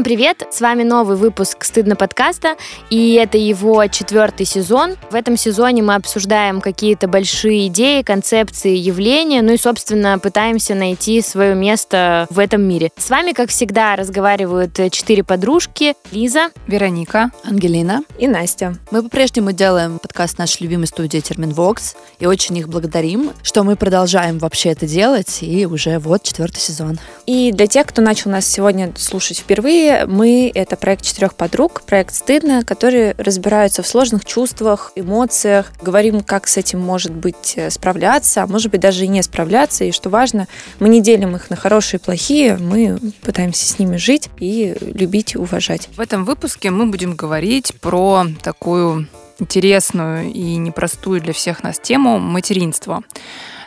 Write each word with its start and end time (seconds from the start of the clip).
Всем 0.00 0.04
привет! 0.06 0.48
С 0.50 0.62
вами 0.62 0.82
новый 0.82 1.18
выпуск 1.18 1.62
«Стыдно 1.62 1.94
подкаста», 1.94 2.56
и 2.88 3.12
это 3.16 3.36
его 3.36 3.86
четвертый 3.88 4.46
сезон. 4.46 4.96
В 5.10 5.14
этом 5.14 5.36
сезоне 5.36 5.82
мы 5.82 5.94
обсуждаем 5.94 6.62
какие-то 6.62 7.06
большие 7.06 7.66
идеи, 7.66 8.00
концепции, 8.00 8.74
явления, 8.74 9.42
ну 9.42 9.52
и, 9.52 9.58
собственно, 9.58 10.18
пытаемся 10.18 10.74
найти 10.74 11.20
свое 11.20 11.54
место 11.54 12.26
в 12.30 12.38
этом 12.38 12.62
мире. 12.62 12.92
С 12.96 13.10
вами, 13.10 13.32
как 13.32 13.50
всегда, 13.50 13.94
разговаривают 13.94 14.72
четыре 14.90 15.22
подружки. 15.22 15.92
Лиза, 16.12 16.48
Вероника, 16.66 17.30
Ангелина 17.44 18.00
и 18.18 18.26
Настя. 18.26 18.76
Мы 18.90 19.02
по-прежнему 19.02 19.52
делаем 19.52 19.98
подкаст 19.98 20.38
нашей 20.38 20.62
любимой 20.62 20.86
студии 20.86 21.18
Терминвокс, 21.18 21.94
и 22.20 22.24
очень 22.24 22.56
их 22.56 22.70
благодарим, 22.70 23.32
что 23.42 23.64
мы 23.64 23.76
продолжаем 23.76 24.38
вообще 24.38 24.70
это 24.70 24.86
делать, 24.86 25.42
и 25.42 25.66
уже 25.66 25.98
вот 25.98 26.22
четвертый 26.22 26.60
сезон. 26.60 26.98
И 27.26 27.52
для 27.52 27.66
тех, 27.66 27.86
кто 27.86 28.00
начал 28.00 28.30
нас 28.30 28.46
сегодня 28.46 28.94
слушать 28.96 29.38
впервые, 29.38 29.89
мы— 30.06 30.50
это 30.54 30.76
проект 30.76 31.04
четырех 31.04 31.34
подруг, 31.34 31.82
проект 31.82 32.14
«Стыдно», 32.14 32.64
который 32.64 33.14
разбирается 33.18 33.82
в 33.82 33.86
сложных 33.86 34.24
чувствах, 34.24 34.92
эмоциях, 34.96 35.72
говорим, 35.82 36.20
как 36.20 36.48
с 36.48 36.56
этим 36.56 36.80
может 36.80 37.12
быть 37.12 37.54
э, 37.56 37.70
справляться, 37.70 38.42
а 38.42 38.46
может 38.46 38.70
быть 38.70 38.80
даже 38.80 39.04
и 39.04 39.08
не 39.08 39.22
справляться, 39.22 39.84
и 39.84 39.92
что 39.92 40.10
важно, 40.10 40.48
мы 40.78 40.88
не 40.88 41.00
делим 41.00 41.36
их 41.36 41.50
на 41.50 41.56
хорошие 41.56 41.98
и 41.98 42.02
плохие, 42.02 42.56
мы 42.56 42.98
пытаемся 43.22 43.66
с 43.66 43.78
ними 43.78 43.96
жить 43.96 44.28
и 44.38 44.76
любить 44.80 45.34
и 45.34 45.38
уважать. 45.38 45.88
В 45.96 46.00
этом 46.00 46.24
выпуске 46.24 46.70
мы 46.70 46.86
будем 46.86 47.14
говорить 47.14 47.72
про 47.80 48.26
такую 48.42 49.08
интересную 49.38 50.30
и 50.30 50.56
непростую 50.56 51.20
для 51.20 51.32
всех 51.32 51.62
нас 51.62 51.78
тему 51.78 52.18
материнства. 52.18 53.02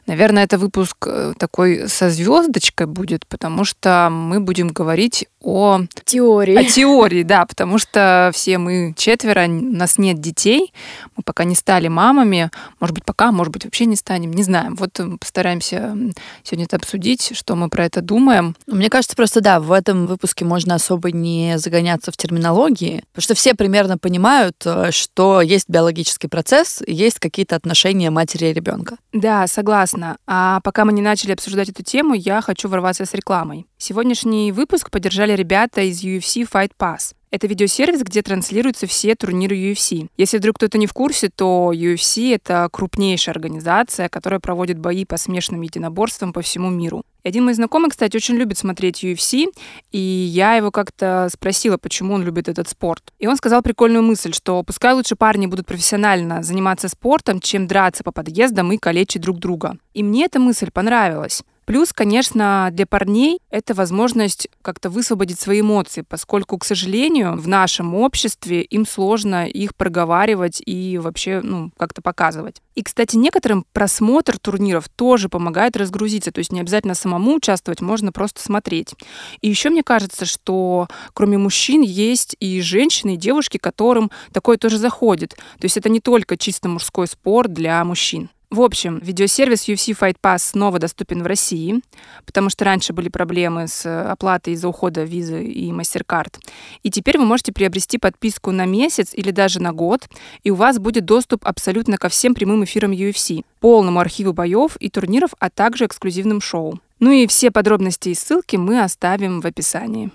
Наверное, 0.05 0.43
это 0.43 0.57
выпуск 0.57 1.07
э, 1.07 1.33
такой 1.37 1.87
со 1.87 2.09
звездочкой 2.09 2.87
будет, 2.87 3.25
потому 3.25 3.63
что 3.63 4.09
мы 4.11 4.41
будем 4.41 4.67
говорить 4.67 5.27
о 5.43 5.81
теории. 6.05 6.55
О 6.55 6.63
теории, 6.63 7.23
да, 7.23 7.45
потому 7.45 7.77
что 7.77 8.31
все 8.33 8.57
мы 8.57 8.93
четверо, 8.97 9.45
у 9.45 9.49
нас 9.49 9.97
нет 9.97 10.19
детей, 10.19 10.73
мы 11.15 11.23
пока 11.23 11.43
не 11.43 11.55
стали 11.55 11.89
мамами, 11.89 12.49
может 12.79 12.95
быть, 12.95 13.05
пока, 13.05 13.31
может 13.31 13.51
быть, 13.51 13.65
вообще 13.65 13.85
не 13.85 13.95
станем, 13.95 14.31
не 14.31 14.43
знаем. 14.43 14.75
Вот 14.75 14.99
постараемся 15.19 15.95
сегодня 16.43 16.65
это 16.65 16.77
обсудить, 16.77 17.35
что 17.35 17.55
мы 17.55 17.69
про 17.69 17.85
это 17.85 18.01
думаем. 18.01 18.55
Мне 18.67 18.89
кажется, 18.89 19.15
просто 19.15 19.41
да, 19.41 19.59
в 19.59 19.71
этом 19.71 20.07
выпуске 20.07 20.45
можно 20.45 20.75
особо 20.75 21.11
не 21.11 21.57
загоняться 21.57 22.11
в 22.11 22.17
терминологии, 22.17 23.03
потому 23.11 23.23
что 23.23 23.35
все 23.35 23.53
примерно 23.53 23.97
понимают, 23.97 24.55
э, 24.65 24.91
что 24.91 25.41
есть 25.41 25.69
биологический 25.69 26.27
процесс, 26.27 26.81
есть 26.87 27.19
какие-то 27.19 27.55
отношения 27.55 28.09
матери 28.09 28.47
и 28.47 28.53
ребенка. 28.53 28.97
Да, 29.11 29.45
согласна. 29.47 30.17
А 30.25 30.61
пока 30.61 30.85
мы 30.85 30.93
не 30.93 31.01
начали 31.01 31.33
обсуждать 31.33 31.69
эту 31.69 31.83
тему, 31.83 32.13
я 32.13 32.41
хочу 32.41 32.69
ворваться 32.69 33.05
с 33.05 33.13
рекламой. 33.13 33.67
Сегодняшний 33.77 34.53
выпуск 34.53 34.89
поддержали 34.89 35.32
ребята 35.35 35.81
из 35.81 36.03
UFC 36.03 36.47
Fight 36.49 36.71
Pass. 36.79 37.13
Это 37.33 37.47
видеосервис, 37.47 38.03
где 38.03 38.21
транслируются 38.21 38.85
все 38.85 39.15
турниры 39.15 39.57
UFC. 39.57 40.07
Если 40.17 40.37
вдруг 40.37 40.57
кто-то 40.57 40.77
не 40.77 40.85
в 40.85 40.93
курсе, 40.93 41.29
то 41.35 41.71
UFC— 41.73 42.35
это 42.35 42.69
крупнейшая 42.71 43.33
организация, 43.33 44.07
которая 44.07 44.39
проводит 44.39 44.77
бои 44.77 45.03
по 45.03 45.17
смешанным 45.17 45.61
единоборствам 45.61 46.31
по 46.31 46.43
всему 46.43 46.69
миру. 46.69 47.01
И 47.23 47.27
один 47.27 47.45
мой 47.45 47.55
знакомый, 47.55 47.89
кстати, 47.89 48.15
очень 48.15 48.35
любит 48.35 48.59
смотреть 48.59 49.03
UFC, 49.03 49.47
и 49.91 49.97
я 49.97 50.53
его 50.53 50.69
как-то 50.69 51.27
спросила, 51.33 51.77
почему 51.77 52.13
он 52.13 52.23
любит 52.23 52.49
этот 52.49 52.69
спорт. 52.69 53.11
И 53.17 53.25
он 53.25 53.35
сказал 53.35 53.63
прикольную 53.63 54.03
мысль, 54.03 54.31
что 54.31 54.61
пускай 54.61 54.93
лучше 54.93 55.15
парни 55.15 55.47
будут 55.47 55.65
профессионально 55.65 56.43
заниматься 56.43 56.87
спортом, 56.87 57.39
чем 57.39 57.65
драться 57.65 58.03
по 58.03 58.11
подъездам 58.11 58.71
и 58.73 58.77
калечить 58.77 59.23
друг 59.23 59.39
друга. 59.39 59.77
И 59.95 60.03
мне 60.03 60.25
эта 60.25 60.39
мысль 60.39 60.69
понравилась. 60.71 61.41
Плюс, 61.65 61.93
конечно, 61.93 62.69
для 62.71 62.85
парней 62.85 63.39
это 63.49 63.73
возможность 63.73 64.47
как-то 64.61 64.89
высвободить 64.89 65.39
свои 65.39 65.61
эмоции, 65.61 66.03
поскольку, 66.07 66.57
к 66.57 66.65
сожалению, 66.65 67.37
в 67.37 67.47
нашем 67.47 67.95
обществе 67.95 68.61
им 68.63 68.85
сложно 68.85 69.47
их 69.47 69.75
проговаривать 69.75 70.61
и 70.65 70.97
вообще 70.97 71.41
ну, 71.41 71.71
как-то 71.77 72.01
показывать. 72.01 72.61
И, 72.75 72.83
кстати, 72.83 73.15
некоторым 73.15 73.65
просмотр 73.71 74.39
турниров 74.39 74.89
тоже 74.89 75.29
помогает 75.29 75.77
разгрузиться, 75.77 76.31
то 76.31 76.39
есть 76.39 76.51
не 76.51 76.59
обязательно 76.59 76.95
самому 76.95 77.35
участвовать, 77.35 77.81
можно 77.81 78.11
просто 78.11 78.41
смотреть. 78.41 78.95
И 79.41 79.49
еще 79.49 79.69
мне 79.69 79.83
кажется, 79.83 80.25
что 80.25 80.87
кроме 81.13 81.37
мужчин 81.37 81.81
есть 81.81 82.35
и 82.39 82.61
женщины, 82.61 83.13
и 83.13 83.17
девушки, 83.17 83.57
которым 83.57 84.11
такое 84.31 84.57
тоже 84.57 84.77
заходит. 84.77 85.35
То 85.35 85.63
есть 85.63 85.77
это 85.77 85.89
не 85.89 85.99
только 85.99 86.35
чисто 86.35 86.67
мужской 86.67 87.07
спорт 87.07 87.53
для 87.53 87.83
мужчин. 87.85 88.29
В 88.53 88.61
общем, 88.61 88.99
видеосервис 88.99 89.67
UFC 89.67 89.97
Fight 89.99 90.17
Pass 90.21 90.51
снова 90.51 90.77
доступен 90.77 91.23
в 91.23 91.25
России, 91.25 91.81
потому 92.23 92.51
что 92.51 92.65
раньше 92.65 92.93
были 92.93 93.09
проблемы 93.09 93.67
с 93.67 93.83
оплатой 94.07 94.53
из-за 94.53 94.67
ухода 94.67 95.01
визы 95.01 95.43
и 95.43 95.71
MasterCard. 95.71 96.35
И 96.83 96.91
теперь 96.91 97.17
вы 97.17 97.25
можете 97.25 97.51
приобрести 97.51 97.97
подписку 97.97 98.51
на 98.51 98.65
месяц 98.65 99.15
или 99.15 99.31
даже 99.31 99.59
на 99.59 99.73
год, 99.73 100.07
и 100.43 100.51
у 100.51 100.55
вас 100.55 100.77
будет 100.77 101.03
доступ 101.03 101.47
абсолютно 101.47 101.97
ко 101.97 102.09
всем 102.09 102.35
прямым 102.35 102.63
эфирам 102.63 102.91
UFC, 102.91 103.43
полному 103.59 103.99
архиву 103.99 104.33
боев 104.33 104.77
и 104.79 104.87
турниров, 104.87 105.31
а 105.39 105.49
также 105.49 105.87
эксклюзивным 105.87 106.39
шоу. 106.39 106.79
Ну 106.99 107.09
и 107.09 107.25
все 107.25 107.49
подробности 107.49 108.09
и 108.09 108.13
ссылки 108.13 108.55
мы 108.55 108.83
оставим 108.83 109.41
в 109.41 109.47
описании. 109.47 110.11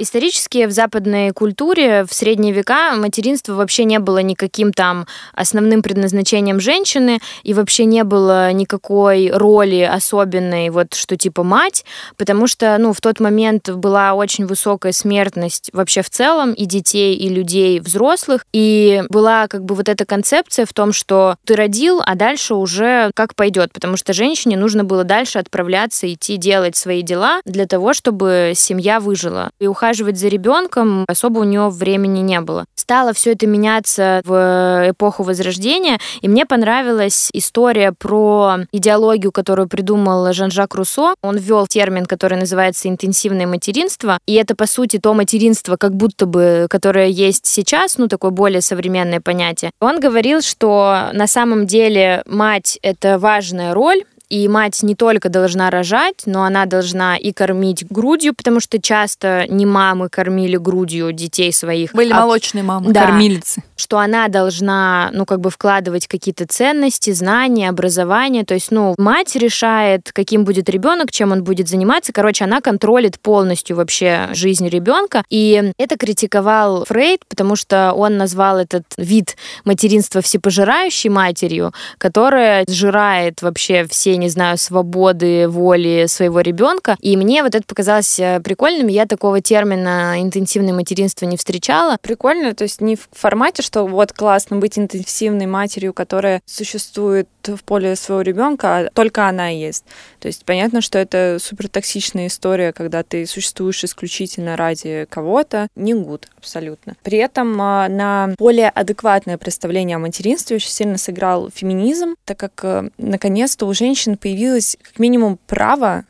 Исторически 0.00 0.66
в 0.66 0.70
западной 0.70 1.32
культуре 1.32 2.04
в 2.08 2.14
средние 2.14 2.52
века 2.52 2.94
материнство 2.94 3.54
вообще 3.54 3.82
не 3.82 3.98
было 3.98 4.18
никаким 4.18 4.72
там 4.72 5.08
основным 5.34 5.82
предназначением 5.82 6.60
женщины, 6.60 7.18
и 7.42 7.52
вообще 7.52 7.84
не 7.84 8.04
было 8.04 8.52
никакой 8.52 9.28
роли 9.28 9.80
особенной, 9.80 10.70
вот 10.70 10.94
что 10.94 11.16
типа 11.16 11.42
мать, 11.42 11.84
потому 12.16 12.46
что, 12.46 12.78
ну, 12.78 12.92
в 12.92 13.00
тот 13.00 13.18
момент 13.18 13.70
была 13.70 14.14
очень 14.14 14.46
высокая 14.46 14.92
смертность 14.92 15.70
вообще 15.72 16.02
в 16.02 16.10
целом 16.10 16.52
и 16.52 16.64
детей, 16.64 17.16
и 17.16 17.28
людей 17.28 17.80
взрослых, 17.80 18.46
и 18.52 19.02
была 19.08 19.48
как 19.48 19.64
бы 19.64 19.74
вот 19.74 19.88
эта 19.88 20.04
концепция 20.04 20.64
в 20.64 20.72
том, 20.72 20.92
что 20.92 21.34
ты 21.44 21.56
родил, 21.56 22.00
а 22.06 22.14
дальше 22.14 22.54
уже 22.54 23.10
как 23.14 23.34
пойдет, 23.34 23.72
потому 23.72 23.96
что 23.96 24.12
женщине 24.12 24.56
нужно 24.56 24.84
было 24.84 25.02
дальше 25.02 25.40
отправляться, 25.40 26.10
идти 26.12 26.36
делать 26.36 26.76
свои 26.76 27.02
дела 27.02 27.40
для 27.44 27.66
того, 27.66 27.94
чтобы 27.94 28.52
семья 28.54 29.00
выжила. 29.00 29.50
И 29.58 29.66
ухаживать 29.66 29.87
ухаживать 29.88 30.18
за 30.18 30.28
ребенком 30.28 31.04
особо 31.08 31.38
у 31.38 31.44
него 31.44 31.70
времени 31.70 32.20
не 32.20 32.40
было. 32.40 32.66
Стало 32.74 33.12
все 33.12 33.32
это 33.32 33.46
меняться 33.46 34.20
в 34.24 34.90
эпоху 34.90 35.22
Возрождения, 35.22 35.98
и 36.20 36.28
мне 36.28 36.44
понравилась 36.44 37.30
история 37.32 37.92
про 37.92 38.58
идеологию, 38.72 39.32
которую 39.32 39.68
придумал 39.68 40.32
Жан-Жак 40.32 40.74
Руссо. 40.74 41.14
Он 41.22 41.36
ввел 41.36 41.66
термин, 41.66 42.04
который 42.06 42.38
называется 42.38 42.88
интенсивное 42.88 43.46
материнство, 43.46 44.18
и 44.26 44.34
это, 44.34 44.54
по 44.54 44.66
сути, 44.66 44.98
то 44.98 45.14
материнство, 45.14 45.76
как 45.76 45.94
будто 45.94 46.26
бы, 46.26 46.66
которое 46.68 47.08
есть 47.08 47.46
сейчас, 47.46 47.96
ну, 47.98 48.08
такое 48.08 48.30
более 48.30 48.60
современное 48.60 49.20
понятие. 49.20 49.70
Он 49.80 50.00
говорил, 50.00 50.42
что 50.42 51.10
на 51.12 51.26
самом 51.26 51.66
деле 51.66 52.22
мать— 52.26 52.78
это 52.82 53.18
важная 53.18 53.72
роль, 53.72 54.04
и 54.28 54.46
мать 54.48 54.82
не 54.82 54.94
только 54.94 55.28
должна 55.28 55.70
рожать, 55.70 56.22
но 56.26 56.44
она 56.44 56.66
должна 56.66 57.16
и 57.16 57.32
кормить 57.32 57.86
грудью, 57.88 58.34
потому 58.34 58.60
что 58.60 58.80
часто 58.80 59.46
не 59.48 59.66
мамы 59.66 60.08
кормили 60.08 60.56
грудью 60.56 61.12
детей 61.12 61.52
своих. 61.52 61.94
Были 61.94 62.12
а... 62.12 62.20
молочные 62.20 62.62
мамы, 62.62 62.92
да, 62.92 63.06
кормилицы. 63.06 63.62
Что 63.78 63.98
она 63.98 64.28
должна, 64.28 65.08
ну, 65.12 65.24
как 65.24 65.40
бы 65.40 65.48
вкладывать 65.48 66.06
какие-то 66.06 66.46
ценности, 66.46 67.12
знания, 67.12 67.70
образование. 67.70 68.44
То 68.44 68.54
есть, 68.54 68.70
ну, 68.70 68.94
мать 68.98 69.34
решает, 69.36 70.10
каким 70.12 70.44
будет 70.44 70.68
ребенок, 70.68 71.10
чем 71.10 71.32
он 71.32 71.44
будет 71.44 71.68
заниматься. 71.68 72.12
Короче, 72.12 72.44
она 72.44 72.60
контролит 72.60 73.18
полностью 73.18 73.76
вообще 73.76 74.28
жизнь 74.32 74.68
ребенка. 74.68 75.24
И 75.30 75.72
это 75.78 75.96
критиковал 75.96 76.84
Фрейд, 76.84 77.24
потому 77.26 77.56
что 77.56 77.94
он 77.94 78.18
назвал 78.18 78.58
этот 78.58 78.84
вид 78.98 79.36
материнства 79.64 80.20
всепожирающей 80.20 81.08
матерью, 81.08 81.72
которая 81.96 82.64
сжирает 82.68 83.40
вообще 83.40 83.86
все 83.88 84.18
не 84.18 84.28
знаю, 84.28 84.58
свободы, 84.58 85.48
воли 85.48 86.04
своего 86.08 86.40
ребенка. 86.40 86.96
И 87.00 87.16
мне 87.16 87.42
вот 87.42 87.54
это 87.54 87.64
показалось 87.64 88.18
э, 88.18 88.40
прикольным. 88.40 88.88
Я 88.88 89.06
такого 89.06 89.40
термина 89.40 90.20
интенсивное 90.20 90.74
материнство 90.74 91.24
не 91.24 91.36
встречала. 91.36 91.96
Прикольно, 92.00 92.54
то 92.54 92.64
есть 92.64 92.80
не 92.80 92.96
в 92.96 93.08
формате, 93.12 93.62
что 93.68 93.86
вот 93.86 94.14
классно 94.14 94.56
быть 94.56 94.78
интенсивной 94.78 95.44
матерью, 95.44 95.92
которая 95.92 96.40
существует 96.46 97.28
в 97.44 97.62
поле 97.64 97.96
своего 97.96 98.22
ребенка, 98.22 98.78
а 98.78 98.90
только 98.94 99.28
она 99.28 99.48
есть. 99.48 99.84
То 100.20 100.28
есть 100.28 100.46
понятно, 100.46 100.80
что 100.80 100.98
это 100.98 101.36
супер 101.38 101.68
токсичная 101.68 102.28
история, 102.28 102.72
когда 102.72 103.02
ты 103.02 103.26
существуешь 103.26 103.84
исключительно 103.84 104.56
ради 104.56 105.06
кого-то. 105.10 105.68
Не 105.76 105.92
гуд 105.92 106.28
абсолютно. 106.38 106.96
При 107.02 107.18
этом 107.18 107.60
а, 107.60 107.90
на 107.90 108.34
более 108.38 108.70
адекватное 108.70 109.36
представление 109.36 109.96
о 109.96 110.00
материнстве 110.00 110.56
очень 110.56 110.70
сильно 110.70 110.96
сыграл 110.96 111.50
феминизм, 111.50 112.14
так 112.24 112.38
как 112.38 112.64
э, 112.64 112.88
наконец-то 112.96 113.66
у 113.66 113.74
женщин 113.74 114.16
появилось 114.16 114.78
как 114.80 114.98
минимум 114.98 115.38
право 115.46 116.06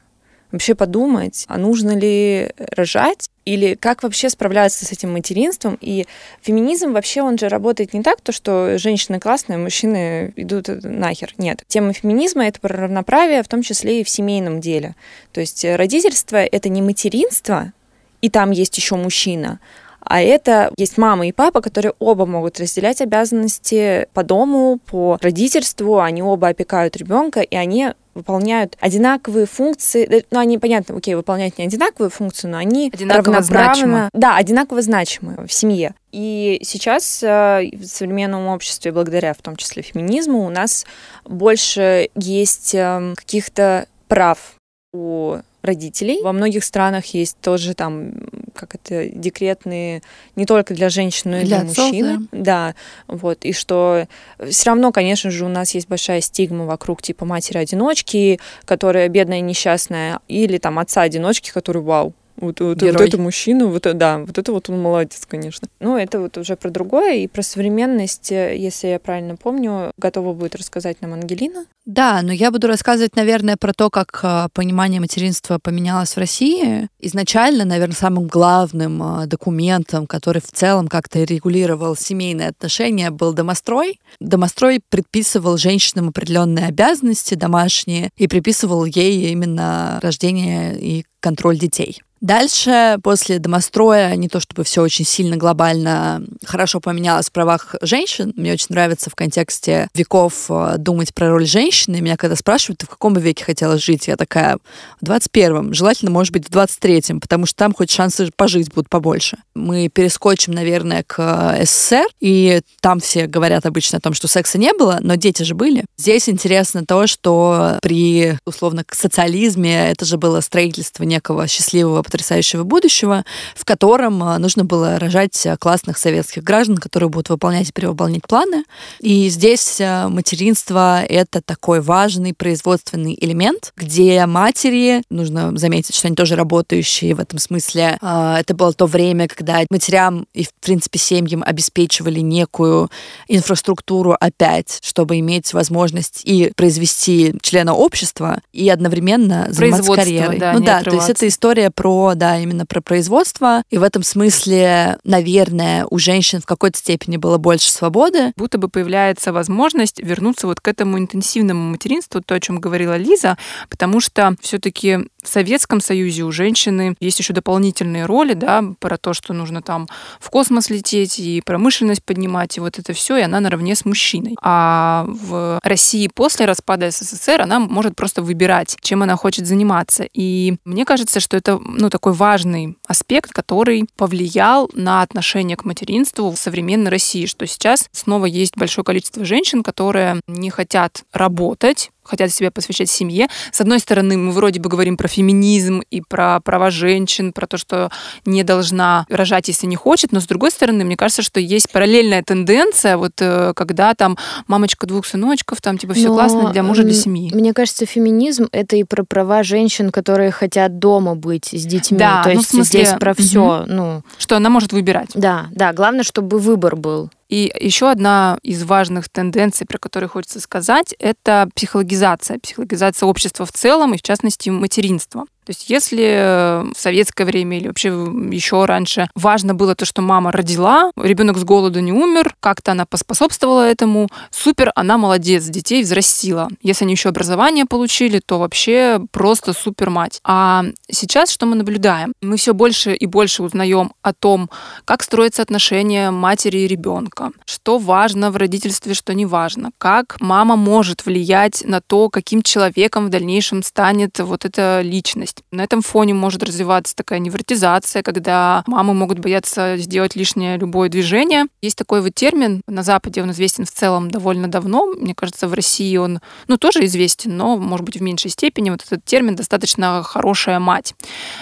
вообще 0.52 0.76
подумать, 0.76 1.44
а 1.48 1.58
нужно 1.58 1.96
ли 1.96 2.52
рожать 2.56 3.28
или 3.48 3.76
как 3.76 4.02
вообще 4.02 4.28
справляться 4.28 4.84
с 4.84 4.92
этим 4.92 5.12
материнством. 5.12 5.78
И 5.80 6.06
феминизм 6.42 6.92
вообще, 6.92 7.22
он 7.22 7.38
же 7.38 7.48
работает 7.48 7.94
не 7.94 8.02
так, 8.02 8.20
то, 8.20 8.30
что 8.30 8.76
женщины 8.76 9.18
классные, 9.18 9.56
мужчины 9.56 10.34
идут 10.36 10.68
нахер. 10.68 11.32
Нет. 11.38 11.62
Тема 11.66 11.94
феминизма— 11.94 12.46
это 12.48 12.60
про 12.60 12.76
равноправие, 12.76 13.42
в 13.42 13.48
том 13.48 13.62
числе 13.62 14.02
и 14.02 14.04
в 14.04 14.10
семейном 14.10 14.60
деле. 14.60 14.94
То 15.32 15.40
есть 15.40 15.64
родительство— 15.64 16.36
это 16.52 16.68
не 16.68 16.82
материнство, 16.82 17.72
и 18.20 18.28
там 18.28 18.50
есть 18.50 18.76
еще 18.76 18.96
мужчина, 18.96 19.60
а 20.08 20.22
это 20.22 20.72
есть 20.76 20.96
мама 20.96 21.26
и 21.26 21.32
папа, 21.32 21.60
которые 21.60 21.92
оба 21.98 22.24
могут 22.24 22.58
разделять 22.58 23.02
обязанности 23.02 24.08
по 24.14 24.22
дому, 24.22 24.80
по 24.86 25.18
родительству, 25.20 26.00
они 26.00 26.22
оба 26.22 26.48
опекают 26.48 26.96
ребенка, 26.96 27.40
и 27.40 27.54
они 27.54 27.92
выполняют 28.14 28.76
одинаковые 28.80 29.46
функции. 29.46 30.24
Ну, 30.30 30.40
они, 30.40 30.58
понятно, 30.58 30.96
окей, 30.96 31.14
выполняют 31.14 31.58
не 31.58 31.64
одинаковые 31.64 32.10
функции, 32.10 32.48
но 32.48 32.56
они 32.58 32.90
одинаково 32.92 33.36
равноправно... 33.36 33.42
Значимы. 33.42 34.08
Да, 34.12 34.36
одинаково 34.36 34.82
значимы 34.82 35.46
в 35.46 35.52
семье. 35.52 35.94
И 36.10 36.58
сейчас 36.64 37.22
э, 37.22 37.70
в 37.74 37.84
современном 37.84 38.48
обществе, 38.48 38.92
благодаря 38.92 39.34
в 39.34 39.42
том 39.42 39.56
числе 39.56 39.82
феминизму, 39.82 40.44
у 40.44 40.48
нас 40.48 40.84
больше 41.24 42.08
есть 42.16 42.74
эм, 42.74 43.14
каких-то 43.14 43.86
прав 44.08 44.54
у 44.92 45.36
родителей. 45.62 46.20
Во 46.22 46.32
многих 46.32 46.64
странах 46.64 47.06
есть 47.06 47.36
тоже 47.40 47.74
там, 47.74 48.12
как 48.58 48.74
это, 48.74 49.08
декретные 49.08 50.02
не 50.36 50.44
только 50.44 50.74
для 50.74 50.88
женщин, 50.88 51.30
но 51.30 51.36
и 51.38 51.44
для, 51.44 51.60
для 51.60 51.66
мужчин. 51.66 52.28
Да. 52.32 52.38
да, 52.42 52.74
вот. 53.06 53.44
И 53.44 53.52
что 53.52 54.06
все 54.50 54.70
равно, 54.70 54.92
конечно 54.92 55.30
же, 55.30 55.44
у 55.44 55.48
нас 55.48 55.74
есть 55.74 55.88
большая 55.88 56.20
стигма 56.20 56.66
вокруг 56.66 57.02
типа 57.02 57.24
матери-одиночки, 57.24 58.40
которая 58.64 59.08
бедная, 59.08 59.40
несчастная, 59.40 60.20
или 60.28 60.58
там 60.58 60.78
отца-одиночки, 60.78 61.50
который, 61.50 61.82
вау, 61.82 62.14
вот, 62.40 62.60
вот, 62.60 62.80
вот 62.80 63.00
это 63.00 63.18
мужчина, 63.18 63.66
вот, 63.66 63.82
да, 63.94 64.18
вот 64.18 64.38
это 64.38 64.52
вот 64.52 64.70
он 64.70 64.80
молодец, 64.80 65.26
конечно. 65.28 65.68
Ну, 65.80 65.96
это 65.96 66.20
вот 66.20 66.38
уже 66.38 66.56
про 66.56 66.70
другое. 66.70 67.16
И 67.16 67.26
про 67.26 67.42
современность, 67.42 68.30
э, 68.30 68.56
если 68.56 68.88
я 68.88 69.00
правильно 69.00 69.36
помню, 69.36 69.90
готова 69.96 70.32
будет 70.32 70.54
рассказать 70.54 71.00
нам 71.00 71.14
Ангелина. 71.14 71.66
Да, 71.84 72.20
но 72.22 72.32
я 72.32 72.50
буду 72.50 72.68
рассказывать, 72.68 73.16
наверное, 73.16 73.56
про 73.56 73.72
то, 73.72 73.90
как 73.90 74.20
э, 74.22 74.48
понимание 74.52 75.00
материнства 75.00 75.58
поменялось 75.60 76.14
в 76.14 76.18
России. 76.18 76.88
Изначально, 77.00 77.64
наверное, 77.64 77.96
самым 77.96 78.28
главным 78.28 79.02
э, 79.02 79.26
документом, 79.26 80.06
который 80.06 80.40
в 80.40 80.52
целом 80.52 80.86
как-то 80.86 81.24
регулировал 81.24 81.96
семейные 81.96 82.48
отношения, 82.50 83.10
был 83.10 83.32
домострой. 83.32 83.98
Домострой 84.20 84.80
предписывал 84.88 85.56
женщинам 85.56 86.10
определенные 86.10 86.66
обязанности 86.66 87.34
домашние 87.34 88.10
и 88.16 88.28
приписывал 88.28 88.84
ей 88.84 89.32
именно 89.32 89.98
рождение 90.02 90.78
и 90.78 91.04
контроль 91.20 91.58
детей. 91.58 92.00
Дальше, 92.20 92.98
после 93.02 93.38
домостроя, 93.38 94.14
не 94.16 94.28
то 94.28 94.40
чтобы 94.40 94.64
все 94.64 94.82
очень 94.82 95.04
сильно 95.04 95.36
глобально 95.36 96.22
хорошо 96.44 96.80
поменялось 96.80 97.28
в 97.28 97.32
правах 97.32 97.76
женщин. 97.80 98.32
Мне 98.36 98.52
очень 98.52 98.66
нравится 98.70 99.10
в 99.10 99.14
контексте 99.14 99.88
веков 99.94 100.46
э, 100.48 100.74
думать 100.78 101.14
про 101.14 101.30
роль 101.30 101.46
женщины. 101.46 102.00
Меня 102.00 102.16
когда 102.16 102.36
спрашивают, 102.36 102.80
ты 102.80 102.86
в 102.86 102.90
каком 102.90 103.14
бы 103.14 103.20
веке 103.20 103.44
хотела 103.44 103.78
жить, 103.78 104.08
я 104.08 104.16
такая, 104.16 104.58
в 105.00 105.04
21-м, 105.04 105.74
желательно, 105.74 106.10
может 106.10 106.32
быть, 106.32 106.48
в 106.48 106.50
23-м, 106.50 107.20
потому 107.20 107.46
что 107.46 107.56
там 107.56 107.72
хоть 107.72 107.90
шансы 107.90 108.30
пожить 108.34 108.72
будут 108.72 108.88
побольше. 108.88 109.38
Мы 109.54 109.88
перескочим, 109.88 110.52
наверное, 110.52 111.04
к 111.06 111.56
СССР, 111.62 112.06
и 112.20 112.60
там 112.80 113.00
все 113.00 113.26
говорят 113.26 113.66
обычно 113.66 113.98
о 113.98 114.00
том, 114.00 114.14
что 114.14 114.26
секса 114.28 114.58
не 114.58 114.72
было, 114.72 114.98
но 115.00 115.14
дети 115.14 115.42
же 115.44 115.54
были. 115.54 115.84
Здесь 115.96 116.28
интересно 116.28 116.84
то, 116.84 117.06
что 117.06 117.78
при, 117.82 118.38
условно, 118.44 118.84
социализме 118.90 119.90
это 119.90 120.04
же 120.04 120.18
было 120.18 120.40
строительство 120.40 121.04
некого 121.04 121.46
счастливого 121.46 122.02
потрясающего 122.08 122.64
будущего, 122.64 123.24
в 123.54 123.64
котором 123.64 124.22
а, 124.22 124.38
нужно 124.38 124.64
было 124.64 124.98
рожать 124.98 125.46
а, 125.46 125.56
классных 125.56 125.98
советских 125.98 126.42
граждан, 126.42 126.76
которые 126.76 127.08
будут 127.08 127.28
выполнять 127.28 127.68
и 127.68 127.72
перевыполнять 127.72 128.26
планы. 128.26 128.64
И 129.00 129.28
здесь 129.28 129.80
а, 129.80 130.08
материнство— 130.08 131.02
это 131.08 131.40
такой 131.42 131.80
важный 131.80 132.34
производственный 132.34 133.16
элемент, 133.20 133.72
где 133.76 134.24
матери, 134.26 135.02
нужно 135.10 135.56
заметить, 135.56 135.94
что 135.94 136.08
они 136.08 136.16
тоже 136.16 136.36
работающие 136.36 137.14
в 137.14 137.20
этом 137.20 137.38
смысле, 137.38 137.98
это 138.00 138.54
было 138.54 138.72
то 138.72 138.86
время, 138.86 139.28
когда 139.28 139.62
матерям 139.70 140.26
и, 140.32 140.44
в 140.44 140.52
принципе, 140.54 140.98
семьям 140.98 141.42
обеспечивали 141.44 142.20
некую 142.20 142.90
инфраструктуру 143.26 144.16
опять, 144.18 144.78
чтобы 144.82 145.18
иметь 145.18 145.52
возможность 145.52 146.22
и 146.24 146.52
произвести 146.56 147.34
члена 147.42 147.74
общества, 147.74 148.40
и 148.52 148.68
одновременно 148.68 149.48
заниматься 149.50 149.92
карьерой. 149.92 150.38
Да, 150.38 150.52
ну 150.52 150.60
да, 150.60 150.82
то 150.82 150.94
есть 150.94 151.10
это 151.10 151.26
история 151.26 151.70
про 151.70 151.97
да, 152.14 152.38
именно 152.38 152.66
про 152.66 152.80
производство. 152.80 153.62
И 153.70 153.78
в 153.78 153.82
этом 153.82 154.02
смысле, 154.02 154.98
наверное, 155.04 155.86
у 155.90 155.98
женщин 155.98 156.40
в 156.40 156.46
какой-то 156.46 156.78
степени 156.78 157.16
было 157.16 157.38
больше 157.38 157.70
свободы. 157.70 158.32
Будто 158.36 158.58
бы 158.58 158.68
появляется 158.68 159.32
возможность 159.32 160.00
вернуться 160.00 160.46
вот 160.46 160.60
к 160.60 160.68
этому 160.68 160.98
интенсивному 160.98 161.70
материнству, 161.70 162.20
то, 162.20 162.34
о 162.34 162.40
чем 162.40 162.60
говорила 162.60 162.96
Лиза, 162.96 163.36
потому 163.68 164.00
что 164.00 164.36
все-таки 164.40 164.98
в 165.22 165.28
Советском 165.28 165.80
Союзе 165.80 166.22
у 166.22 166.32
женщины 166.32 166.96
есть 167.00 167.18
еще 167.18 167.32
дополнительные 167.32 168.06
роли, 168.06 168.34
да, 168.34 168.64
про 168.78 168.96
то, 168.96 169.12
что 169.12 169.34
нужно 169.34 169.62
там 169.62 169.88
в 170.20 170.30
космос 170.30 170.70
лететь 170.70 171.18
и 171.18 171.42
промышленность 171.44 172.04
поднимать, 172.04 172.56
и 172.56 172.60
вот 172.60 172.78
это 172.78 172.92
все, 172.92 173.16
и 173.16 173.22
она 173.22 173.40
наравне 173.40 173.74
с 173.74 173.84
мужчиной. 173.84 174.36
А 174.42 175.06
в 175.08 175.60
России 175.62 176.08
после 176.12 176.46
распада 176.46 176.90
СССР 176.90 177.42
она 177.42 177.58
может 177.58 177.96
просто 177.96 178.22
выбирать, 178.22 178.76
чем 178.80 179.02
она 179.02 179.16
хочет 179.16 179.46
заниматься. 179.46 180.06
И 180.12 180.56
мне 180.64 180.84
кажется, 180.84 181.20
что 181.20 181.36
это 181.36 181.58
ну, 181.58 181.87
такой 181.90 182.12
важный 182.12 182.76
аспект, 182.86 183.32
который 183.32 183.86
повлиял 183.96 184.70
на 184.72 185.02
отношение 185.02 185.56
к 185.56 185.64
материнству 185.64 186.30
в 186.30 186.36
современной 186.36 186.90
России, 186.90 187.26
что 187.26 187.46
сейчас 187.46 187.88
снова 187.92 188.26
есть 188.26 188.56
большое 188.56 188.84
количество 188.84 189.24
женщин, 189.24 189.62
которые 189.62 190.20
не 190.26 190.50
хотят 190.50 191.04
работать, 191.12 191.90
хотят 192.08 192.32
себя 192.32 192.50
посвящать 192.50 192.90
семье. 192.90 193.28
С 193.52 193.60
одной 193.60 193.78
стороны, 193.78 194.16
мы 194.16 194.32
вроде 194.32 194.60
бы 194.60 194.68
говорим 194.68 194.96
про 194.96 195.08
феминизм 195.08 195.82
и 195.90 196.00
про 196.00 196.40
права 196.40 196.70
женщин, 196.70 197.32
про 197.32 197.46
то, 197.46 197.56
что 197.56 197.90
не 198.24 198.42
должна 198.42 199.06
рожать, 199.08 199.48
если 199.48 199.66
не 199.66 199.76
хочет, 199.76 200.12
но 200.12 200.20
с 200.20 200.26
другой 200.26 200.50
стороны, 200.50 200.84
мне 200.84 200.96
кажется, 200.96 201.22
что 201.22 201.40
есть 201.40 201.70
параллельная 201.70 202.22
тенденция, 202.22 202.96
вот 202.96 203.12
э, 203.20 203.52
когда 203.54 203.94
там 203.94 204.16
мамочка 204.46 204.86
двух 204.86 205.06
сыночков, 205.06 205.60
там 205.60 205.78
типа 205.78 205.94
все 205.94 206.08
но, 206.08 206.14
классно 206.14 206.52
для 206.52 206.62
мужа, 206.62 206.82
для 206.82 206.94
семьи. 206.94 207.30
Мне 207.34 207.52
кажется, 207.52 207.86
феминизм 207.86 208.48
это 208.52 208.76
и 208.76 208.84
про 208.84 209.04
права 209.04 209.42
женщин, 209.42 209.90
которые 209.90 210.30
хотят 210.30 210.78
дома 210.78 211.14
быть 211.14 211.48
с 211.52 211.64
детьми. 211.64 211.98
Да, 211.98 212.22
то 212.22 212.30
ну, 212.30 212.36
есть 212.36 212.50
смысле, 212.50 212.84
здесь 212.84 212.98
про 212.98 213.14
все, 213.14 213.64
ну 213.66 214.02
что 214.18 214.36
она 214.36 214.50
может 214.50 214.72
выбирать. 214.72 215.10
Да, 215.14 215.46
да, 215.50 215.72
главное, 215.72 216.04
чтобы 216.04 216.38
выбор 216.38 216.76
был. 216.76 217.10
И 217.28 217.52
еще 217.60 217.90
одна 217.90 218.38
из 218.42 218.64
важных 218.64 219.08
тенденций, 219.10 219.66
про 219.66 219.78
которые 219.78 220.08
хочется 220.08 220.40
сказать, 220.40 220.94
это 220.98 221.48
психологизация, 221.54 222.38
психологизация 222.38 223.06
общества 223.06 223.44
в 223.44 223.52
целом 223.52 223.94
и 223.94 223.98
в 223.98 224.02
частности 224.02 224.48
материнства. 224.48 225.24
То 225.48 225.52
есть 225.52 225.70
если 225.70 226.04
э, 226.04 226.72
в 226.76 226.78
советское 226.78 227.24
время 227.24 227.56
или 227.56 227.68
вообще 227.68 227.88
еще 227.88 228.66
раньше 228.66 229.08
важно 229.14 229.54
было 229.54 229.74
то, 229.74 229.86
что 229.86 230.02
мама 230.02 230.30
родила, 230.30 230.90
ребенок 230.94 231.38
с 231.38 231.44
голоду 231.44 231.80
не 231.80 231.90
умер, 231.90 232.34
как-то 232.38 232.72
она 232.72 232.84
поспособствовала 232.84 233.66
этому, 233.66 234.08
супер, 234.30 234.72
она 234.74 234.98
молодец, 234.98 235.44
детей 235.44 235.82
взрастила. 235.82 236.50
Если 236.60 236.84
они 236.84 236.92
еще 236.92 237.08
образование 237.08 237.64
получили, 237.64 238.20
то 238.20 238.38
вообще 238.38 239.00
просто 239.10 239.54
супер 239.54 239.88
мать. 239.88 240.20
А 240.22 240.66
сейчас 240.90 241.30
что 241.30 241.46
мы 241.46 241.56
наблюдаем? 241.56 242.12
Мы 242.20 242.36
все 242.36 242.52
больше 242.52 242.94
и 242.94 243.06
больше 243.06 243.42
узнаем 243.42 243.94
о 244.02 244.12
том, 244.12 244.50
как 244.84 245.02
строятся 245.02 245.40
отношения 245.40 246.10
матери 246.10 246.58
и 246.58 246.66
ребенка, 246.66 247.30
что 247.46 247.78
важно 247.78 248.30
в 248.30 248.36
родительстве, 248.36 248.92
что 248.92 249.14
не 249.14 249.24
важно, 249.24 249.70
как 249.78 250.20
мама 250.20 250.56
может 250.56 251.06
влиять 251.06 251.64
на 251.64 251.80
то, 251.80 252.10
каким 252.10 252.42
человеком 252.42 253.06
в 253.06 253.08
дальнейшем 253.08 253.62
станет 253.62 254.18
вот 254.18 254.44
эта 254.44 254.82
личность 254.82 255.37
есть 255.38 255.44
на 255.52 255.62
этом 255.62 255.82
фоне 255.82 256.14
может 256.14 256.42
развиваться 256.42 256.94
такая 256.94 257.18
невротизация, 257.18 258.02
когда 258.02 258.62
мамы 258.66 258.94
могут 258.94 259.18
бояться 259.18 259.76
сделать 259.76 260.16
лишнее 260.16 260.58
любое 260.58 260.88
движение. 260.88 261.46
Есть 261.62 261.76
такой 261.76 262.00
вот 262.00 262.14
термин, 262.14 262.62
на 262.66 262.82
Западе 262.82 263.22
он 263.22 263.30
известен 263.30 263.64
в 263.64 263.70
целом 263.70 264.10
довольно 264.10 264.48
давно, 264.48 264.86
мне 264.86 265.14
кажется, 265.14 265.48
в 265.48 265.54
России 265.54 265.96
он, 265.96 266.20
ну, 266.46 266.56
тоже 266.56 266.84
известен, 266.84 267.36
но, 267.36 267.56
может 267.56 267.84
быть, 267.84 267.96
в 267.96 268.02
меньшей 268.02 268.30
степени. 268.30 268.70
Вот 268.70 268.84
этот 268.84 269.04
термин 269.04 269.36
достаточно 269.36 270.02
«хорошая 270.02 270.58
мать». 270.58 270.94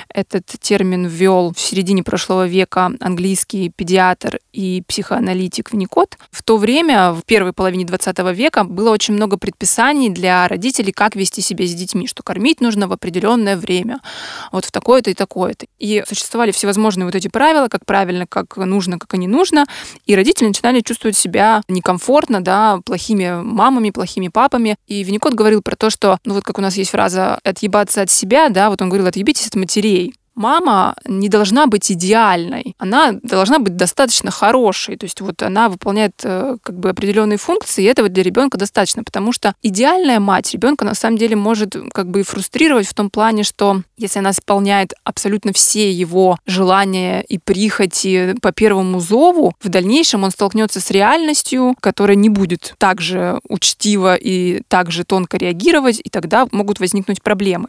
Этот 0.09 0.47
термин 0.61 1.07
ввел 1.07 1.53
в 1.55 1.61
середине 1.61 2.03
прошлого 2.03 2.47
века 2.47 2.93
английский 3.00 3.71
педиатр 3.75 4.38
и 4.53 4.83
психоаналитик 4.87 5.73
Винникот. 5.73 6.19
В 6.31 6.43
то 6.43 6.57
время, 6.57 7.12
в 7.12 7.23
первой 7.25 7.53
половине 7.53 7.85
20 7.85 8.19
века, 8.35 8.65
было 8.65 8.91
очень 8.91 9.15
много 9.15 9.37
предписаний 9.37 10.11
для 10.11 10.49
родителей, 10.49 10.93
как 10.93 11.17
вести 11.17 11.41
себя 11.41 11.67
с 11.67 11.75
детьми, 11.75 12.07
что 12.07 12.23
кормить 12.23 12.61
нужно 12.61 12.88
в 12.88 12.93
определенное 12.93 13.57
время, 13.57 13.86
время, 13.87 14.00
вот 14.52 14.64
в 14.64 14.71
такое-то 14.71 15.11
и 15.11 15.14
такое-то. 15.14 15.66
И 15.78 16.02
существовали 16.07 16.50
всевозможные 16.50 17.07
вот 17.07 17.14
эти 17.14 17.28
правила, 17.28 17.69
как 17.69 17.85
правильно, 17.87 18.26
как 18.26 18.57
нужно, 18.57 18.99
как 18.99 19.14
и 19.14 19.19
не 19.19 19.28
нужно, 19.28 19.66
и 20.05 20.14
родители 20.14 20.49
начинали 20.49 20.81
чувствовать 20.81 21.16
себя 21.16 21.62
некомфортно, 21.69 22.43
да, 22.43 22.81
плохими 22.85 23.43
мамами, 23.43 23.90
плохими 23.90 24.28
папами. 24.28 24.76
И 24.87 25.02
Винникот 25.02 25.35
говорил 25.35 25.62
про 25.62 25.76
то, 25.76 25.90
что, 25.90 26.19
ну 26.25 26.35
вот 26.35 26.45
как 26.45 26.59
у 26.59 26.62
нас 26.62 26.76
есть 26.76 26.90
фраза 26.90 27.38
«отъебаться 27.45 28.02
от 28.02 28.11
себя», 28.11 28.49
да, 28.49 28.71
вот 28.71 28.83
он 28.83 28.88
говорил 28.88 29.07
«отъебитесь 29.07 29.47
от 29.47 29.55
матерей». 29.55 30.14
Мама 30.37 30.95
не 31.07 31.28
должна 31.28 31.66
быть 31.66 31.90
идеальной, 31.90 32.76
она 32.78 33.12
должна 33.23 33.59
быть 33.59 33.76
достаточно 33.76 34.31
хорошей, 34.31 34.97
то 34.97 35.05
есть 35.05 35.21
вот 35.21 35.43
она 35.43 35.69
выполняет 35.69 36.21
э, 36.23 36.57
как 36.62 36.78
бы 36.78 36.90
определенные 36.90 37.38
функции, 37.38 37.83
и 37.83 37.87
этого 37.87 38.09
для 38.09 38.23
ребенка 38.23 38.59
достаточно, 38.59 39.02
потому 39.02 39.33
что 39.33 39.55
идеальная 39.62 40.21
мать 40.21 40.52
ребенка 40.52 40.85
на 40.85 40.95
самом 40.95 41.19
деле 41.19 41.35
может 41.37 41.75
как 41.93 42.09
бы 42.09 42.21
и 42.21 42.23
фрустрировать 42.23 42.87
в 42.87 42.95
том 42.95 43.11
плане, 43.11 43.43
что 43.43 43.83
если 43.97 44.19
она 44.19 44.31
исполняет 44.31 44.93
абсолютно 45.05 45.52
все 45.52 45.90
его 45.90 46.38
желания 46.47 47.23
и 47.23 47.38
прихоти 47.38 48.35
по 48.43 48.52
первому 48.52 49.00
зову, 49.00 49.55
в 49.61 49.69
дальнейшем 49.69 50.25
он 50.25 50.31
столкнется 50.31 50.81
с 50.81 50.90
реальностью, 50.90 51.75
которая 51.81 52.16
не 52.16 52.28
будет 52.28 52.75
так 52.78 53.00
же 53.00 53.40
учтиво 53.49 54.14
и 54.14 54.62
так 54.69 54.90
же 54.90 55.05
тонко 55.05 55.38
реагировать, 55.38 56.00
и 56.05 56.11
тогда 56.11 56.47
могут 56.52 56.78
возникнуть 56.78 57.23
проблемы. 57.23 57.69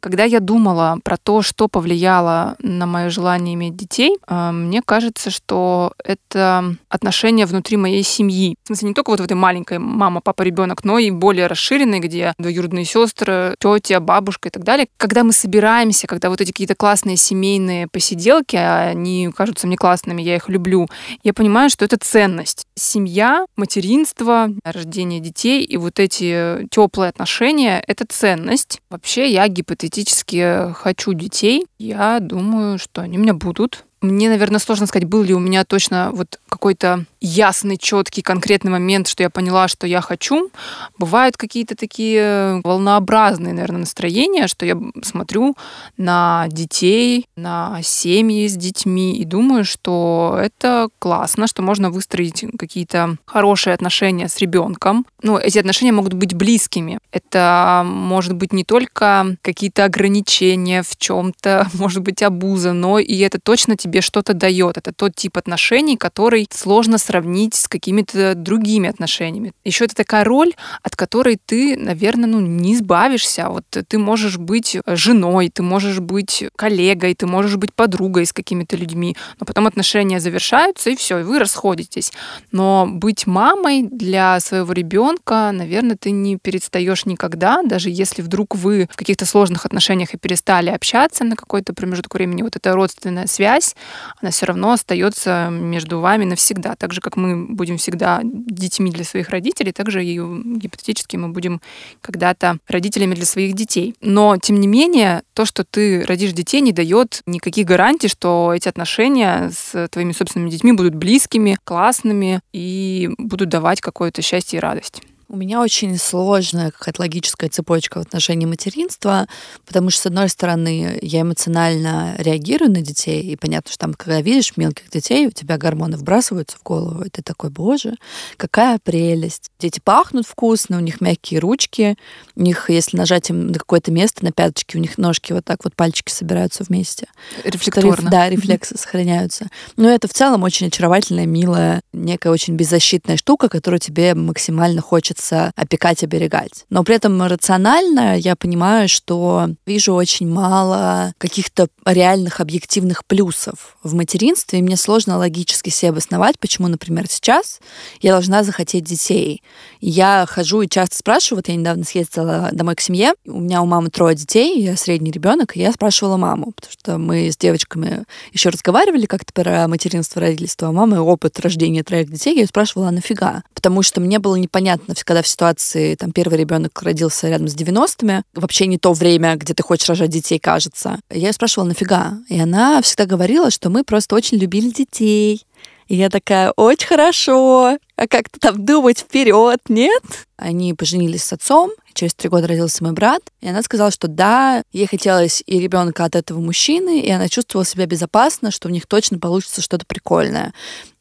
Когда 0.00 0.24
я 0.24 0.40
думала 0.40 0.98
про 1.02 1.16
то, 1.16 1.42
что 1.42 1.68
повлияло 1.68 2.56
на 2.60 2.86
мое 2.86 3.08
желание 3.08 3.54
иметь 3.54 3.76
детей, 3.76 4.16
э, 4.26 4.50
мне 4.50 4.82
кажется, 4.82 5.30
что 5.30 5.92
это 6.04 6.76
отношения 6.88 7.46
внутри 7.46 7.76
моей 7.76 8.02
семьи. 8.02 8.56
В 8.64 8.66
смысле, 8.66 8.88
не 8.88 8.94
только 8.94 9.10
вот 9.10 9.20
в 9.20 9.24
этой 9.24 9.34
маленькой 9.34 9.78
мама, 9.78 10.20
папа, 10.20 10.42
ребенок, 10.42 10.84
но 10.84 10.98
и 10.98 11.10
более 11.10 11.46
расширенной, 11.46 12.00
где 12.00 12.34
двоюродные 12.38 12.84
сестры, 12.84 13.56
тетя, 13.58 14.00
бабушка 14.00 14.48
и 14.48 14.50
так 14.50 14.64
далее. 14.64 14.86
Когда 14.98 15.24
мы 15.24 15.32
собираемся, 15.32 16.06
когда 16.06 16.28
вот 16.28 16.40
эти 16.40 16.52
какие-то 16.52 16.74
классные 16.74 17.16
семейные 17.16 17.88
посиделки, 17.88 18.56
они 18.56 19.30
кажутся 19.34 19.66
мне 19.66 19.76
классными, 19.76 20.20
я 20.20 20.36
их 20.36 20.48
люблю, 20.48 20.88
я 21.22 21.32
понимаю, 21.32 21.70
что 21.70 21.84
это 21.84 21.96
ценность. 21.98 22.65
Семья, 22.78 23.46
материнство, 23.56 24.50
рождение 24.64 25.20
детей 25.20 25.64
и 25.64 25.76
вот 25.76 25.98
эти 25.98 26.68
теплые 26.70 27.08
отношения— 27.08 27.82
это 27.86 28.04
ценность. 28.06 28.82
Вообще 28.90 29.30
я 29.30 29.48
гипотетически 29.48 30.06
теоретически 30.06 30.72
хочу 30.74 31.12
детей, 31.12 31.66
я 31.78 32.20
думаю, 32.20 32.78
что 32.78 33.02
они 33.02 33.18
у 33.18 33.20
меня 33.20 33.34
будут. 33.34 33.84
Мне, 34.06 34.28
наверное, 34.28 34.60
сложно 34.60 34.86
сказать, 34.86 35.08
был 35.08 35.22
ли 35.22 35.34
у 35.34 35.38
меня 35.38 35.64
точно 35.64 36.10
вот 36.12 36.38
какой-то 36.48 37.04
ясный, 37.20 37.76
четкий, 37.76 38.22
конкретный 38.22 38.70
момент, 38.70 39.08
что 39.08 39.22
я 39.22 39.30
поняла, 39.30 39.68
что 39.68 39.86
я 39.86 40.00
хочу. 40.00 40.50
Бывают 40.98 41.36
какие-то 41.36 41.74
такие 41.74 42.60
волнообразные, 42.62 43.52
наверное, 43.52 43.80
настроения, 43.80 44.46
что 44.46 44.64
я 44.64 44.78
смотрю 45.02 45.56
на 45.96 46.46
детей, 46.48 47.26
на 47.36 47.80
семьи 47.82 48.46
с 48.46 48.56
детьми 48.56 49.16
и 49.16 49.24
думаю, 49.24 49.64
что 49.64 50.38
это 50.40 50.88
классно, 50.98 51.46
что 51.46 51.62
можно 51.62 51.90
выстроить 51.90 52.44
какие-то 52.58 53.16
хорошие 53.26 53.74
отношения 53.74 54.28
с 54.28 54.38
ребенком. 54.38 55.06
Ну, 55.22 55.38
эти 55.38 55.58
отношения 55.58 55.92
могут 55.92 56.12
быть 56.12 56.34
близкими. 56.34 56.98
Это 57.10 57.82
может 57.84 58.34
быть 58.34 58.52
не 58.52 58.64
только 58.64 59.36
какие-то 59.42 59.84
ограничения 59.84 60.82
в 60.82 60.96
чем-то, 60.96 61.68
может 61.74 62.02
быть 62.02 62.22
обуза, 62.22 62.72
но 62.72 62.98
и 62.98 63.18
это 63.18 63.40
точно 63.40 63.76
тебе 63.76 63.95
что-то 64.00 64.34
дает. 64.34 64.76
Это 64.76 64.92
тот 64.92 65.14
тип 65.14 65.36
отношений, 65.36 65.96
который 65.96 66.48
сложно 66.50 66.98
сравнить 66.98 67.54
с 67.54 67.68
какими-то 67.68 68.34
другими 68.34 68.88
отношениями. 68.88 69.52
Еще 69.64 69.84
это 69.84 69.94
такая 69.94 70.24
роль, 70.24 70.54
от 70.82 70.96
которой 70.96 71.38
ты, 71.44 71.76
наверное, 71.76 72.28
ну, 72.28 72.40
не 72.40 72.74
избавишься. 72.74 73.48
Вот 73.48 73.64
ты 73.68 73.98
можешь 73.98 74.38
быть 74.38 74.78
женой, 74.86 75.50
ты 75.52 75.62
можешь 75.62 76.00
быть 76.00 76.44
коллегой, 76.56 77.14
ты 77.14 77.26
можешь 77.26 77.56
быть 77.56 77.72
подругой 77.74 78.26
с 78.26 78.32
какими-то 78.32 78.76
людьми, 78.76 79.16
но 79.40 79.46
потом 79.46 79.66
отношения 79.66 80.20
завершаются, 80.20 80.90
и 80.90 80.96
все, 80.96 81.18
и 81.18 81.22
вы 81.22 81.38
расходитесь. 81.38 82.12
Но 82.52 82.86
быть 82.88 83.26
мамой 83.26 83.82
для 83.82 84.40
своего 84.40 84.72
ребенка, 84.72 85.50
наверное, 85.52 85.96
ты 85.96 86.10
не 86.10 86.36
перестаешь 86.36 87.06
никогда, 87.06 87.62
даже 87.62 87.90
если 87.90 88.22
вдруг 88.22 88.54
вы 88.56 88.88
в 88.90 88.96
каких-то 88.96 89.26
сложных 89.26 89.66
отношениях 89.66 90.14
и 90.14 90.18
перестали 90.18 90.70
общаться 90.70 91.24
на 91.24 91.36
какой-то 91.36 91.72
промежуток 91.72 92.14
времени, 92.14 92.42
вот 92.42 92.56
эта 92.56 92.72
родственная 92.72 93.26
связь, 93.26 93.74
она 94.20 94.30
все 94.30 94.46
равно 94.46 94.72
остается 94.72 95.48
между 95.50 96.00
вами 96.00 96.24
навсегда. 96.24 96.74
Так 96.76 96.92
же, 96.92 97.00
как 97.00 97.16
мы 97.16 97.46
будем 97.46 97.76
всегда 97.76 98.20
детьми 98.22 98.90
для 98.90 99.04
своих 99.04 99.30
родителей, 99.30 99.72
так 99.72 99.90
же 99.90 100.04
и 100.04 100.16
гипотетически 100.16 101.16
мы 101.16 101.28
будем 101.28 101.60
когда-то 102.00 102.58
родителями 102.68 103.14
для 103.14 103.26
своих 103.26 103.54
детей. 103.54 103.94
Но, 104.00 104.36
тем 104.36 104.60
не 104.60 104.66
менее, 104.66 105.22
то, 105.34 105.44
что 105.44 105.64
ты 105.64 106.04
родишь 106.04 106.32
детей, 106.32 106.60
не 106.60 106.72
дает 106.72 107.22
никаких 107.26 107.66
гарантий, 107.66 108.08
что 108.08 108.52
эти 108.54 108.68
отношения 108.68 109.50
с 109.50 109.88
твоими 109.88 110.12
собственными 110.12 110.50
детьми 110.50 110.72
будут 110.72 110.94
близкими, 110.94 111.58
классными 111.64 112.40
и 112.52 113.10
будут 113.18 113.48
давать 113.48 113.80
какое-то 113.80 114.22
счастье 114.22 114.58
и 114.58 114.60
радость. 114.60 115.02
У 115.28 115.36
меня 115.36 115.60
очень 115.60 115.98
сложная 115.98 116.70
какая-то 116.70 117.02
логическая 117.02 117.50
цепочка 117.50 117.98
в 117.98 118.02
отношении 118.02 118.46
материнства, 118.46 119.26
потому 119.66 119.90
что, 119.90 120.02
с 120.02 120.06
одной 120.06 120.28
стороны, 120.28 121.00
я 121.02 121.22
эмоционально 121.22 122.14
реагирую 122.18 122.70
на 122.70 122.80
детей, 122.80 123.22
и 123.22 123.34
понятно, 123.34 123.72
что 123.72 123.78
там, 123.78 123.94
когда 123.94 124.20
видишь 124.20 124.56
мелких 124.56 124.88
детей, 124.88 125.26
у 125.26 125.32
тебя 125.32 125.58
гормоны 125.58 125.96
вбрасываются 125.96 126.56
в 126.58 126.62
голову, 126.62 127.02
и 127.02 127.10
ты 127.10 127.22
такой, 127.22 127.50
боже, 127.50 127.94
какая 128.36 128.78
прелесть. 128.78 129.50
Дети 129.58 129.80
пахнут 129.82 130.28
вкусно, 130.28 130.76
у 130.76 130.80
них 130.80 131.00
мягкие 131.00 131.40
ручки, 131.40 131.96
у 132.36 132.42
них, 132.42 132.70
если 132.70 132.96
нажать 132.96 133.28
им 133.30 133.48
на 133.48 133.58
какое-то 133.58 133.90
место, 133.90 134.24
на 134.24 134.30
пяточки, 134.30 134.76
у 134.76 134.80
них 134.80 134.96
ножки 134.96 135.32
вот 135.32 135.44
так 135.44 135.64
вот, 135.64 135.74
пальчики 135.74 136.12
собираются 136.12 136.62
вместе. 136.62 137.08
Рефлекторно. 137.42 138.10
Да, 138.10 138.28
рефлексы 138.28 138.78
сохраняются. 138.78 139.48
Но 139.76 139.88
это 139.88 140.06
в 140.06 140.12
целом 140.14 140.44
очень 140.44 140.68
очаровательная, 140.68 141.26
милая, 141.26 141.80
некая 141.92 142.30
очень 142.30 142.54
беззащитная 142.54 143.16
штука, 143.16 143.48
которую 143.48 143.80
тебе 143.80 144.14
максимально 144.14 144.82
хочется 144.82 145.15
хочется 145.16 145.52
опекать, 145.56 146.02
оберегать. 146.04 146.64
Но 146.70 146.84
при 146.84 146.96
этом 146.96 147.22
рационально 147.22 148.18
я 148.18 148.36
понимаю, 148.36 148.88
что 148.88 149.48
вижу 149.66 149.94
очень 149.94 150.28
мало 150.28 151.12
каких-то 151.18 151.68
реальных 151.84 152.40
объективных 152.40 153.04
плюсов 153.04 153.76
в 153.82 153.94
материнстве, 153.94 154.58
и 154.58 154.62
мне 154.62 154.76
сложно 154.76 155.18
логически 155.18 155.70
себе 155.70 155.90
обосновать, 155.90 156.38
почему, 156.38 156.68
например, 156.68 157.06
сейчас 157.08 157.60
я 158.00 158.12
должна 158.12 158.42
захотеть 158.42 158.84
детей. 158.84 159.42
Я 159.88 160.26
хожу 160.28 160.62
и 160.62 160.68
часто 160.68 160.96
спрашиваю, 160.96 161.38
вот 161.38 161.48
я 161.48 161.54
недавно 161.54 161.84
съездила 161.84 162.48
домой 162.50 162.74
к 162.74 162.80
семье, 162.80 163.12
у 163.24 163.38
меня 163.38 163.62
у 163.62 163.66
мамы 163.66 163.88
трое 163.88 164.16
детей, 164.16 164.60
я 164.60 164.76
средний 164.76 165.12
ребенок, 165.12 165.56
и 165.56 165.60
я 165.60 165.70
спрашивала 165.70 166.16
маму, 166.16 166.50
потому 166.56 166.72
что 166.72 166.98
мы 166.98 167.30
с 167.30 167.36
девочками 167.36 168.04
еще 168.32 168.48
разговаривали 168.48 169.06
как-то 169.06 169.32
про 169.32 169.68
материнство, 169.68 170.20
родительство, 170.20 170.66
а 170.66 170.72
мамы 170.72 170.98
опыт 170.98 171.38
рождения 171.38 171.84
троих 171.84 172.10
детей, 172.10 172.34
я 172.34 172.40
ее 172.40 172.48
спрашивала, 172.48 172.88
а 172.88 172.90
нафига? 172.90 173.44
Потому 173.54 173.82
что 173.82 174.00
мне 174.00 174.18
было 174.18 174.34
непонятно 174.34 174.96
когда 175.04 175.22
в 175.22 175.28
ситуации, 175.28 175.94
там, 175.94 176.10
первый 176.10 176.36
ребенок 176.36 176.82
родился 176.82 177.28
рядом 177.28 177.46
с 177.46 177.54
90-ми, 177.54 178.22
вообще 178.34 178.66
не 178.66 178.78
то 178.78 178.92
время, 178.92 179.36
где 179.36 179.54
ты 179.54 179.62
хочешь 179.62 179.88
рожать 179.88 180.10
детей, 180.10 180.40
кажется. 180.40 180.98
Я 181.10 181.28
ее 181.28 181.32
спрашивала, 181.32 181.68
нафига? 181.68 182.18
И 182.28 182.40
она 182.40 182.82
всегда 182.82 183.06
говорила, 183.06 183.52
что 183.52 183.70
мы 183.70 183.84
просто 183.84 184.16
очень 184.16 184.38
любили 184.38 184.70
детей. 184.70 185.45
И 185.88 185.94
я 185.94 186.10
такая, 186.10 186.50
очень 186.52 186.86
хорошо, 186.86 187.78
а 187.96 188.06
как-то 188.08 188.40
там 188.40 188.64
думать 188.64 188.98
вперед, 188.98 189.60
нет? 189.68 190.02
Они 190.36 190.74
поженились 190.74 191.22
с 191.22 191.32
отцом, 191.32 191.70
через 191.94 192.14
три 192.14 192.28
года 192.28 192.46
родился 192.46 192.82
мой 192.82 192.92
брат, 192.92 193.22
и 193.40 193.48
она 193.48 193.62
сказала, 193.62 193.90
что 193.90 194.08
да, 194.08 194.62
ей 194.72 194.86
хотелось 194.86 195.42
и 195.46 195.58
ребенка 195.58 196.04
от 196.04 196.14
этого 196.14 196.40
мужчины, 196.40 197.00
и 197.00 197.10
она 197.10 197.28
чувствовала 197.28 197.64
себя 197.64 197.86
безопасно, 197.86 198.50
что 198.50 198.68
у 198.68 198.70
них 198.70 198.86
точно 198.86 199.18
получится 199.18 199.62
что-то 199.62 199.86
прикольное. 199.86 200.52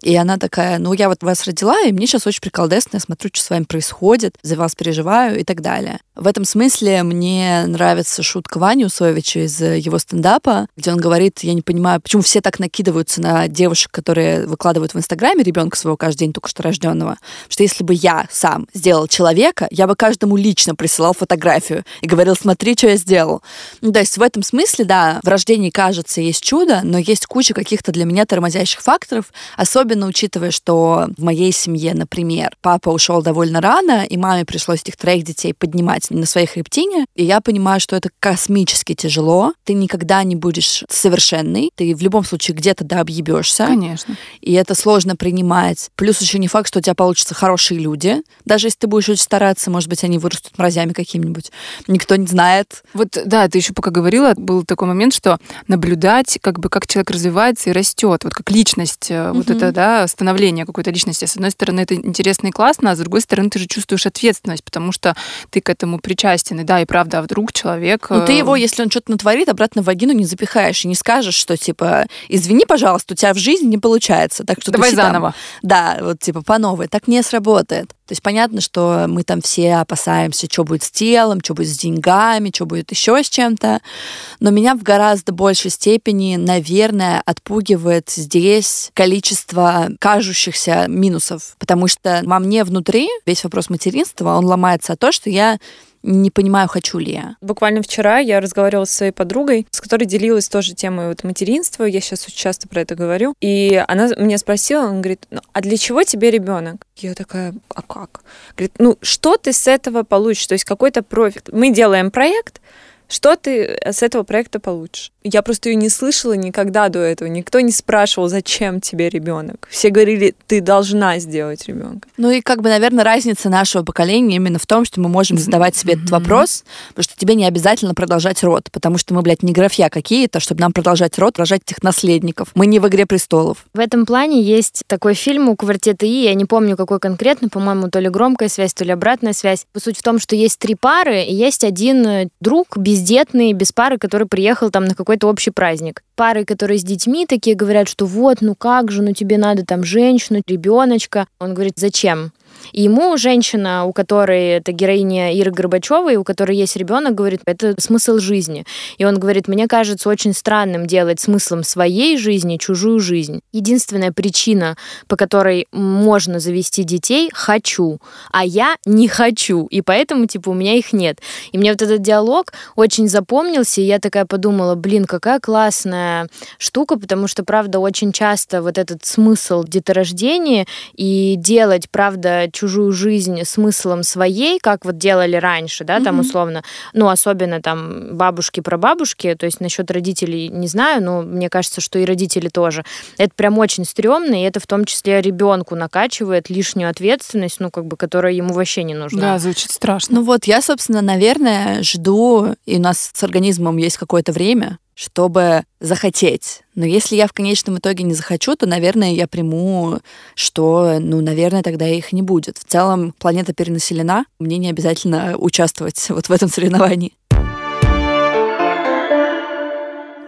И 0.05 0.15
она 0.15 0.37
такая, 0.37 0.77
ну, 0.77 0.93
я 0.93 1.09
вот 1.09 1.23
вас 1.23 1.45
родила, 1.45 1.81
и 1.81 1.91
мне 1.91 2.05
сейчас 2.05 2.27
очень 2.27 2.39
приколдесно, 2.39 2.97
я 2.97 2.99
смотрю, 2.99 3.31
что 3.33 3.43
с 3.43 3.49
вами 3.49 3.63
происходит, 3.63 4.35
за 4.43 4.55
вас 4.55 4.75
переживаю 4.75 5.39
и 5.39 5.43
так 5.43 5.61
далее. 5.61 5.99
В 6.13 6.27
этом 6.27 6.45
смысле 6.45 7.01
мне 7.01 7.65
нравится 7.65 8.21
шутка 8.21 8.59
Вани 8.59 8.85
Усовича 8.85 9.39
из 9.39 9.59
его 9.59 9.97
стендапа, 9.97 10.67
где 10.77 10.91
он 10.91 10.97
говорит, 10.97 11.39
я 11.39 11.55
не 11.55 11.63
понимаю, 11.63 11.99
почему 12.01 12.21
все 12.21 12.39
так 12.39 12.59
накидываются 12.59 13.19
на 13.19 13.47
девушек, 13.47 13.91
которые 13.91 14.45
выкладывают 14.45 14.93
в 14.93 14.97
Инстаграме 14.99 15.43
ребенка 15.43 15.75
своего 15.75 15.97
каждый 15.97 16.19
день 16.19 16.33
только 16.33 16.49
что 16.49 16.61
рожденного, 16.61 17.17
что 17.49 17.63
если 17.63 17.83
бы 17.83 17.95
я 17.95 18.27
сам 18.31 18.67
сделал 18.75 19.07
человека, 19.07 19.67
я 19.71 19.87
бы 19.87 19.95
каждому 19.95 20.37
лично 20.37 20.75
присылал 20.75 21.13
фотографию 21.13 21.83
и 22.01 22.07
говорил, 22.07 22.35
смотри, 22.35 22.75
что 22.77 22.89
я 22.89 22.97
сделал. 22.97 23.41
Ну, 23.81 23.91
то 23.91 24.01
есть 24.01 24.19
в 24.19 24.21
этом 24.21 24.43
смысле, 24.43 24.85
да, 24.85 25.19
в 25.23 25.27
рождении, 25.27 25.71
кажется, 25.71 26.21
есть 26.21 26.43
чудо, 26.43 26.81
но 26.83 26.99
есть 26.99 27.25
куча 27.25 27.55
каких-то 27.55 27.91
для 27.91 28.05
меня 28.05 28.27
тормозящих 28.27 28.81
факторов, 28.81 29.33
особенно 29.57 29.94
учитывая, 30.03 30.51
что 30.51 31.07
в 31.17 31.23
моей 31.23 31.51
семье, 31.51 31.93
например, 31.95 32.55
папа 32.61 32.89
ушел 32.89 33.21
довольно 33.23 33.61
рано, 33.61 34.05
и 34.05 34.17
маме 34.17 34.45
пришлось 34.45 34.81
этих 34.81 34.97
троих 34.97 35.23
детей 35.23 35.53
поднимать 35.53 36.11
на 36.11 36.25
своей 36.25 36.47
хребтине, 36.47 37.05
и 37.15 37.25
я 37.25 37.41
понимаю, 37.41 37.79
что 37.79 37.95
это 37.95 38.09
космически 38.19 38.93
тяжело, 38.93 39.53
ты 39.63 39.73
никогда 39.73 40.23
не 40.23 40.35
будешь 40.35 40.83
совершенный, 40.89 41.71
ты 41.75 41.95
в 41.95 42.01
любом 42.01 42.23
случае 42.23 42.55
где-то 42.55 42.83
да 42.83 42.99
объебешься. 42.99 43.65
Конечно. 43.65 44.15
И 44.41 44.53
это 44.53 44.75
сложно 44.75 45.15
принимать. 45.15 45.89
Плюс 45.95 46.21
еще 46.21 46.37
не 46.37 46.47
факт, 46.47 46.67
что 46.67 46.75
что 46.75 46.79
у 46.79 46.81
тебя 46.81 46.95
получатся 46.95 47.33
хорошие 47.33 47.79
люди. 47.79 48.21
Даже 48.43 48.67
если 48.67 48.79
ты 48.79 48.87
будешь 48.87 49.07
очень 49.07 49.21
стараться, 49.21 49.71
может 49.71 49.87
быть, 49.87 50.03
они 50.03 50.17
вырастут 50.17 50.57
мразями 50.57 50.91
каким-нибудь. 50.91 51.51
Никто 51.87 52.17
не 52.17 52.27
знает. 52.27 52.83
Вот, 52.93 53.17
да, 53.25 53.47
ты 53.47 53.59
еще 53.59 53.71
пока 53.71 53.91
говорила, 53.91 54.33
был 54.35 54.65
такой 54.65 54.89
момент, 54.89 55.13
что 55.13 55.39
наблюдать, 55.69 56.37
как 56.41 56.59
бы, 56.59 56.67
как 56.67 56.85
человек 56.85 57.11
развивается 57.11 57.69
и 57.69 57.73
растет, 57.73 58.25
вот 58.25 58.33
как 58.33 58.51
личность, 58.51 59.09
mm-hmm. 59.09 59.33
вот 59.33 59.49
это, 59.49 59.71
да, 59.71 59.84
становление 60.07 60.65
какой-то 60.65 60.91
личности. 60.91 61.25
С 61.25 61.35
одной 61.35 61.51
стороны, 61.51 61.81
это 61.81 61.95
интересно 61.95 62.47
и 62.47 62.51
классно, 62.51 62.91
а 62.91 62.95
с 62.95 62.99
другой 62.99 63.21
стороны, 63.21 63.49
ты 63.49 63.59
же 63.59 63.67
чувствуешь 63.67 64.05
ответственность, 64.05 64.63
потому 64.63 64.91
что 64.91 65.15
ты 65.49 65.61
к 65.61 65.69
этому 65.69 65.99
причастен. 65.99 66.59
И 66.59 66.63
да, 66.63 66.81
и 66.81 66.85
правда, 66.85 67.19
а 67.19 67.21
вдруг 67.21 67.53
человек... 67.53 68.07
Ну, 68.09 68.25
ты 68.25 68.33
его, 68.33 68.55
э, 68.55 68.59
если 68.59 68.83
он 68.83 68.89
что-то 68.89 69.11
натворит, 69.11 69.49
обратно 69.49 69.81
в 69.81 69.85
вагину 69.85 70.13
не 70.13 70.25
запихаешь 70.25 70.85
и 70.85 70.87
не 70.87 70.95
скажешь, 70.95 71.35
что, 71.35 71.57
типа, 71.57 72.05
извини, 72.29 72.65
пожалуйста, 72.65 73.13
у 73.13 73.17
тебя 73.17 73.33
в 73.33 73.37
жизни 73.37 73.67
не 73.67 73.77
получается. 73.77 74.43
Так 74.43 74.61
что 74.61 74.71
Давай 74.71 74.93
заново. 74.93 75.31
Там, 75.31 75.69
да, 75.69 75.97
вот, 76.01 76.19
типа, 76.19 76.41
по 76.41 76.57
новой. 76.57 76.87
Так 76.87 77.07
не 77.07 77.21
сработает. 77.23 77.93
То 78.05 78.11
есть 78.11 78.21
понятно, 78.21 78.61
что 78.61 79.05
мы 79.07 79.23
там 79.23 79.41
все 79.41 79.75
опасаемся, 79.75 80.47
что 80.49 80.63
будет 80.63 80.83
с 80.83 80.91
телом, 80.91 81.39
что 81.43 81.55
будет 81.55 81.69
с 81.69 81.77
деньгами, 81.77 82.51
что 82.53 82.65
будет 82.65 82.91
еще 82.91 83.23
с 83.23 83.29
чем-то. 83.29 83.81
Но 84.39 84.51
меня 84.51 84.75
в 84.75 84.83
гораздо 84.83 85.33
большей 85.33 85.71
степени, 85.71 86.35
наверное, 86.35 87.23
отпугивает 87.25 88.09
здесь 88.09 88.91
количество 88.93 89.89
кажущихся 89.99 90.85
минусов. 90.87 91.55
Потому 91.57 91.87
что 91.87 92.21
во 92.25 92.37
мне 92.37 92.63
внутри 92.63 93.09
весь 93.25 93.43
вопрос 93.43 93.69
материнства, 93.69 94.37
он 94.37 94.45
ломается 94.45 94.93
от 94.93 94.99
того, 94.99 95.11
что 95.11 95.31
я 95.31 95.57
не 96.05 96.29
понимаю, 96.29 96.67
хочу 96.67 96.99
ли 96.99 97.11
я. 97.11 97.35
Буквально 97.41 97.81
вчера 97.81 98.19
я 98.19 98.39
разговаривала 98.39 98.85
с 98.85 98.91
своей 98.91 99.11
подругой, 99.11 99.67
с 99.71 99.81
которой 99.81 100.05
делилась 100.05 100.47
тоже 100.47 100.73
темой 100.73 101.07
вот 101.07 101.23
материнства. 101.23 101.83
Я 101.83 101.99
сейчас 101.99 102.25
очень 102.27 102.37
часто 102.37 102.67
про 102.67 102.81
это 102.81 102.95
говорю. 102.95 103.33
И 103.41 103.83
она 103.87 104.09
меня 104.17 104.37
спросила, 104.37 104.85
он 104.85 105.01
говорит, 105.01 105.25
ну, 105.31 105.41
а 105.51 105.61
для 105.61 105.77
чего 105.77 106.03
тебе 106.03 106.31
ребенок? 106.31 106.85
Я 106.97 107.13
такая, 107.15 107.53
а 107.73 107.81
как? 107.81 108.21
Говорит, 108.55 108.73
ну 108.77 108.97
что 109.01 109.37
ты 109.37 109.51
с 109.51 109.67
этого 109.67 110.03
получишь? 110.03 110.47
То 110.47 110.53
есть 110.53 110.65
какой-то 110.65 111.01
профит. 111.01 111.49
Мы 111.51 111.71
делаем 111.71 112.11
проект, 112.11 112.61
что 113.07 113.35
ты 113.35 113.77
с 113.83 114.03
этого 114.03 114.23
проекта 114.23 114.59
получишь? 114.59 115.11
Я 115.23 115.41
просто 115.41 115.69
ее 115.69 115.75
не 115.75 115.89
слышала 115.89 116.33
никогда 116.33 116.89
до 116.89 116.99
этого. 116.99 117.27
Никто 117.27 117.59
не 117.59 117.71
спрашивал, 117.71 118.27
зачем 118.27 118.79
тебе 118.79 119.09
ребенок. 119.09 119.67
Все 119.71 119.89
говорили, 119.89 120.35
ты 120.47 120.61
должна 120.61 121.17
сделать 121.19 121.67
ребенка. 121.67 122.07
Ну 122.17 122.29
и 122.29 122.41
как 122.41 122.61
бы, 122.61 122.69
наверное, 122.69 123.03
разница 123.03 123.49
нашего 123.49 123.83
поколения 123.83 124.35
именно 124.35 124.59
в 124.59 124.67
том, 124.67 124.85
что 124.85 125.01
мы 125.01 125.09
можем 125.09 125.37
задавать 125.37 125.75
себе 125.75 125.93
этот 125.93 126.09
вопрос, 126.11 126.63
потому 126.89 127.03
что 127.03 127.17
тебе 127.17 127.35
не 127.35 127.45
обязательно 127.45 127.95
продолжать 127.95 128.43
род, 128.43 128.69
потому 128.71 128.97
что 128.97 129.13
мы, 129.13 129.21
блядь, 129.21 129.41
не 129.43 129.51
графья 129.51 129.89
какие-то, 129.89 130.39
чтобы 130.39 130.61
нам 130.61 130.73
продолжать 130.73 131.17
род, 131.17 131.39
рожать 131.39 131.61
этих 131.65 131.81
наследников. 131.81 132.49
Мы 132.53 132.67
не 132.67 132.79
в 132.79 132.87
«Игре 132.87 133.05
престолов». 133.05 133.65
В 133.73 133.79
этом 133.79 134.05
плане 134.05 134.41
есть 134.41 134.83
такой 134.87 135.15
фильм 135.15 135.49
у 135.49 135.55
«Квартета 135.55 136.05
И», 136.05 136.23
я 136.23 136.33
не 136.33 136.45
помню, 136.45 136.77
какой 136.77 136.99
конкретно, 136.99 137.49
по-моему, 137.49 137.89
то 137.89 137.99
ли 137.99 138.09
громкая 138.09 138.49
связь, 138.49 138.73
то 138.73 138.83
ли 138.83 138.91
обратная 138.91 139.33
связь. 139.33 139.65
Суть 139.75 139.97
в 139.97 140.03
том, 140.03 140.19
что 140.19 140.35
есть 140.35 140.59
три 140.59 140.75
пары, 140.75 141.23
и 141.23 141.33
есть 141.33 141.63
один 141.63 142.05
э, 142.05 142.27
друг 142.39 142.77
бездетный, 142.95 143.51
без 143.53 143.71
пары, 143.71 143.97
который 143.97 144.25
приехал 144.25 144.69
там 144.69 144.85
на 144.85 144.95
какой 144.95 145.05
какой-то 145.15 145.27
общий 145.27 145.51
праздник. 145.51 146.01
Пары, 146.15 146.45
которые 146.45 146.79
с 146.79 146.83
детьми, 146.83 147.25
такие 147.25 147.55
говорят, 147.55 147.87
что 147.87 148.05
вот, 148.05 148.37
ну 148.41 148.55
как 148.55 148.89
же, 148.89 149.03
ну 149.03 149.13
тебе 149.13 149.37
надо 149.37 149.65
там 149.65 149.83
женщину, 149.83 150.41
ребеночка. 150.47 151.27
Он 151.39 151.53
говорит, 151.53 151.73
зачем? 151.77 152.31
И 152.71 152.83
ему 152.83 153.17
женщина, 153.17 153.85
у 153.85 153.93
которой 153.93 154.47
это 154.57 154.71
героиня 154.71 155.33
Иры 155.33 155.51
Горбачевой, 155.51 156.15
у 156.15 156.23
которой 156.23 156.57
есть 156.57 156.75
ребенок, 156.75 157.15
говорит, 157.15 157.41
это 157.45 157.75
смысл 157.79 158.17
жизни. 158.17 158.65
И 158.97 159.05
он 159.05 159.19
говорит, 159.19 159.47
мне 159.47 159.67
кажется 159.67 160.09
очень 160.09 160.33
странным 160.33 160.85
делать 160.85 161.19
смыслом 161.19 161.63
своей 161.63 162.17
жизни 162.17 162.57
чужую 162.57 162.99
жизнь. 162.99 163.41
Единственная 163.51 164.11
причина, 164.11 164.77
по 165.07 165.15
которой 165.15 165.67
можно 165.71 166.39
завести 166.39 166.83
детей, 166.83 167.29
хочу, 167.33 167.99
а 168.31 168.45
я 168.45 168.75
не 168.85 169.07
хочу. 169.07 169.65
И 169.67 169.81
поэтому, 169.81 170.25
типа, 170.27 170.49
у 170.49 170.53
меня 170.53 170.75
их 170.75 170.93
нет. 170.93 171.19
И 171.51 171.57
мне 171.57 171.71
вот 171.71 171.81
этот 171.81 172.01
диалог 172.01 172.53
очень 172.75 173.07
запомнился, 173.07 173.81
и 173.81 173.85
я 173.85 173.99
такая 173.99 174.25
подумала, 174.25 174.75
блин, 174.75 175.05
какая 175.05 175.39
классная 175.39 176.27
штука, 176.57 176.97
потому 176.97 177.27
что, 177.27 177.43
правда, 177.43 177.79
очень 177.79 178.11
часто 178.11 178.61
вот 178.61 178.77
этот 178.77 179.05
смысл 179.05 179.63
деторождения 179.63 180.65
и 180.93 181.35
делать, 181.37 181.89
правда, 181.89 182.49
чужую 182.55 182.91
жизнь 182.91 183.43
смыслом 183.43 184.03
своей, 184.03 184.59
как 184.59 184.85
вот 184.85 184.97
делали 184.97 185.35
раньше, 185.35 185.83
да, 185.83 185.99
там 185.99 186.19
условно, 186.19 186.63
ну, 186.93 187.09
особенно 187.09 187.61
там 187.61 188.15
бабушки 188.15 188.61
про 188.61 188.77
бабушки, 188.77 189.35
то 189.35 189.45
есть 189.45 189.59
насчет 189.59 189.91
родителей 189.91 190.49
не 190.49 190.67
знаю, 190.67 191.03
но 191.03 191.21
мне 191.21 191.49
кажется, 191.49 191.81
что 191.81 191.99
и 191.99 192.05
родители 192.05 192.49
тоже. 192.49 192.83
Это 193.17 193.31
прям 193.35 193.57
очень 193.57 193.85
стрёмно, 193.85 194.41
и 194.41 194.45
это 194.45 194.59
в 194.59 194.67
том 194.67 194.85
числе 194.85 195.21
ребенку 195.21 195.75
накачивает 195.75 196.49
лишнюю 196.49 196.89
ответственность, 196.89 197.59
ну, 197.59 197.69
как 197.69 197.85
бы, 197.85 197.97
которая 197.97 198.33
ему 198.33 198.53
вообще 198.53 198.83
не 198.83 198.95
нужна. 198.95 199.21
Да, 199.21 199.39
звучит 199.39 199.71
страшно. 199.71 200.15
Ну 200.15 200.23
вот, 200.23 200.45
я, 200.45 200.61
собственно, 200.61 201.01
наверное, 201.01 201.83
жду, 201.83 202.55
и 202.65 202.77
у 202.77 202.79
нас 202.79 203.11
с 203.13 203.23
организмом 203.23 203.77
есть 203.77 203.97
какое-то 203.97 204.31
время, 204.31 204.79
чтобы 204.95 205.63
захотеть. 205.79 206.63
Но 206.73 206.85
если 206.85 207.15
я 207.15 207.27
в 207.27 207.33
конечном 207.33 207.77
итоге 207.77 208.03
не 208.03 208.13
захочу, 208.13 208.55
то, 208.55 208.65
наверное, 208.65 209.11
я 209.11 209.27
приму, 209.27 209.99
что, 210.33 210.97
ну, 210.99 211.21
наверное, 211.21 211.63
тогда 211.63 211.87
их 211.87 212.11
не 212.13 212.21
будет. 212.21 212.57
В 212.57 212.63
целом, 212.63 213.13
планета 213.19 213.53
перенаселена, 213.53 214.25
мне 214.39 214.57
не 214.57 214.69
обязательно 214.69 215.35
участвовать 215.37 216.03
вот 216.09 216.27
в 216.27 216.31
этом 216.31 216.49
соревновании. 216.49 217.13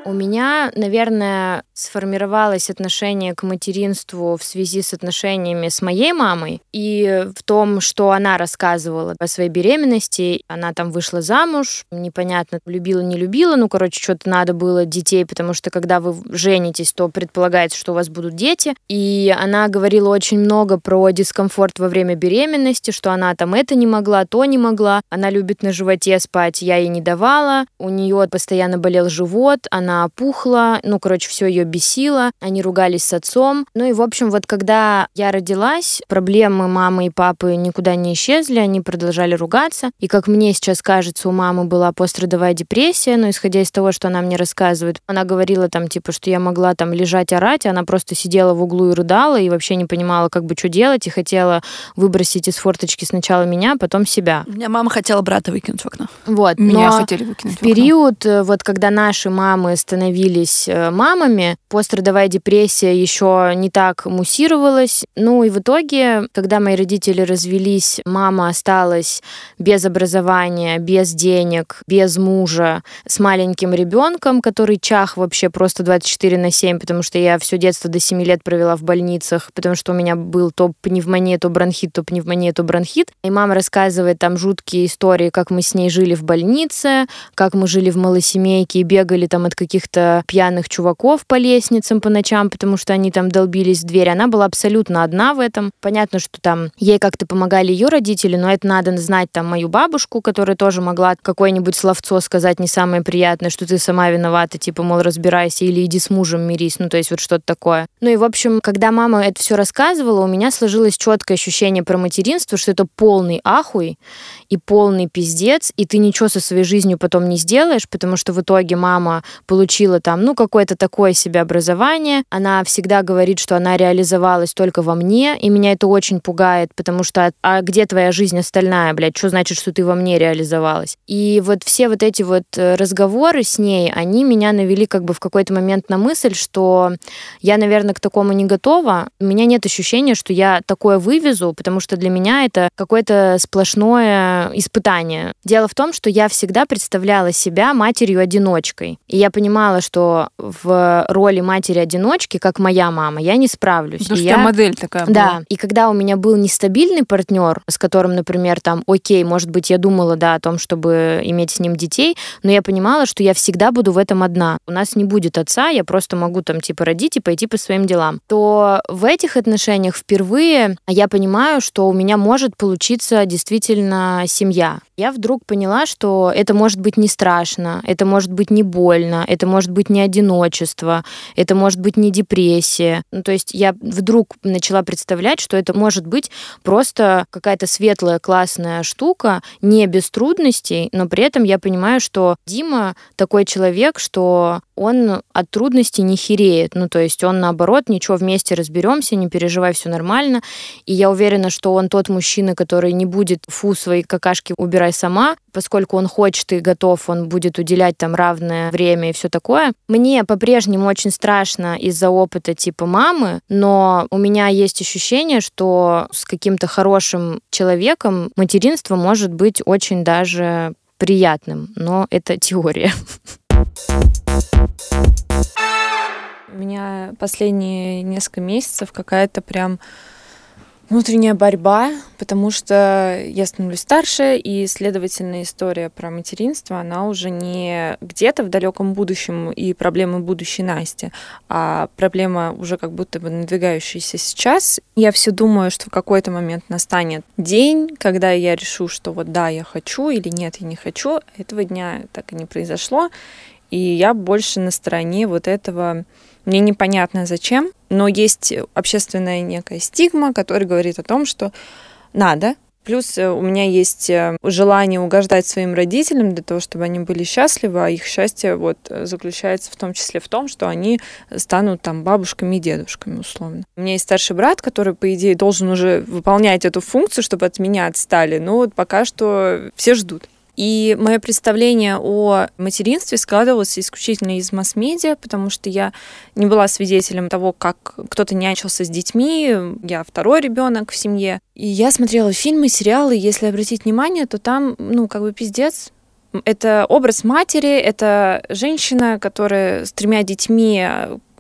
У 0.07 0.13
меня, 0.13 0.71
наверное, 0.73 1.63
сформировалось 1.73 2.69
отношение 2.69 3.35
к 3.35 3.43
материнству 3.43 4.37
в 4.37 4.43
связи 4.43 4.81
с 4.81 4.93
отношениями 4.93 5.67
с 5.67 5.81
моей 5.81 6.13
мамой 6.13 6.61
и 6.71 7.27
в 7.35 7.43
том, 7.43 7.81
что 7.81 8.11
она 8.11 8.37
рассказывала 8.37 9.17
о 9.19 9.27
своей 9.27 9.49
беременности. 9.49 10.43
Она 10.47 10.71
там 10.71 10.91
вышла 10.91 11.21
замуж, 11.21 11.83
непонятно, 11.91 12.61
любила, 12.65 13.01
не 13.01 13.17
любила, 13.17 13.57
ну, 13.57 13.67
короче, 13.67 14.01
что-то 14.01 14.29
надо 14.29 14.53
было 14.53 14.85
детей, 14.85 15.25
потому 15.25 15.53
что 15.53 15.71
когда 15.71 15.99
вы 15.99 16.15
женитесь, 16.33 16.93
то 16.93 17.09
предполагается, 17.09 17.77
что 17.77 17.91
у 17.91 17.95
вас 17.95 18.07
будут 18.07 18.33
дети. 18.33 18.75
И 18.87 19.35
она 19.37 19.67
говорила 19.67 20.07
очень 20.07 20.39
много 20.39 20.79
про 20.79 21.09
дискомфорт 21.09 21.79
во 21.79 21.89
время 21.89 22.15
беременности, 22.15 22.91
что 22.91 23.11
она 23.11 23.35
там 23.35 23.53
это 23.53 23.75
не 23.75 23.85
могла, 23.85 24.23
то 24.23 24.45
не 24.45 24.57
могла. 24.57 25.01
Она 25.09 25.29
любит 25.29 25.63
на 25.63 25.73
животе 25.73 26.17
спать, 26.21 26.61
я 26.61 26.77
ей 26.77 26.87
не 26.87 27.01
давала. 27.01 27.65
У 27.77 27.89
нее 27.89 28.25
постоянно 28.31 28.77
болел 28.77 29.09
живот, 29.09 29.67
она 29.69 29.96
она 29.97 30.05
опухла, 30.05 30.79
ну, 30.83 30.99
короче, 30.99 31.29
все 31.29 31.47
ее 31.47 31.63
бесило, 31.63 32.31
они 32.39 32.62
ругались 32.62 33.03
с 33.03 33.13
отцом. 33.13 33.65
Ну 33.73 33.86
и, 33.86 33.93
в 33.93 34.01
общем, 34.01 34.29
вот 34.29 34.45
когда 34.45 35.07
я 35.15 35.31
родилась, 35.31 36.01
проблемы 36.07 36.67
мамы 36.67 37.07
и 37.07 37.10
папы 37.10 37.55
никуда 37.55 37.95
не 37.95 38.13
исчезли, 38.13 38.60
они 38.60 38.81
продолжали 38.81 39.36
ругаться. 39.36 39.91
И, 39.99 40.07
как 40.07 40.27
мне 40.27 40.53
сейчас 40.53 40.81
кажется, 40.81 41.29
у 41.29 41.31
мамы 41.31 41.65
была 41.65 41.91
пострадовая 41.91 42.53
депрессия, 42.53 43.17
но 43.17 43.29
исходя 43.29 43.62
из 43.62 43.71
того, 43.71 43.91
что 43.91 44.07
она 44.07 44.21
мне 44.21 44.36
рассказывает, 44.36 45.01
она 45.07 45.23
говорила 45.23 45.69
там, 45.69 45.88
типа, 45.88 46.12
что 46.12 46.29
я 46.29 46.39
могла 46.39 46.75
там 46.75 46.93
лежать, 46.93 47.33
орать, 47.33 47.65
она 47.65 47.83
просто 47.83 48.15
сидела 48.15 48.53
в 48.53 48.62
углу 48.62 48.91
и 48.91 48.93
рыдала, 48.93 49.39
и 49.39 49.49
вообще 49.49 49.75
не 49.75 49.86
понимала, 49.86 50.29
как 50.29 50.45
бы, 50.45 50.55
что 50.57 50.69
делать, 50.69 51.07
и 51.07 51.10
хотела 51.10 51.62
выбросить 51.95 52.47
из 52.47 52.57
форточки 52.57 53.05
сначала 53.05 53.43
меня, 53.43 53.73
а 53.73 53.77
потом 53.77 54.05
себя. 54.05 54.43
У 54.47 54.51
меня 54.51 54.69
мама 54.69 54.89
хотела 54.89 55.21
брата 55.21 55.51
выкинуть 55.51 55.81
в 55.81 55.86
окно. 55.86 56.07
Вот. 56.25 56.60
Меня 56.60 56.91
хотели 56.91 57.23
выкинуть 57.23 57.57
в 57.57 57.60
период, 57.60 58.25
э, 58.25 58.43
вот 58.43 58.63
когда 58.63 58.89
наши 58.89 59.29
мамы 59.29 59.76
становились 59.77 60.67
э, 60.67 60.89
мамами. 60.89 61.57
Пострадовая 61.69 62.27
депрессия 62.27 62.99
еще 62.99 63.53
не 63.55 63.69
так 63.69 64.05
муссировалась. 64.05 65.05
Ну 65.15 65.43
и 65.43 65.49
в 65.49 65.59
итоге, 65.59 66.27
когда 66.33 66.59
мои 66.59 66.75
родители 66.75 67.21
развелись, 67.21 68.01
мама 68.05 68.49
осталась 68.49 69.21
без 69.59 69.85
образования, 69.85 70.79
без 70.79 71.13
денег, 71.13 71.81
без 71.87 72.17
мужа, 72.17 72.83
с 73.07 73.19
маленьким 73.19 73.73
ребенком, 73.73 74.41
который 74.41 74.77
чах 74.81 75.17
вообще 75.17 75.49
просто 75.49 75.83
24 75.83 76.37
на 76.37 76.51
7, 76.51 76.79
потому 76.79 77.03
что 77.03 77.17
я 77.17 77.37
все 77.39 77.57
детство 77.57 77.89
до 77.89 77.99
7 77.99 78.21
лет 78.23 78.43
провела 78.43 78.75
в 78.75 78.83
больницах, 78.83 79.51
потому 79.53 79.75
что 79.75 79.91
у 79.91 79.95
меня 79.95 80.15
был 80.15 80.51
то 80.51 80.71
пневмония, 80.81 81.37
то 81.37 81.49
бронхит, 81.49 81.93
то 81.93 82.03
пневмония, 82.03 82.53
то 82.53 82.63
бронхит. 82.63 83.11
И 83.23 83.29
мама 83.29 83.53
рассказывает 83.53 84.19
там 84.19 84.37
жуткие 84.37 84.85
истории, 84.85 85.29
как 85.29 85.51
мы 85.51 85.61
с 85.61 85.73
ней 85.73 85.89
жили 85.89 86.15
в 86.15 86.23
больнице, 86.23 87.05
как 87.35 87.53
мы 87.53 87.67
жили 87.67 87.89
в 87.89 87.97
малосемейке 87.97 88.79
и 88.79 88.83
бегали 88.83 89.27
там 89.27 89.45
от 89.45 89.55
каких 89.55 89.66
каких-то 89.67 90.23
пьяных 90.27 90.69
чуваков 90.69 91.27
по 91.27 91.36
лестницам 91.36 91.99
по 91.99 92.10
ночам, 92.10 92.49
потому 92.49 92.77
что 92.77 92.93
они 92.93 93.12
там 93.12 93.30
долбились 93.30 93.82
в 93.82 93.84
дверь. 93.84 94.10
Она 94.10 94.27
была 94.27 94.45
абсолютно 94.45 95.03
одна 95.03 95.34
в 95.34 95.41
этом. 95.41 95.71
Понятно, 95.82 96.19
что 96.19 96.39
там 96.41 96.69
ей 96.77 96.99
как-то 96.99 97.27
помогали 97.27 97.73
ее 97.73 97.89
родители, 97.89 98.38
но 98.38 98.49
это 98.49 98.65
надо 98.65 98.95
знать 98.97 99.30
там 99.32 99.47
мою 99.47 99.67
бабушку, 99.67 100.21
которая 100.21 100.56
тоже 100.56 100.82
могла 100.82 101.15
какое-нибудь 101.21 101.75
словцо 101.75 102.21
сказать 102.21 102.60
не 102.60 102.67
самое 102.67 103.03
приятное, 103.03 103.49
что 103.49 103.67
ты 103.67 103.77
сама 103.77 104.10
виновата, 104.10 104.58
типа, 104.58 104.84
мол, 104.84 105.01
разбирайся 105.01 105.65
или 105.65 105.84
иди 105.84 105.99
с 105.99 106.10
мужем 106.10 106.41
мирись, 106.41 106.80
ну, 106.80 106.88
то 106.88 106.95
есть 106.95 107.12
вот 107.12 107.19
что-то 107.19 107.43
такое. 107.45 107.88
Ну 107.99 108.10
и, 108.10 108.15
в 108.15 108.23
общем, 108.23 108.62
когда 108.62 108.91
мама 108.91 109.25
это 109.25 109.41
все 109.41 109.58
рассказывала, 109.58 110.23
у 110.23 110.27
меня 110.27 110.49
сложилось 110.49 110.97
четкое 110.97 111.36
ощущение 111.36 111.84
про 111.84 111.97
материнство, 111.97 112.58
что 112.58 112.71
это 112.71 112.86
полный 112.95 113.41
ахуй 113.43 113.99
и 114.47 114.56
полный 114.58 115.10
пиздец, 115.12 115.73
и 115.75 115.86
ты 115.86 115.97
ничего 115.97 116.30
со 116.30 116.39
своей 116.39 116.63
жизнью 116.63 116.97
потом 116.97 117.27
не 117.27 117.36
сделаешь, 117.36 117.89
потому 117.89 118.15
что 118.15 118.32
в 118.32 118.39
итоге 118.39 118.77
мама 118.77 119.23
получила 119.45 119.56
получила 119.57 119.99
там, 119.99 120.23
ну, 120.23 120.35
какое-то 120.35 120.75
такое 120.75 121.13
себе 121.13 121.41
образование. 121.41 122.21
Она 122.29 122.63
всегда 122.63 123.01
говорит, 123.01 123.39
что 123.39 123.55
она 123.57 123.75
реализовалась 123.75 124.53
только 124.53 124.83
во 124.83 124.93
мне, 124.93 125.35
и 125.39 125.49
меня 125.49 125.71
это 125.71 125.87
очень 125.87 126.19
пугает, 126.19 126.69
потому 126.75 127.03
что 127.03 127.31
а 127.41 127.61
где 127.61 127.87
твоя 127.87 128.11
жизнь 128.11 128.37
остальная, 128.37 128.93
блядь? 128.93 129.17
Что 129.17 129.29
значит, 129.29 129.57
что 129.57 129.73
ты 129.73 129.83
во 129.83 129.95
мне 129.95 130.19
реализовалась? 130.19 130.95
И 131.07 131.41
вот 131.43 131.63
все 131.63 131.89
вот 131.89 132.03
эти 132.03 132.21
вот 132.21 132.43
э, 132.55 132.75
разговоры 132.75 133.41
с 133.41 133.57
ней, 133.57 133.91
они 133.91 134.23
меня 134.23 134.51
навели 134.51 134.85
как 134.85 135.03
бы 135.03 135.15
в 135.15 135.19
какой-то 135.19 135.53
момент 135.53 135.89
на 135.89 135.97
мысль, 135.97 136.35
что 136.35 136.91
я, 137.41 137.57
наверное, 137.57 137.95
к 137.95 137.99
такому 137.99 138.33
не 138.33 138.45
готова. 138.45 139.09
У 139.19 139.25
меня 139.25 139.45
нет 139.45 139.65
ощущения, 139.65 140.13
что 140.13 140.33
я 140.33 140.61
такое 140.67 140.99
вывезу, 140.99 141.53
потому 141.57 141.79
что 141.79 141.97
для 141.97 142.11
меня 142.11 142.45
это 142.45 142.69
какое-то 142.75 143.37
сплошное 143.39 144.51
испытание. 144.53 145.33
Дело 145.43 145.67
в 145.67 145.73
том, 145.73 145.93
что 145.93 146.11
я 146.11 146.27
всегда 146.27 146.67
представляла 146.67 147.31
себя 147.31 147.73
матерью-одиночкой. 147.73 148.99
И 149.07 149.17
я 149.17 149.31
понимала, 149.47 149.79
что 149.79 150.29
в 150.38 151.05
роли 151.07 151.39
матери-одиночки, 151.39 152.38
как 152.38 152.60
моя 152.60 152.91
мама, 152.91 153.21
я 153.21 153.38
не 153.38 153.47
справлюсь. 153.47 154.01
Потому 154.01 154.19
и 154.19 154.23
что 154.23 154.29
я... 154.29 154.38
модель 154.38 154.75
такая 154.75 155.05
Да, 155.05 155.29
была. 155.29 155.43
и 155.47 155.55
когда 155.55 155.89
у 155.89 155.93
меня 155.93 156.17
был 156.17 156.36
нестабильный 156.36 157.05
партнер, 157.05 157.62
с 157.67 157.77
которым, 157.77 158.15
например, 158.15 158.60
там, 158.60 158.83
окей, 158.88 159.23
может 159.23 159.49
быть, 159.49 159.69
я 159.69 159.77
думала, 159.77 160.17
да, 160.17 160.36
о 160.36 160.39
том, 160.39 160.57
чтобы 160.60 161.21
иметь 161.23 161.51
с 161.51 161.60
ним 161.60 161.77
детей, 161.77 162.17
но 162.43 162.51
я 162.51 162.62
понимала, 162.62 163.05
что 163.05 163.23
я 163.23 163.33
всегда 163.33 163.71
буду 163.71 163.93
в 163.93 163.97
этом 163.97 164.21
одна. 164.21 164.57
У 164.67 164.71
нас 164.71 164.95
не 164.97 165.05
будет 165.05 165.38
отца, 165.38 165.69
я 165.69 165.86
просто 165.86 166.17
могу 166.17 166.41
там, 166.41 166.60
типа, 166.60 166.83
родить 166.83 167.15
и 167.15 167.21
пойти 167.21 167.47
по 167.47 167.57
своим 167.57 167.86
делам. 167.86 168.19
То 168.27 168.81
в 168.89 169.05
этих 169.05 169.38
отношениях 169.38 169.95
впервые 169.95 170.75
я 170.88 171.07
понимаю, 171.07 171.62
что 171.62 171.88
у 171.88 171.93
меня 171.93 172.17
может 172.17 172.57
получиться 172.57 173.25
действительно 173.25 174.23
семья. 174.27 174.79
Я 174.97 175.12
вдруг 175.12 175.45
поняла, 175.45 175.86
что 175.86 176.31
это 176.36 176.53
может 176.53 176.79
быть 176.79 176.97
не 176.97 177.07
страшно, 177.07 177.81
это 177.86 178.05
может 178.05 178.31
быть 178.31 178.49
не 178.49 178.63
больно, 178.63 179.23
это 179.38 179.45
может 179.45 179.69
быть 179.69 179.89
не 179.89 180.02
одиночество, 180.02 181.06
это 181.36 181.54
может 181.54 181.80
быть 181.80 181.95
не 181.95 182.12
депрессия. 182.12 183.04
Ну, 183.12 183.21
то 183.21 183.32
есть 183.32 183.54
я 183.54 183.73
вдруг 183.80 184.36
начала 184.43 184.82
представлять, 184.82 185.39
что 185.39 185.56
это 185.58 185.78
может 185.78 186.08
быть 186.08 186.32
просто 186.63 187.26
какая-то 187.30 187.67
светлая, 187.67 188.17
классная 188.17 188.82
штука, 188.82 189.41
не 189.62 189.86
без 189.86 190.10
трудностей, 190.10 190.89
но 190.91 191.08
при 191.08 191.23
этом 191.23 191.43
я 191.43 191.60
понимаю, 191.60 192.00
что 192.00 192.36
Дима 192.47 192.95
такой 193.15 193.45
человек, 193.45 194.00
что 194.00 194.62
он 194.76 195.21
от 195.34 195.50
трудностей 195.50 196.04
не 196.04 196.15
хереет. 196.15 196.76
Ну, 196.76 196.88
то 196.88 197.00
есть 197.00 197.23
он, 197.23 197.39
наоборот, 197.39 197.89
ничего, 197.89 198.17
вместе 198.17 198.56
разберемся, 198.56 199.15
не 199.15 199.28
переживай, 199.28 199.73
все 199.73 199.89
нормально. 199.89 200.41
И 200.86 200.93
я 200.93 201.10
уверена, 201.10 201.50
что 201.50 201.73
он 201.73 201.89
тот 201.89 202.10
мужчина, 202.10 202.56
который 202.56 202.91
не 202.93 203.06
будет 203.06 203.43
фу, 203.47 203.76
свои 203.76 204.04
какашки 204.04 204.54
убирай 204.58 204.93
сама, 204.93 205.36
поскольку 205.57 205.97
он 205.97 206.07
хочет 206.07 206.53
и 206.53 206.59
готов, 206.59 207.09
он 207.09 207.29
будет 207.29 207.57
уделять 207.57 207.97
там 207.97 208.13
равное 208.13 208.69
время 208.69 209.09
и 209.09 209.11
все 209.11 209.27
такое. 209.27 209.73
Мне 209.87 210.23
по-прежнему 210.23 210.85
очень 210.85 211.09
страшно 211.09 211.75
из-за 211.79 212.11
опыта 212.11 212.53
типа 212.53 212.85
мамы, 212.85 213.39
но 213.49 214.05
у 214.11 214.19
меня 214.19 214.49
есть 214.49 214.81
ощущение, 214.81 215.41
что 215.41 216.09
с 216.11 216.25
каким-то 216.25 216.67
хорошим 216.67 217.41
человеком 217.49 218.29
материнство 218.35 218.95
может 218.95 219.33
быть 219.33 219.63
очень 219.65 220.03
даже 220.03 220.75
приятным, 220.99 221.69
но 221.75 222.05
это 222.11 222.37
теория. 222.37 222.91
У 226.53 226.55
меня 226.55 227.13
последние 227.17 228.03
несколько 228.03 228.41
месяцев 228.41 228.91
какая-то 228.91 229.41
прям 229.41 229.79
внутренняя 230.89 231.34
борьба, 231.34 231.91
потому 232.17 232.52
что 232.52 233.21
я 233.26 233.45
становлюсь 233.45 233.82
старше, 233.82 234.38
и, 234.38 234.67
следовательно, 234.67 235.41
история 235.41 235.89
про 235.89 236.10
материнство, 236.10 236.80
она 236.80 237.08
уже 237.08 237.30
не 237.30 237.97
где-то 238.02 238.43
в 238.43 238.50
далеком 238.50 238.93
будущем 238.93 239.52
и 239.52 239.73
проблемы 239.73 240.19
будущей 240.19 240.63
Насти, 240.63 241.12
а 241.50 241.89
проблема 241.95 242.54
уже 242.54 242.78
как 242.78 242.91
будто 242.91 243.19
бы 243.19 243.30
надвигающаяся 243.30 244.17
сейчас. 244.17 244.80
Я 244.95 245.12
все 245.12 245.32
думаю, 245.32 245.71
что 245.71 245.88
в 245.88 245.91
какой-то 245.91 246.32
момент 246.32 246.65
настанет 246.69 247.23
день, 247.38 247.95
когда 247.97 248.32
я 248.32 248.56
решу, 248.56 248.88
что 248.88 249.12
вот 249.12 249.32
да, 249.32 249.50
я 249.50 249.63
хочу 249.63 250.10
или 250.10 250.30
нет, 250.30 250.58
я 250.60 250.67
не 250.67 250.76
хочу. 250.76 251.19
Этого 251.38 251.63
дня 251.63 252.04
так 252.12 252.34
и 252.34 252.36
не 252.36 252.45
произошло. 252.45 253.10
И 253.69 253.78
я 253.78 254.13
больше 254.13 254.60
на 254.60 254.71
стороне 254.71 255.28
вот 255.28 255.47
этого 255.47 256.06
мне 256.47 256.60
непонятно 256.60 257.27
зачем, 257.27 257.69
но 257.89 258.07
есть 258.07 258.51
общественная 258.73 259.41
некая 259.41 259.79
стигма, 259.79 260.33
которая 260.33 260.67
говорит 260.67 260.97
о 260.97 261.03
том, 261.03 261.27
что 261.27 261.51
надо. 262.13 262.55
Плюс 262.83 263.17
у 263.17 263.41
меня 263.41 263.65
есть 263.65 264.10
желание 264.43 265.01
угождать 265.01 265.45
своим 265.45 265.73
родителям 265.73 266.33
для 266.33 266.41
того, 266.41 266.62
чтобы 266.62 266.86
они 266.86 266.99
были 266.99 267.25
счастливы, 267.25 267.83
а 267.83 267.89
их 267.89 268.05
счастье 268.05 268.55
вот 268.55 268.77
заключается 268.89 269.69
в 269.71 269.75
том 269.75 269.91
числе 269.91 270.21
в 270.21 270.29
том, 270.29 270.47
что 270.47 270.69
они 270.69 271.01
станут 271.36 271.81
там 271.81 272.05
бабушками 272.05 272.55
и 272.55 272.60
дедушками 272.60 273.19
условно. 273.19 273.65
У 273.75 273.81
меня 273.81 273.91
есть 273.91 274.05
старший 274.05 274.38
брат, 274.38 274.62
который, 274.62 274.93
по 274.93 275.13
идее, 275.13 275.36
должен 275.36 275.69
уже 275.69 275.99
выполнять 276.07 276.63
эту 276.63 276.79
функцию, 276.79 277.25
чтобы 277.25 277.45
от 277.45 277.60
меня 277.60 277.88
отстали, 277.88 278.38
но 278.38 278.55
вот 278.55 278.73
пока 278.73 279.03
что 279.03 279.69
все 279.75 279.93
ждут. 279.93 280.29
И 280.57 280.97
мое 280.99 281.19
представление 281.19 281.97
о 281.97 282.47
материнстве 282.57 283.19
складывалось 283.19 283.77
исключительно 283.77 284.37
из 284.37 284.51
масс-медиа, 284.51 285.15
потому 285.15 285.51
что 285.51 285.69
я 285.69 285.93
не 286.35 286.47
была 286.47 286.67
свидетелем 286.67 287.29
того, 287.29 287.53
как 287.53 287.93
кто-то 288.09 288.35
нянчился 288.35 288.83
с 288.83 288.89
детьми. 288.89 289.55
Я 289.83 290.03
второй 290.03 290.41
ребенок 290.41 290.91
в 290.91 290.97
семье. 290.97 291.39
И 291.53 291.67
я 291.67 291.91
смотрела 291.91 292.33
фильмы, 292.33 292.69
сериалы. 292.69 293.15
Если 293.15 293.45
обратить 293.45 293.85
внимание, 293.85 294.25
то 294.25 294.39
там, 294.39 294.75
ну, 294.79 295.07
как 295.07 295.21
бы 295.21 295.31
пиздец. 295.31 295.91
Это 296.43 296.85
образ 296.89 297.23
матери, 297.23 297.77
это 297.77 298.43
женщина, 298.49 299.19
которая 299.19 299.85
с 299.85 299.93
тремя 299.93 300.23
детьми 300.23 300.85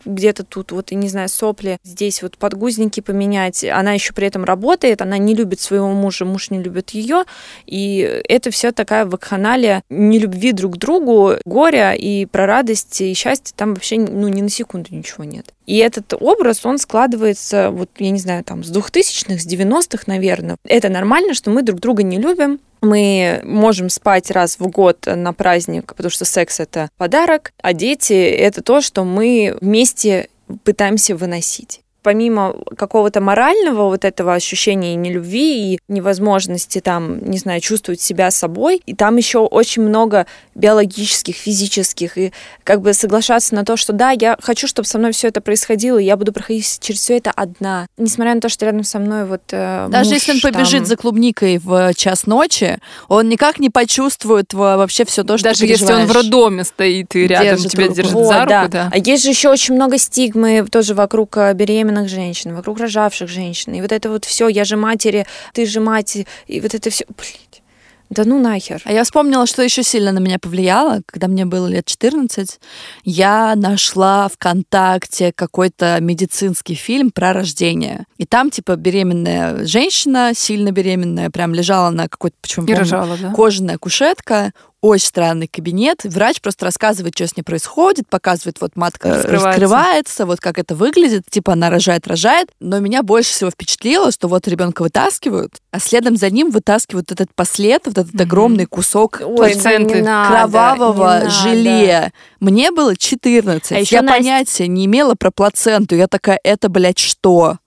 где-то 0.07 0.43
тут 0.43 0.71
вот, 0.71 0.91
не 0.91 1.09
знаю, 1.09 1.29
сопли, 1.29 1.77
здесь 1.83 2.21
вот 2.21 2.37
подгузники 2.37 3.01
поменять. 3.01 3.63
Она 3.63 3.93
еще 3.93 4.13
при 4.13 4.27
этом 4.27 4.43
работает, 4.43 5.01
она 5.01 5.17
не 5.17 5.35
любит 5.35 5.59
своего 5.59 5.89
мужа, 5.89 6.25
муж 6.25 6.49
не 6.49 6.61
любит 6.61 6.91
ее. 6.91 7.23
И 7.65 8.21
это 8.27 8.51
все 8.51 8.71
такая 8.71 9.05
вакханалия 9.05 9.83
нелюбви 9.89 10.51
друг 10.51 10.75
к 10.75 10.77
другу, 10.77 11.33
горя 11.45 11.93
и 11.93 12.25
про 12.25 12.45
радость 12.45 13.01
и 13.01 13.13
счастье 13.13 13.53
там 13.55 13.73
вообще 13.73 13.97
ну, 13.97 14.27
ни 14.27 14.41
на 14.41 14.49
секунду 14.49 14.89
ничего 14.91 15.23
нет. 15.23 15.53
И 15.65 15.77
этот 15.77 16.13
образ, 16.13 16.65
он 16.65 16.77
складывается, 16.77 17.71
вот, 17.71 17.89
я 17.99 18.09
не 18.09 18.19
знаю, 18.19 18.43
там, 18.45 18.63
с 18.63 18.71
2000-х, 18.71 19.39
с 19.39 19.45
90-х, 19.45 20.03
наверное. 20.07 20.55
Это 20.63 20.87
нормально, 20.87 21.33
что 21.33 21.49
мы 21.49 21.61
друг 21.61 21.81
друга 21.81 22.03
не 22.03 22.17
любим, 22.17 22.59
мы 22.81 23.41
можем 23.43 23.89
спать 23.89 24.31
раз 24.31 24.59
в 24.59 24.67
год 24.67 25.05
на 25.05 25.33
праздник, 25.33 25.93
потому 25.95 26.11
что 26.11 26.25
секс 26.25 26.59
это 26.59 26.89
подарок, 26.97 27.51
а 27.61 27.73
дети 27.73 28.13
это 28.13 28.61
то, 28.61 28.81
что 28.81 29.03
мы 29.03 29.57
вместе 29.61 30.29
пытаемся 30.63 31.15
выносить 31.15 31.81
помимо 32.07 32.55
какого-то 32.77 33.19
морального 33.19 33.89
вот 33.89 34.05
этого 34.05 34.33
ощущения 34.33 34.95
нелюбви 34.95 35.73
и 35.73 35.79
невозможности 35.89 36.79
там, 36.79 37.19
не 37.19 37.37
знаю, 37.37 37.59
чувствовать 37.59 37.99
себя 37.99 38.31
собой, 38.31 38.81
и 38.85 38.95
там 38.95 39.17
еще 39.17 39.39
очень 39.39 39.81
много 39.81 40.25
биологических, 40.55 41.35
физических, 41.35 42.17
и 42.17 42.31
как 42.63 42.79
бы 42.79 42.93
соглашаться 42.93 43.55
на 43.55 43.65
то, 43.65 43.75
что 43.75 43.91
да, 43.91 44.11
я 44.11 44.37
хочу, 44.41 44.67
чтобы 44.67 44.87
со 44.87 44.97
мной 44.99 45.11
все 45.11 45.27
это 45.27 45.41
происходило, 45.41 45.97
и 45.97 46.05
я 46.05 46.15
буду 46.15 46.31
проходить 46.31 46.79
через 46.79 47.01
все 47.01 47.17
это 47.17 47.31
одна. 47.31 47.87
Несмотря 47.97 48.35
на 48.35 48.39
то, 48.39 48.47
что 48.47 48.65
рядом 48.65 48.85
со 48.85 48.99
мной 48.99 49.25
вот 49.25 49.41
э, 49.51 49.87
Даже 49.89 50.11
муж, 50.11 50.13
если 50.13 50.31
он 50.31 50.39
побежит 50.39 50.79
там... 50.79 50.85
за 50.85 50.95
клубникой 50.95 51.57
в 51.57 51.93
час 51.93 52.25
ночи, 52.25 52.77
он 53.09 53.27
никак 53.27 53.59
не 53.59 53.69
почувствует 53.69 54.53
вообще 54.53 55.03
все 55.03 55.25
то, 55.25 55.37
что 55.37 55.49
Даже 55.49 55.59
ты 55.59 55.65
если 55.65 55.91
он 55.91 56.05
в 56.05 56.11
роддоме 56.13 56.63
стоит 56.63 57.13
и 57.17 57.27
рядом 57.27 57.57
Держит 57.57 57.71
тебя 57.73 57.83
руку. 57.83 57.95
держит 57.95 58.13
Вот, 58.13 58.27
за 58.27 58.39
руку, 58.39 58.49
да. 58.49 58.67
да. 58.69 58.89
А 58.93 58.97
есть 58.97 59.23
же 59.23 59.29
еще 59.29 59.49
очень 59.49 59.75
много 59.75 59.97
стигмы 59.97 60.65
тоже 60.71 60.93
вокруг 60.93 61.35
э, 61.35 61.53
беременных 61.97 62.09
женщин, 62.09 62.55
вокруг 62.55 62.79
рожавших 62.79 63.29
женщин. 63.29 63.73
И 63.73 63.81
вот 63.81 63.91
это 63.91 64.09
вот 64.09 64.25
все, 64.25 64.47
я 64.47 64.63
же 64.63 64.77
матери, 64.77 65.25
ты 65.53 65.65
же 65.65 65.79
мать, 65.79 66.17
и 66.47 66.61
вот 66.61 66.73
это 66.73 66.89
все, 66.89 67.05
блядь. 67.07 67.61
Да 68.09 68.23
ну 68.23 68.39
нахер. 68.39 68.81
А 68.85 68.93
я 68.93 69.03
вспомнила, 69.03 69.45
что 69.45 69.61
еще 69.61 69.83
сильно 69.83 70.13
на 70.13 70.19
меня 70.19 70.37
повлияло, 70.39 71.01
когда 71.05 71.27
мне 71.27 71.43
было 71.43 71.67
лет 71.67 71.85
14. 71.85 72.57
Я 73.03 73.53
нашла 73.55 74.29
ВКонтакте 74.29 75.33
какой-то 75.35 75.97
медицинский 75.99 76.75
фильм 76.75 77.11
про 77.11 77.33
рождение. 77.33 78.05
И 78.17 78.25
там, 78.25 78.49
типа, 78.49 78.77
беременная 78.77 79.65
женщина, 79.65 80.31
сильно 80.33 80.71
беременная, 80.71 81.29
прям 81.29 81.53
лежала 81.53 81.89
на 81.89 82.07
какой-то, 82.07 82.37
почему 82.41 82.65
И 82.67 82.73
рожала, 82.73 83.17
да? 83.21 83.33
кожаная 83.33 83.77
кушетка, 83.77 84.53
очень 84.81 85.07
странный 85.07 85.47
кабинет. 85.47 86.01
Врач 86.03 86.39
просто 86.41 86.65
рассказывает, 86.65 87.15
что 87.15 87.27
с 87.27 87.35
ней 87.35 87.43
происходит, 87.43 88.07
показывает, 88.09 88.61
вот 88.61 88.75
матка 88.75 89.09
Раскрывается. 89.09 89.47
раскрывается, 89.49 90.25
вот 90.25 90.39
как 90.39 90.59
это 90.59 90.75
выглядит, 90.75 91.23
типа 91.29 91.53
она 91.53 91.69
рожает, 91.69 92.07
рожает. 92.07 92.49
Но 92.59 92.79
меня 92.79 93.03
больше 93.03 93.31
всего 93.31 93.49
впечатлило, 93.49 94.11
что 94.11 94.27
вот 94.27 94.47
ребенка 94.47 94.81
вытаскивают, 94.83 95.53
а 95.71 95.79
следом 95.79 96.15
за 96.15 96.29
ним 96.29 96.51
вытаскивают 96.51 97.11
этот 97.11 97.33
послед, 97.35 97.83
вот 97.85 97.97
этот 97.97 98.19
огромный 98.21 98.65
кусок 98.65 99.21
Ой, 99.25 99.55
надо, 99.55 100.27
кровавого 100.29 101.03
надо. 101.05 101.29
желе. 101.29 102.11
Мне 102.39 102.71
было 102.71 102.95
14. 102.95 103.71
А 103.71 103.75
я 103.79 104.01
Настя- 104.01 104.07
понятия 104.07 104.67
не 104.67 104.85
имела 104.85 105.15
про 105.15 105.31
плаценту. 105.31 105.95
Я 105.95 106.07
такая, 106.07 106.39
это, 106.43 106.69
блядь, 106.69 106.99
что? 106.99 107.57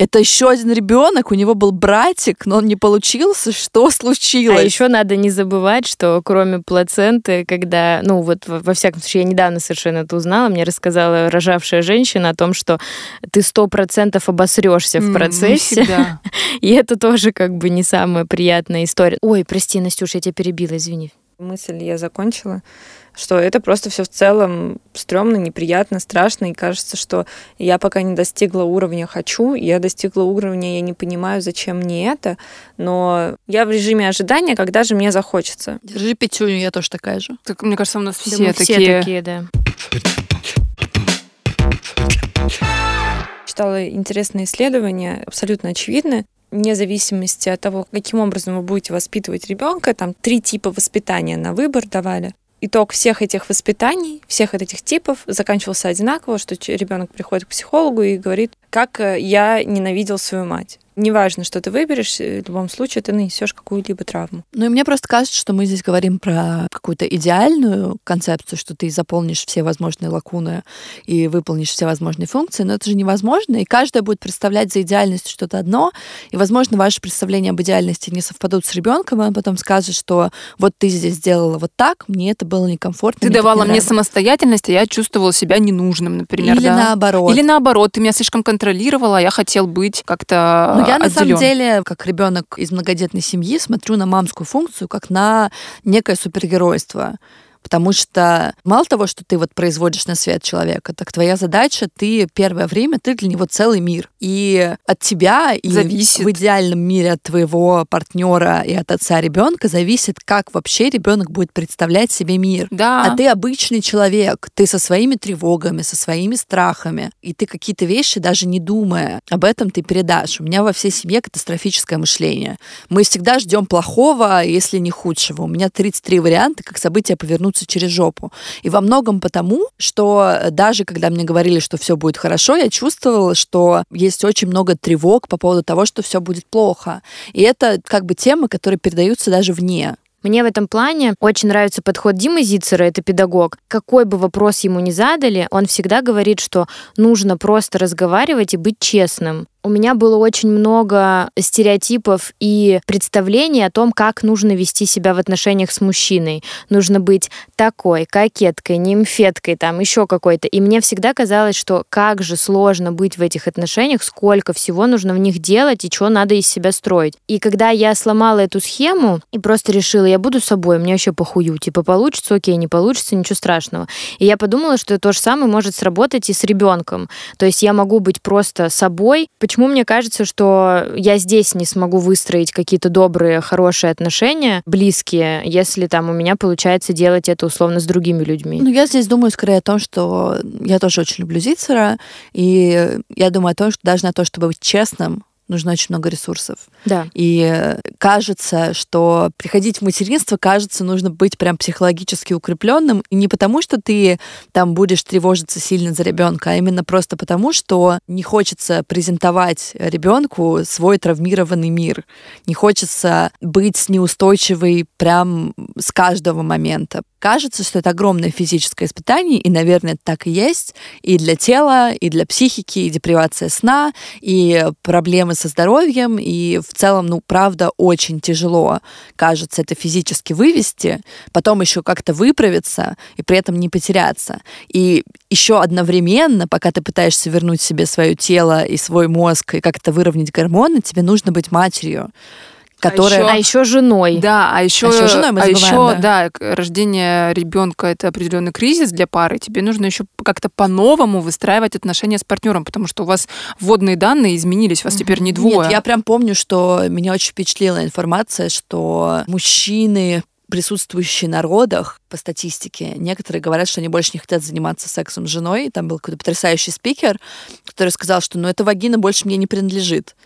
Это 0.00 0.18
еще 0.18 0.48
один 0.48 0.72
ребенок, 0.72 1.30
у 1.30 1.34
него 1.34 1.54
был 1.54 1.72
братик, 1.72 2.46
но 2.46 2.56
он 2.56 2.66
не 2.66 2.74
получился. 2.74 3.52
Что 3.52 3.90
случилось? 3.90 4.58
А 4.58 4.62
еще 4.62 4.88
надо 4.88 5.14
не 5.14 5.28
забывать, 5.28 5.86
что 5.86 6.22
кроме 6.24 6.60
плаценты, 6.60 7.44
когда, 7.44 8.00
ну 8.02 8.22
вот 8.22 8.48
во 8.48 8.72
всяком 8.72 9.02
случае, 9.02 9.24
я 9.24 9.28
недавно 9.28 9.60
совершенно 9.60 9.98
это 9.98 10.16
узнала, 10.16 10.48
мне 10.48 10.64
рассказала 10.64 11.28
рожавшая 11.28 11.82
женщина 11.82 12.30
о 12.30 12.34
том, 12.34 12.54
что 12.54 12.78
ты 13.30 13.42
сто 13.42 13.66
процентов 13.66 14.30
обосрешься 14.30 15.00
в 15.00 15.12
процессе. 15.12 15.86
И 16.62 16.70
это 16.70 16.96
тоже 16.96 17.32
как 17.32 17.58
бы 17.58 17.68
не 17.68 17.82
самая 17.82 18.24
приятная 18.24 18.84
история. 18.84 19.18
Ой, 19.20 19.44
прости, 19.46 19.80
Настюша, 19.80 20.16
я 20.16 20.22
тебя 20.22 20.32
перебила, 20.32 20.78
извини. 20.78 21.12
Мысль 21.38 21.76
я 21.82 21.98
закончила 21.98 22.62
что 23.20 23.38
это 23.38 23.60
просто 23.60 23.90
все 23.90 24.02
в 24.02 24.08
целом 24.08 24.78
стрёмно, 24.94 25.36
неприятно, 25.36 26.00
страшно, 26.00 26.50
и 26.50 26.54
кажется, 26.54 26.96
что 26.96 27.26
я 27.58 27.78
пока 27.78 28.00
не 28.00 28.14
достигла 28.14 28.62
уровня 28.62 29.06
«хочу», 29.06 29.54
я 29.54 29.78
достигла 29.78 30.22
уровня 30.22 30.76
«я 30.76 30.80
не 30.80 30.94
понимаю, 30.94 31.42
зачем 31.42 31.78
мне 31.78 32.10
это», 32.10 32.38
но 32.78 33.36
я 33.46 33.66
в 33.66 33.70
режиме 33.70 34.08
ожидания, 34.08 34.56
когда 34.56 34.84
же 34.84 34.94
мне 34.94 35.12
захочется. 35.12 35.78
Держи 35.82 36.14
пятюню, 36.14 36.56
я 36.56 36.70
тоже 36.70 36.88
такая 36.88 37.20
же. 37.20 37.36
Так, 37.44 37.62
мне 37.62 37.76
кажется, 37.76 37.98
у 37.98 38.02
нас 38.02 38.16
все, 38.16 38.38
да, 38.38 38.52
такие. 38.54 38.78
все 38.78 38.98
такие, 38.98 39.22
да. 39.22 39.44
Читала 43.46 43.86
интересное 43.86 44.44
исследование, 44.44 45.22
абсолютно 45.26 45.70
очевидное 45.70 46.24
вне 46.50 46.74
зависимости 46.74 47.48
от 47.48 47.60
того, 47.60 47.86
каким 47.92 48.18
образом 48.18 48.56
вы 48.56 48.62
будете 48.62 48.92
воспитывать 48.92 49.46
ребенка, 49.46 49.94
там 49.94 50.14
три 50.14 50.40
типа 50.40 50.72
воспитания 50.72 51.36
на 51.36 51.52
выбор 51.52 51.86
давали 51.86 52.34
итог 52.60 52.92
всех 52.92 53.22
этих 53.22 53.48
воспитаний, 53.48 54.22
всех 54.26 54.54
этих 54.54 54.82
типов 54.82 55.20
заканчивался 55.26 55.88
одинаково, 55.88 56.38
что 56.38 56.54
ребенок 56.54 57.12
приходит 57.12 57.44
к 57.44 57.48
психологу 57.48 58.02
и 58.02 58.18
говорит, 58.18 58.52
как 58.70 59.00
э, 59.00 59.20
я 59.20 59.62
ненавидел 59.62 60.18
свою 60.18 60.44
мать 60.44 60.79
неважно, 61.02 61.44
что 61.44 61.60
ты 61.60 61.70
выберешь, 61.70 62.20
э, 62.20 62.42
в 62.42 62.48
любом 62.48 62.68
случае 62.68 63.02
ты 63.02 63.12
нанесешь 63.12 63.54
какую-либо 63.54 64.04
травму. 64.04 64.44
Ну 64.52 64.66
и 64.66 64.68
мне 64.68 64.84
просто 64.84 65.08
кажется, 65.08 65.38
что 65.38 65.52
мы 65.52 65.66
здесь 65.66 65.82
говорим 65.82 66.18
про 66.18 66.66
какую-то 66.70 67.06
идеальную 67.06 67.98
концепцию, 68.04 68.58
что 68.58 68.74
ты 68.74 68.90
заполнишь 68.90 69.44
все 69.46 69.62
возможные 69.62 70.10
лакуны 70.10 70.62
и 71.04 71.28
выполнишь 71.28 71.70
все 71.70 71.86
возможные 71.86 72.26
функции, 72.26 72.62
но 72.62 72.74
это 72.74 72.88
же 72.88 72.96
невозможно, 72.96 73.56
и 73.56 73.64
каждая 73.64 74.02
будет 74.02 74.20
представлять 74.20 74.72
за 74.72 74.82
идеальность 74.82 75.28
что-то 75.28 75.58
одно, 75.58 75.92
и, 76.30 76.36
возможно, 76.36 76.76
ваши 76.76 77.00
представления 77.00 77.50
об 77.50 77.60
идеальности 77.60 78.10
не 78.10 78.20
совпадут 78.20 78.64
с 78.64 78.74
ребенком, 78.74 79.22
и 79.22 79.26
он 79.26 79.34
потом 79.34 79.56
скажет, 79.56 79.94
что 79.94 80.30
вот 80.58 80.72
ты 80.78 80.88
здесь 80.88 81.14
сделала 81.14 81.58
вот 81.58 81.72
так, 81.76 82.04
мне 82.08 82.30
это 82.30 82.44
было 82.44 82.66
некомфортно. 82.66 83.28
Ты 83.28 83.32
давала 83.32 83.64
мне 83.64 83.80
самостоятельность, 83.80 84.68
а 84.68 84.72
я 84.72 84.86
чувствовала 84.86 85.32
себя 85.32 85.58
ненужным, 85.58 86.18
например. 86.18 86.56
Или 86.56 86.64
да? 86.64 86.76
наоборот. 86.76 87.32
Или 87.32 87.42
наоборот, 87.42 87.92
ты 87.92 88.00
меня 88.00 88.12
слишком 88.12 88.42
контролировала, 88.42 89.18
а 89.18 89.20
я 89.20 89.30
хотел 89.30 89.66
быть 89.66 90.02
как-то 90.04 90.76
ну, 90.78 90.86
я 90.90 90.96
отделен. 90.96 91.12
на 91.12 91.20
самом 91.20 91.38
деле, 91.38 91.82
как 91.84 92.06
ребенок 92.06 92.58
из 92.58 92.70
многодетной 92.70 93.20
семьи, 93.20 93.58
смотрю 93.58 93.96
на 93.96 94.06
мамскую 94.06 94.46
функцию 94.46 94.88
как 94.88 95.10
на 95.10 95.50
некое 95.84 96.16
супергеройство. 96.16 97.16
Потому 97.62 97.92
что 97.92 98.54
мало 98.64 98.84
того, 98.84 99.06
что 99.06 99.24
ты 99.24 99.38
вот 99.38 99.54
производишь 99.54 100.06
на 100.06 100.14
свет 100.14 100.42
человека, 100.42 100.92
так 100.94 101.12
твоя 101.12 101.36
задача, 101.36 101.88
ты 101.96 102.26
первое 102.32 102.66
время, 102.66 102.98
ты 103.00 103.14
для 103.14 103.28
него 103.28 103.46
целый 103.46 103.80
мир. 103.80 104.10
И 104.18 104.74
от 104.86 104.98
тебя 104.98 105.54
и 105.54 105.70
зависит. 105.70 106.24
в 106.24 106.30
идеальном 106.30 106.80
мире 106.80 107.12
от 107.12 107.22
твоего 107.22 107.84
партнера 107.88 108.62
и 108.62 108.74
от 108.74 108.90
отца 108.90 109.20
ребенка 109.20 109.68
зависит, 109.68 110.16
как 110.24 110.52
вообще 110.52 110.90
ребенок 110.90 111.30
будет 111.30 111.52
представлять 111.52 112.10
себе 112.10 112.38
мир. 112.38 112.68
Да. 112.70 113.04
А 113.04 113.16
ты 113.16 113.28
обычный 113.28 113.80
человек, 113.80 114.48
ты 114.54 114.66
со 114.66 114.78
своими 114.78 115.14
тревогами, 115.14 115.82
со 115.82 115.96
своими 115.96 116.34
страхами, 116.34 117.10
и 117.22 117.34
ты 117.34 117.46
какие-то 117.46 117.84
вещи 117.84 118.20
даже 118.20 118.46
не 118.46 118.60
думая 118.60 119.20
об 119.30 119.44
этом 119.44 119.70
ты 119.70 119.82
передашь. 119.82 120.40
У 120.40 120.44
меня 120.44 120.62
во 120.62 120.72
всей 120.72 120.90
семье 120.90 121.20
катастрофическое 121.20 121.98
мышление. 121.98 122.58
Мы 122.88 123.04
всегда 123.04 123.38
ждем 123.38 123.66
плохого, 123.66 124.42
если 124.42 124.78
не 124.78 124.90
худшего. 124.90 125.42
У 125.42 125.46
меня 125.46 125.70
33 125.70 126.20
варианта, 126.20 126.62
как 126.62 126.78
события 126.78 127.16
повернутся 127.16 127.49
перегнуться 127.50 127.66
через 127.66 127.90
жопу. 127.90 128.32
И 128.62 128.70
во 128.70 128.80
многом 128.80 129.20
потому, 129.20 129.68
что 129.78 130.48
даже 130.50 130.84
когда 130.84 131.10
мне 131.10 131.24
говорили, 131.24 131.60
что 131.60 131.76
все 131.76 131.96
будет 131.96 132.16
хорошо, 132.16 132.56
я 132.56 132.68
чувствовала, 132.68 133.34
что 133.34 133.82
есть 133.92 134.24
очень 134.24 134.48
много 134.48 134.76
тревог 134.76 135.28
по 135.28 135.36
поводу 135.36 135.62
того, 135.62 135.86
что 135.86 136.02
все 136.02 136.20
будет 136.20 136.46
плохо. 136.46 137.02
И 137.32 137.42
это 137.42 137.80
как 137.84 138.04
бы 138.04 138.14
темы, 138.14 138.48
которые 138.48 138.78
передаются 138.78 139.30
даже 139.30 139.52
вне. 139.52 139.96
Мне 140.22 140.42
в 140.42 140.46
этом 140.46 140.68
плане 140.68 141.14
очень 141.18 141.48
нравится 141.48 141.80
подход 141.82 142.14
Димы 142.14 142.42
Зицера, 142.42 142.84
это 142.84 143.02
педагог. 143.02 143.56
Какой 143.68 144.04
бы 144.04 144.18
вопрос 144.18 144.64
ему 144.64 144.80
ни 144.80 144.90
задали, 144.90 145.46
он 145.50 145.64
всегда 145.64 146.02
говорит, 146.02 146.40
что 146.40 146.66
нужно 146.98 147.38
просто 147.38 147.78
разговаривать 147.78 148.52
и 148.52 148.58
быть 148.58 148.78
честным 148.78 149.46
у 149.62 149.68
меня 149.68 149.94
было 149.94 150.16
очень 150.16 150.50
много 150.50 151.30
стереотипов 151.38 152.32
и 152.40 152.80
представлений 152.86 153.62
о 153.62 153.70
том, 153.70 153.92
как 153.92 154.22
нужно 154.22 154.52
вести 154.54 154.86
себя 154.86 155.14
в 155.14 155.18
отношениях 155.18 155.70
с 155.70 155.80
мужчиной. 155.80 156.42
Нужно 156.68 157.00
быть 157.00 157.30
такой, 157.56 158.06
кокеткой, 158.06 158.78
нимфеткой, 158.78 159.56
там 159.56 159.80
еще 159.80 160.06
какой-то. 160.06 160.48
И 160.48 160.60
мне 160.60 160.80
всегда 160.80 161.12
казалось, 161.12 161.56
что 161.56 161.84
как 161.88 162.22
же 162.22 162.36
сложно 162.36 162.92
быть 162.92 163.18
в 163.18 163.22
этих 163.22 163.46
отношениях, 163.46 164.02
сколько 164.02 164.52
всего 164.52 164.86
нужно 164.86 165.12
в 165.12 165.18
них 165.18 165.38
делать 165.38 165.84
и 165.84 165.90
что 165.92 166.08
надо 166.08 166.34
из 166.34 166.46
себя 166.46 166.72
строить. 166.72 167.14
И 167.26 167.38
когда 167.38 167.70
я 167.70 167.94
сломала 167.94 168.38
эту 168.38 168.60
схему 168.60 169.20
и 169.32 169.38
просто 169.38 169.72
решила, 169.72 170.06
я 170.06 170.18
буду 170.18 170.40
собой, 170.40 170.78
мне 170.78 170.92
вообще 170.92 171.12
похую, 171.12 171.58
типа 171.58 171.82
получится, 171.82 172.34
окей, 172.34 172.56
не 172.56 172.68
получится, 172.68 173.14
ничего 173.14 173.36
страшного. 173.36 173.88
И 174.18 174.26
я 174.26 174.36
подумала, 174.36 174.76
что 174.76 174.98
то 174.98 175.12
же 175.12 175.18
самое 175.18 175.50
может 175.50 175.74
сработать 175.74 176.30
и 176.30 176.32
с 176.32 176.44
ребенком. 176.44 177.08
То 177.36 177.46
есть 177.46 177.62
я 177.62 177.72
могу 177.72 178.00
быть 178.00 178.22
просто 178.22 178.70
собой, 178.70 179.28
Почему 179.50 179.66
мне 179.66 179.84
кажется, 179.84 180.24
что 180.24 180.86
я 180.94 181.18
здесь 181.18 181.56
не 181.56 181.64
смогу 181.64 181.98
выстроить 181.98 182.52
какие-то 182.52 182.88
добрые, 182.88 183.40
хорошие 183.40 183.90
отношения, 183.90 184.62
близкие, 184.64 185.42
если 185.44 185.88
там 185.88 186.08
у 186.08 186.12
меня 186.12 186.36
получается 186.36 186.92
делать 186.92 187.28
это 187.28 187.46
условно 187.46 187.80
с 187.80 187.84
другими 187.84 188.22
людьми? 188.22 188.60
Ну, 188.62 188.70
я 188.70 188.86
здесь 188.86 189.08
думаю 189.08 189.32
скорее 189.32 189.56
о 189.56 189.60
том, 189.60 189.80
что 189.80 190.36
я 190.60 190.78
тоже 190.78 191.00
очень 191.00 191.22
люблю 191.22 191.40
Зицера, 191.40 191.98
и 192.32 193.00
я 193.16 193.30
думаю 193.30 193.50
о 193.50 193.56
том, 193.56 193.72
что 193.72 193.80
даже 193.82 194.04
на 194.04 194.12
то, 194.12 194.24
чтобы 194.24 194.46
быть 194.46 194.60
честным, 194.60 195.24
нужно 195.50 195.72
очень 195.72 195.86
много 195.90 196.08
ресурсов. 196.08 196.58
Да. 196.84 197.06
И 197.12 197.76
кажется, 197.98 198.72
что 198.72 199.30
приходить 199.36 199.78
в 199.78 199.82
материнство, 199.82 200.36
кажется, 200.36 200.84
нужно 200.84 201.10
быть 201.10 201.36
прям 201.36 201.58
психологически 201.58 202.32
укрепленным. 202.32 203.02
И 203.10 203.16
не 203.16 203.28
потому, 203.28 203.60
что 203.60 203.80
ты 203.80 204.18
там 204.52 204.74
будешь 204.74 205.02
тревожиться 205.02 205.60
сильно 205.60 205.92
за 205.92 206.02
ребенка, 206.02 206.50
а 206.50 206.54
именно 206.54 206.84
просто 206.84 207.16
потому, 207.16 207.52
что 207.52 207.98
не 208.06 208.22
хочется 208.22 208.82
презентовать 208.86 209.72
ребенку 209.74 210.60
свой 210.64 210.98
травмированный 210.98 211.68
мир. 211.68 212.04
Не 212.46 212.54
хочется 212.54 213.32
быть 213.40 213.88
неустойчивой 213.88 214.86
прям 214.96 215.54
с 215.78 215.92
каждого 215.92 216.42
момента. 216.42 217.02
Кажется, 217.20 217.62
что 217.62 217.78
это 217.78 217.90
огромное 217.90 218.30
физическое 218.30 218.86
испытание, 218.86 219.38
и, 219.38 219.50
наверное, 219.50 219.98
так 220.02 220.26
и 220.26 220.30
есть, 220.30 220.74
и 221.02 221.18
для 221.18 221.36
тела, 221.36 221.92
и 221.92 222.08
для 222.08 222.24
психики, 222.24 222.78
и 222.80 222.90
депривация 222.90 223.50
сна, 223.50 223.92
и 224.22 224.64
проблемы 224.80 225.34
со 225.34 225.48
здоровьем, 225.48 226.18
и 226.18 226.58
в 226.58 226.72
целом, 226.74 227.06
ну, 227.06 227.20
правда, 227.24 227.70
очень 227.76 228.20
тяжело, 228.20 228.80
кажется, 229.16 229.60
это 229.60 229.74
физически 229.74 230.32
вывести, 230.32 231.02
потом 231.30 231.60
еще 231.60 231.82
как-то 231.82 232.14
выправиться, 232.14 232.96
и 233.18 233.22
при 233.22 233.36
этом 233.36 233.60
не 233.60 233.68
потеряться. 233.68 234.40
И 234.68 235.04
еще 235.28 235.60
одновременно, 235.60 236.48
пока 236.48 236.72
ты 236.72 236.80
пытаешься 236.80 237.28
вернуть 237.28 237.60
себе 237.60 237.84
свое 237.84 238.14
тело 238.14 238.64
и 238.64 238.78
свой 238.78 239.08
мозг, 239.08 239.56
и 239.56 239.60
как-то 239.60 239.92
выровнять 239.92 240.32
гормоны, 240.32 240.80
тебе 240.80 241.02
нужно 241.02 241.32
быть 241.32 241.52
матерью 241.52 242.10
которая... 242.80 243.20
А 243.20 243.36
еще, 243.36 243.58
а 243.58 243.62
еще 243.62 243.64
женой. 243.64 244.18
Да, 244.18 244.50
а 244.52 244.62
еще, 244.62 244.88
а 244.88 244.92
еще 244.92 245.08
женой 245.08 245.32
мы 245.32 245.40
а 245.40 245.46
забываем, 245.46 245.64
еще, 245.64 246.02
да. 246.02 246.30
да, 246.30 246.54
рождение 246.54 247.32
ребенка 247.34 247.86
это 247.86 248.08
определенный 248.08 248.52
кризис 248.52 248.90
для 248.90 249.06
пары. 249.06 249.38
Тебе 249.38 249.62
нужно 249.62 249.86
еще 249.86 250.04
как-то 250.24 250.48
по-новому 250.48 251.20
выстраивать 251.20 251.76
отношения 251.76 252.18
с 252.18 252.24
партнером, 252.24 252.64
потому 252.64 252.86
что 252.86 253.04
у 253.04 253.06
вас 253.06 253.28
вводные 253.60 253.96
данные 253.96 254.36
изменились, 254.36 254.84
у 254.84 254.88
вас 254.88 254.96
теперь 254.96 255.20
не 255.20 255.32
двое. 255.32 255.60
Нет, 255.60 255.72
я 255.72 255.80
прям 255.80 256.02
помню, 256.02 256.34
что 256.34 256.84
меня 256.88 257.12
очень 257.12 257.30
впечатлила 257.30 257.84
информация, 257.84 258.48
что 258.48 259.22
мужчины 259.26 260.22
присутствующие 260.50 261.30
на 261.30 261.40
родах 261.40 262.00
по 262.08 262.16
статистике, 262.16 262.94
некоторые 262.96 263.40
говорят, 263.40 263.68
что 263.68 263.80
они 263.80 263.88
больше 263.88 264.10
не 264.14 264.20
хотят 264.20 264.42
заниматься 264.42 264.88
сексом 264.88 265.26
с 265.26 265.30
женой. 265.30 265.70
Там 265.72 265.88
был 265.88 265.98
какой-то 265.98 266.18
потрясающий 266.18 266.72
спикер, 266.72 267.18
который 267.64 267.90
сказал, 267.90 268.20
что 268.20 268.38
ну 268.38 268.48
эта 268.48 268.64
вагина 268.64 268.98
больше 268.98 269.26
мне 269.26 269.36
не 269.36 269.46
принадлежит 269.46 270.16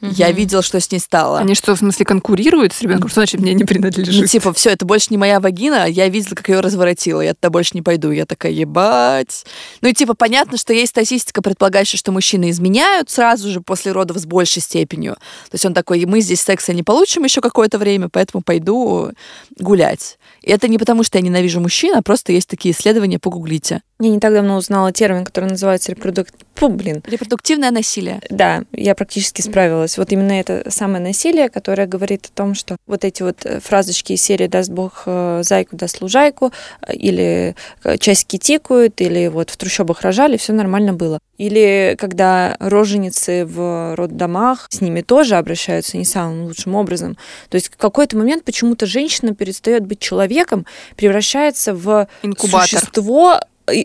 Я 0.00 0.30
видел, 0.32 0.62
что 0.62 0.80
с 0.80 0.90
ней 0.90 0.98
стало. 0.98 1.38
Они 1.38 1.54
что, 1.54 1.74
в 1.74 1.78
смысле, 1.78 2.04
конкурируют 2.04 2.72
с 2.72 2.82
ребенком? 2.82 3.08
Что 3.08 3.20
значит 3.20 3.40
мне 3.40 3.54
не 3.54 3.64
принадлежит? 3.64 4.22
Ну, 4.22 4.26
типа, 4.26 4.52
все, 4.52 4.70
это 4.70 4.84
больше 4.84 5.08
не 5.10 5.18
моя 5.18 5.40
вагина, 5.40 5.86
я 5.88 6.08
видела, 6.08 6.34
как 6.34 6.48
ее 6.48 6.60
разворотила, 6.60 7.20
я 7.20 7.34
туда 7.34 7.50
больше 7.50 7.72
не 7.74 7.82
пойду. 7.82 8.10
Я 8.10 8.26
такая, 8.26 8.52
ебать. 8.52 9.44
Ну, 9.80 9.88
и 9.88 9.92
типа, 9.92 10.14
понятно, 10.14 10.58
что 10.58 10.72
есть 10.72 10.90
статистика, 10.90 11.42
предполагающая, 11.42 11.98
что 11.98 12.12
мужчины 12.12 12.50
изменяют 12.50 13.10
сразу 13.10 13.50
же 13.50 13.60
после 13.60 13.92
родов 13.92 14.18
с 14.18 14.26
большей 14.26 14.62
степенью. 14.62 15.14
То 15.14 15.54
есть 15.54 15.66
он 15.66 15.74
такой, 15.74 16.04
мы 16.06 16.20
здесь 16.20 16.40
секса 16.40 16.72
не 16.72 16.82
получим 16.82 17.24
еще 17.24 17.40
какое-то 17.40 17.78
время, 17.78 18.08
поэтому 18.08 18.42
пойду 18.42 19.12
гулять. 19.58 20.18
И 20.42 20.50
это 20.50 20.68
не 20.68 20.78
потому, 20.78 21.02
что 21.02 21.18
я 21.18 21.22
ненавижу 21.22 21.60
мужчин, 21.60 21.96
а 21.96 22.02
просто 22.02 22.32
есть 22.32 22.48
такие 22.48 22.74
исследования, 22.74 23.18
погуглите. 23.18 23.82
Я 23.98 24.10
не 24.10 24.20
так 24.20 24.32
давно 24.32 24.56
узнала 24.56 24.92
термин, 24.92 25.24
который 25.24 25.48
называется 25.48 25.92
репродук... 25.92 26.28
Фу, 26.56 26.68
блин. 26.68 27.02
Репродуктивное 27.06 27.70
насилие. 27.70 28.20
Да, 28.28 28.64
я 28.72 28.94
практически 28.94 29.40
справилась. 29.40 29.85
Вот 29.96 30.12
именно 30.12 30.32
это 30.32 30.64
самое 30.68 31.02
насилие, 31.02 31.48
которое 31.48 31.86
говорит 31.86 32.26
о 32.26 32.36
том, 32.36 32.54
что 32.54 32.76
вот 32.86 33.04
эти 33.04 33.22
вот 33.22 33.44
э, 33.44 33.60
фразочки 33.60 34.12
из 34.12 34.22
серии 34.22 34.46
«даст 34.46 34.70
Бог 34.70 35.02
э, 35.06 35.40
зайку, 35.42 35.76
даст 35.76 36.00
лужайку», 36.00 36.52
э, 36.82 36.94
или 36.94 37.54
«часики 37.98 38.38
тикают», 38.38 39.00
или 39.00 39.28
вот 39.28 39.50
«в 39.50 39.56
трущобах 39.56 40.02
рожали», 40.02 40.36
все 40.36 40.52
нормально 40.52 40.92
было. 40.92 41.18
Или 41.38 41.96
когда 41.98 42.56
роженицы 42.58 43.44
в 43.44 43.94
роддомах, 43.94 44.66
с 44.70 44.80
ними 44.80 45.02
тоже 45.02 45.36
обращаются 45.36 45.96
не 45.96 46.04
самым 46.04 46.44
лучшим 46.44 46.74
образом. 46.74 47.16
То 47.48 47.56
есть 47.56 47.72
в 47.72 47.76
какой-то 47.76 48.16
момент 48.16 48.44
почему-то 48.44 48.86
женщина 48.86 49.34
перестает 49.34 49.86
быть 49.86 50.00
человеком, 50.00 50.66
превращается 50.96 51.74
в 51.74 52.08
Инкубатор. 52.22 52.68
существо, 52.68 53.40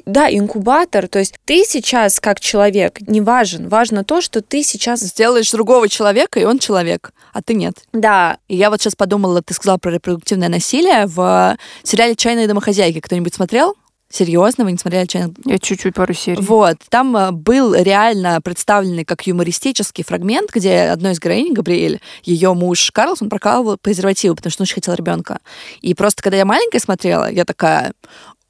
да, 0.06 0.30
инкубатор. 0.30 1.08
То 1.08 1.20
есть 1.20 1.36
ты 1.46 1.64
сейчас 1.66 2.20
как 2.20 2.40
человек 2.40 3.02
не 3.02 3.22
важен. 3.22 3.68
Важно 3.68 4.04
то, 4.04 4.22
что 4.22 4.42
ты 4.42 4.64
сейчас... 4.64 5.02
Сделаешь 5.02 5.52
другого 5.52 5.90
человека, 5.90 6.40
и 6.40 6.46
он 6.46 6.60
человек, 6.60 7.12
а 7.34 7.42
ты 7.42 7.54
нет. 7.54 7.74
Да. 7.92 8.38
И 8.48 8.56
я 8.56 8.70
вот 8.70 8.82
сейчас 8.82 8.96
подумала, 8.96 9.42
ты 9.42 9.54
сказала 9.54 9.78
про 9.78 9.92
репродуктивное 9.92 10.50
насилие 10.50 11.06
в 11.06 11.58
сериале 11.84 12.16
«Чайные 12.16 12.48
домохозяйки». 12.48 13.00
Кто-нибудь 13.00 13.34
смотрел? 13.34 13.76
Серьезно, 14.12 14.66
вы 14.66 14.74
не 14.74 14.78
смотрели 14.78 15.06
«Чайных 15.06 15.32
Я 15.46 15.58
чуть-чуть 15.58 15.94
пару 15.94 16.14
серий. 16.14 16.42
Вот, 16.42 16.78
там 16.90 17.16
э, 17.16 17.32
был 17.32 17.74
реально 17.74 18.42
представленный 18.42 19.06
как 19.06 19.26
юмористический 19.26 20.04
фрагмент, 20.04 20.52
где 20.54 20.82
одной 20.84 21.14
из 21.14 21.20
героинь, 21.20 21.54
Габриэль, 21.54 22.02
ее 22.24 22.54
муж 22.54 22.92
Карлс, 22.92 23.22
он 23.22 23.30
прокалывал 23.30 23.78
презервативы, 23.78 24.36
потому 24.36 24.52
что 24.52 24.62
он 24.62 24.64
очень 24.64 24.76
хотел 24.76 24.96
ребенка. 24.96 25.40
И 25.82 25.94
просто, 25.94 26.22
когда 26.22 26.38
я 26.38 26.46
маленькая 26.46 26.80
смотрела, 26.80 27.32
я 27.32 27.46
такая, 27.46 27.94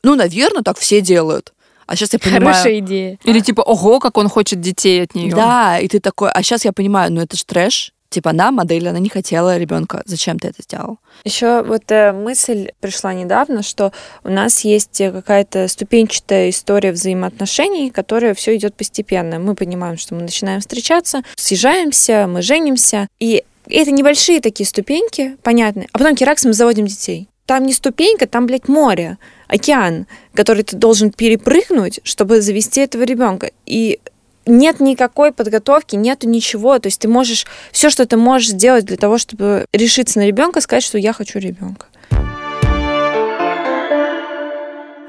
ну, 0.04 0.16
наверное, 0.16 0.64
так 0.64 0.78
все 0.78 1.02
делают. 1.02 1.54
А 1.88 1.96
сейчас 1.96 2.14
я 2.14 2.20
понимаю... 2.20 2.54
Хорошая 2.54 2.80
идея. 2.80 3.20
Или 3.24 3.40
типа, 3.42 3.62
ого, 3.62 4.00
как 4.00 4.18
он 4.18 4.30
хочет 4.30 4.62
детей 4.62 5.04
от 5.04 5.14
нее. 5.14 5.36
Да, 5.36 5.78
и 5.80 5.88
ты 5.88 6.00
такой, 6.00 6.32
а 6.32 6.42
сейчас 6.42 6.64
я 6.64 6.72
понимаю, 6.72 7.12
ну 7.12 7.22
это 7.22 7.36
же 7.36 7.44
трэш. 7.44 7.94
Типа 8.10 8.32
она 8.32 8.52
модель, 8.52 8.90
она 8.90 9.00
не 9.00 9.08
хотела 9.08 9.58
ребенка. 9.58 10.02
Зачем 10.06 10.38
ты 10.38 10.50
это 10.50 10.62
сделал? 10.62 11.00
Еще 11.24 11.64
вот 11.64 11.84
э, 11.92 12.12
мысль 12.12 12.72
пришла 12.82 13.14
недавно, 13.14 13.64
что 13.64 13.94
у 14.26 14.30
нас 14.30 14.66
есть 14.66 14.98
какая-то 14.98 15.70
ступенчатая 15.70 16.50
история 16.50 16.92
взаимоотношений, 16.92 17.90
которая 17.90 18.34
все 18.34 18.58
идет 18.58 18.76
постепенно. 18.76 19.40
Мы 19.40 19.56
понимаем, 19.56 19.98
что 19.98 20.16
мы 20.16 20.24
начинаем 20.24 20.60
встречаться, 20.60 21.24
съезжаемся, 21.38 22.28
мы 22.28 22.42
женимся, 22.42 23.08
и 23.20 23.46
это 23.68 23.92
небольшие 23.92 24.42
такие 24.42 24.68
ступеньки, 24.68 25.38
понятные. 25.42 25.88
А 25.94 25.98
потом 25.98 26.16
керакс 26.18 26.44
мы 26.44 26.52
заводим 26.52 26.88
детей. 26.88 27.30
Там 27.46 27.66
не 27.66 27.74
ступенька, 27.74 28.28
там, 28.28 28.46
блядь, 28.46 28.68
море, 28.68 29.18
океан, 29.52 30.08
который 30.34 30.64
ты 30.64 30.78
должен 30.78 31.12
перепрыгнуть, 31.12 32.00
чтобы 32.04 32.42
завести 32.42 32.82
этого 32.82 33.04
ребенка. 33.04 33.52
И 33.66 34.00
нет 34.46 34.80
никакой 34.80 35.32
подготовки, 35.32 35.96
нету 35.96 36.28
ничего. 36.28 36.80
То 36.80 36.88
есть 36.88 37.02
ты 37.02 37.08
можешь 37.08 37.46
все, 37.72 37.90
что 37.90 38.06
ты 38.06 38.18
можешь 38.18 38.50
сделать 38.50 38.86
для 38.86 38.98
того, 38.98 39.18
чтобы 39.18 39.66
решиться 39.74 40.20
на 40.20 40.26
ребенка, 40.26 40.62
сказать, 40.62 40.84
что 40.84 40.98
я 40.98 41.14
хочу 41.14 41.38
ребенка. 41.40 41.88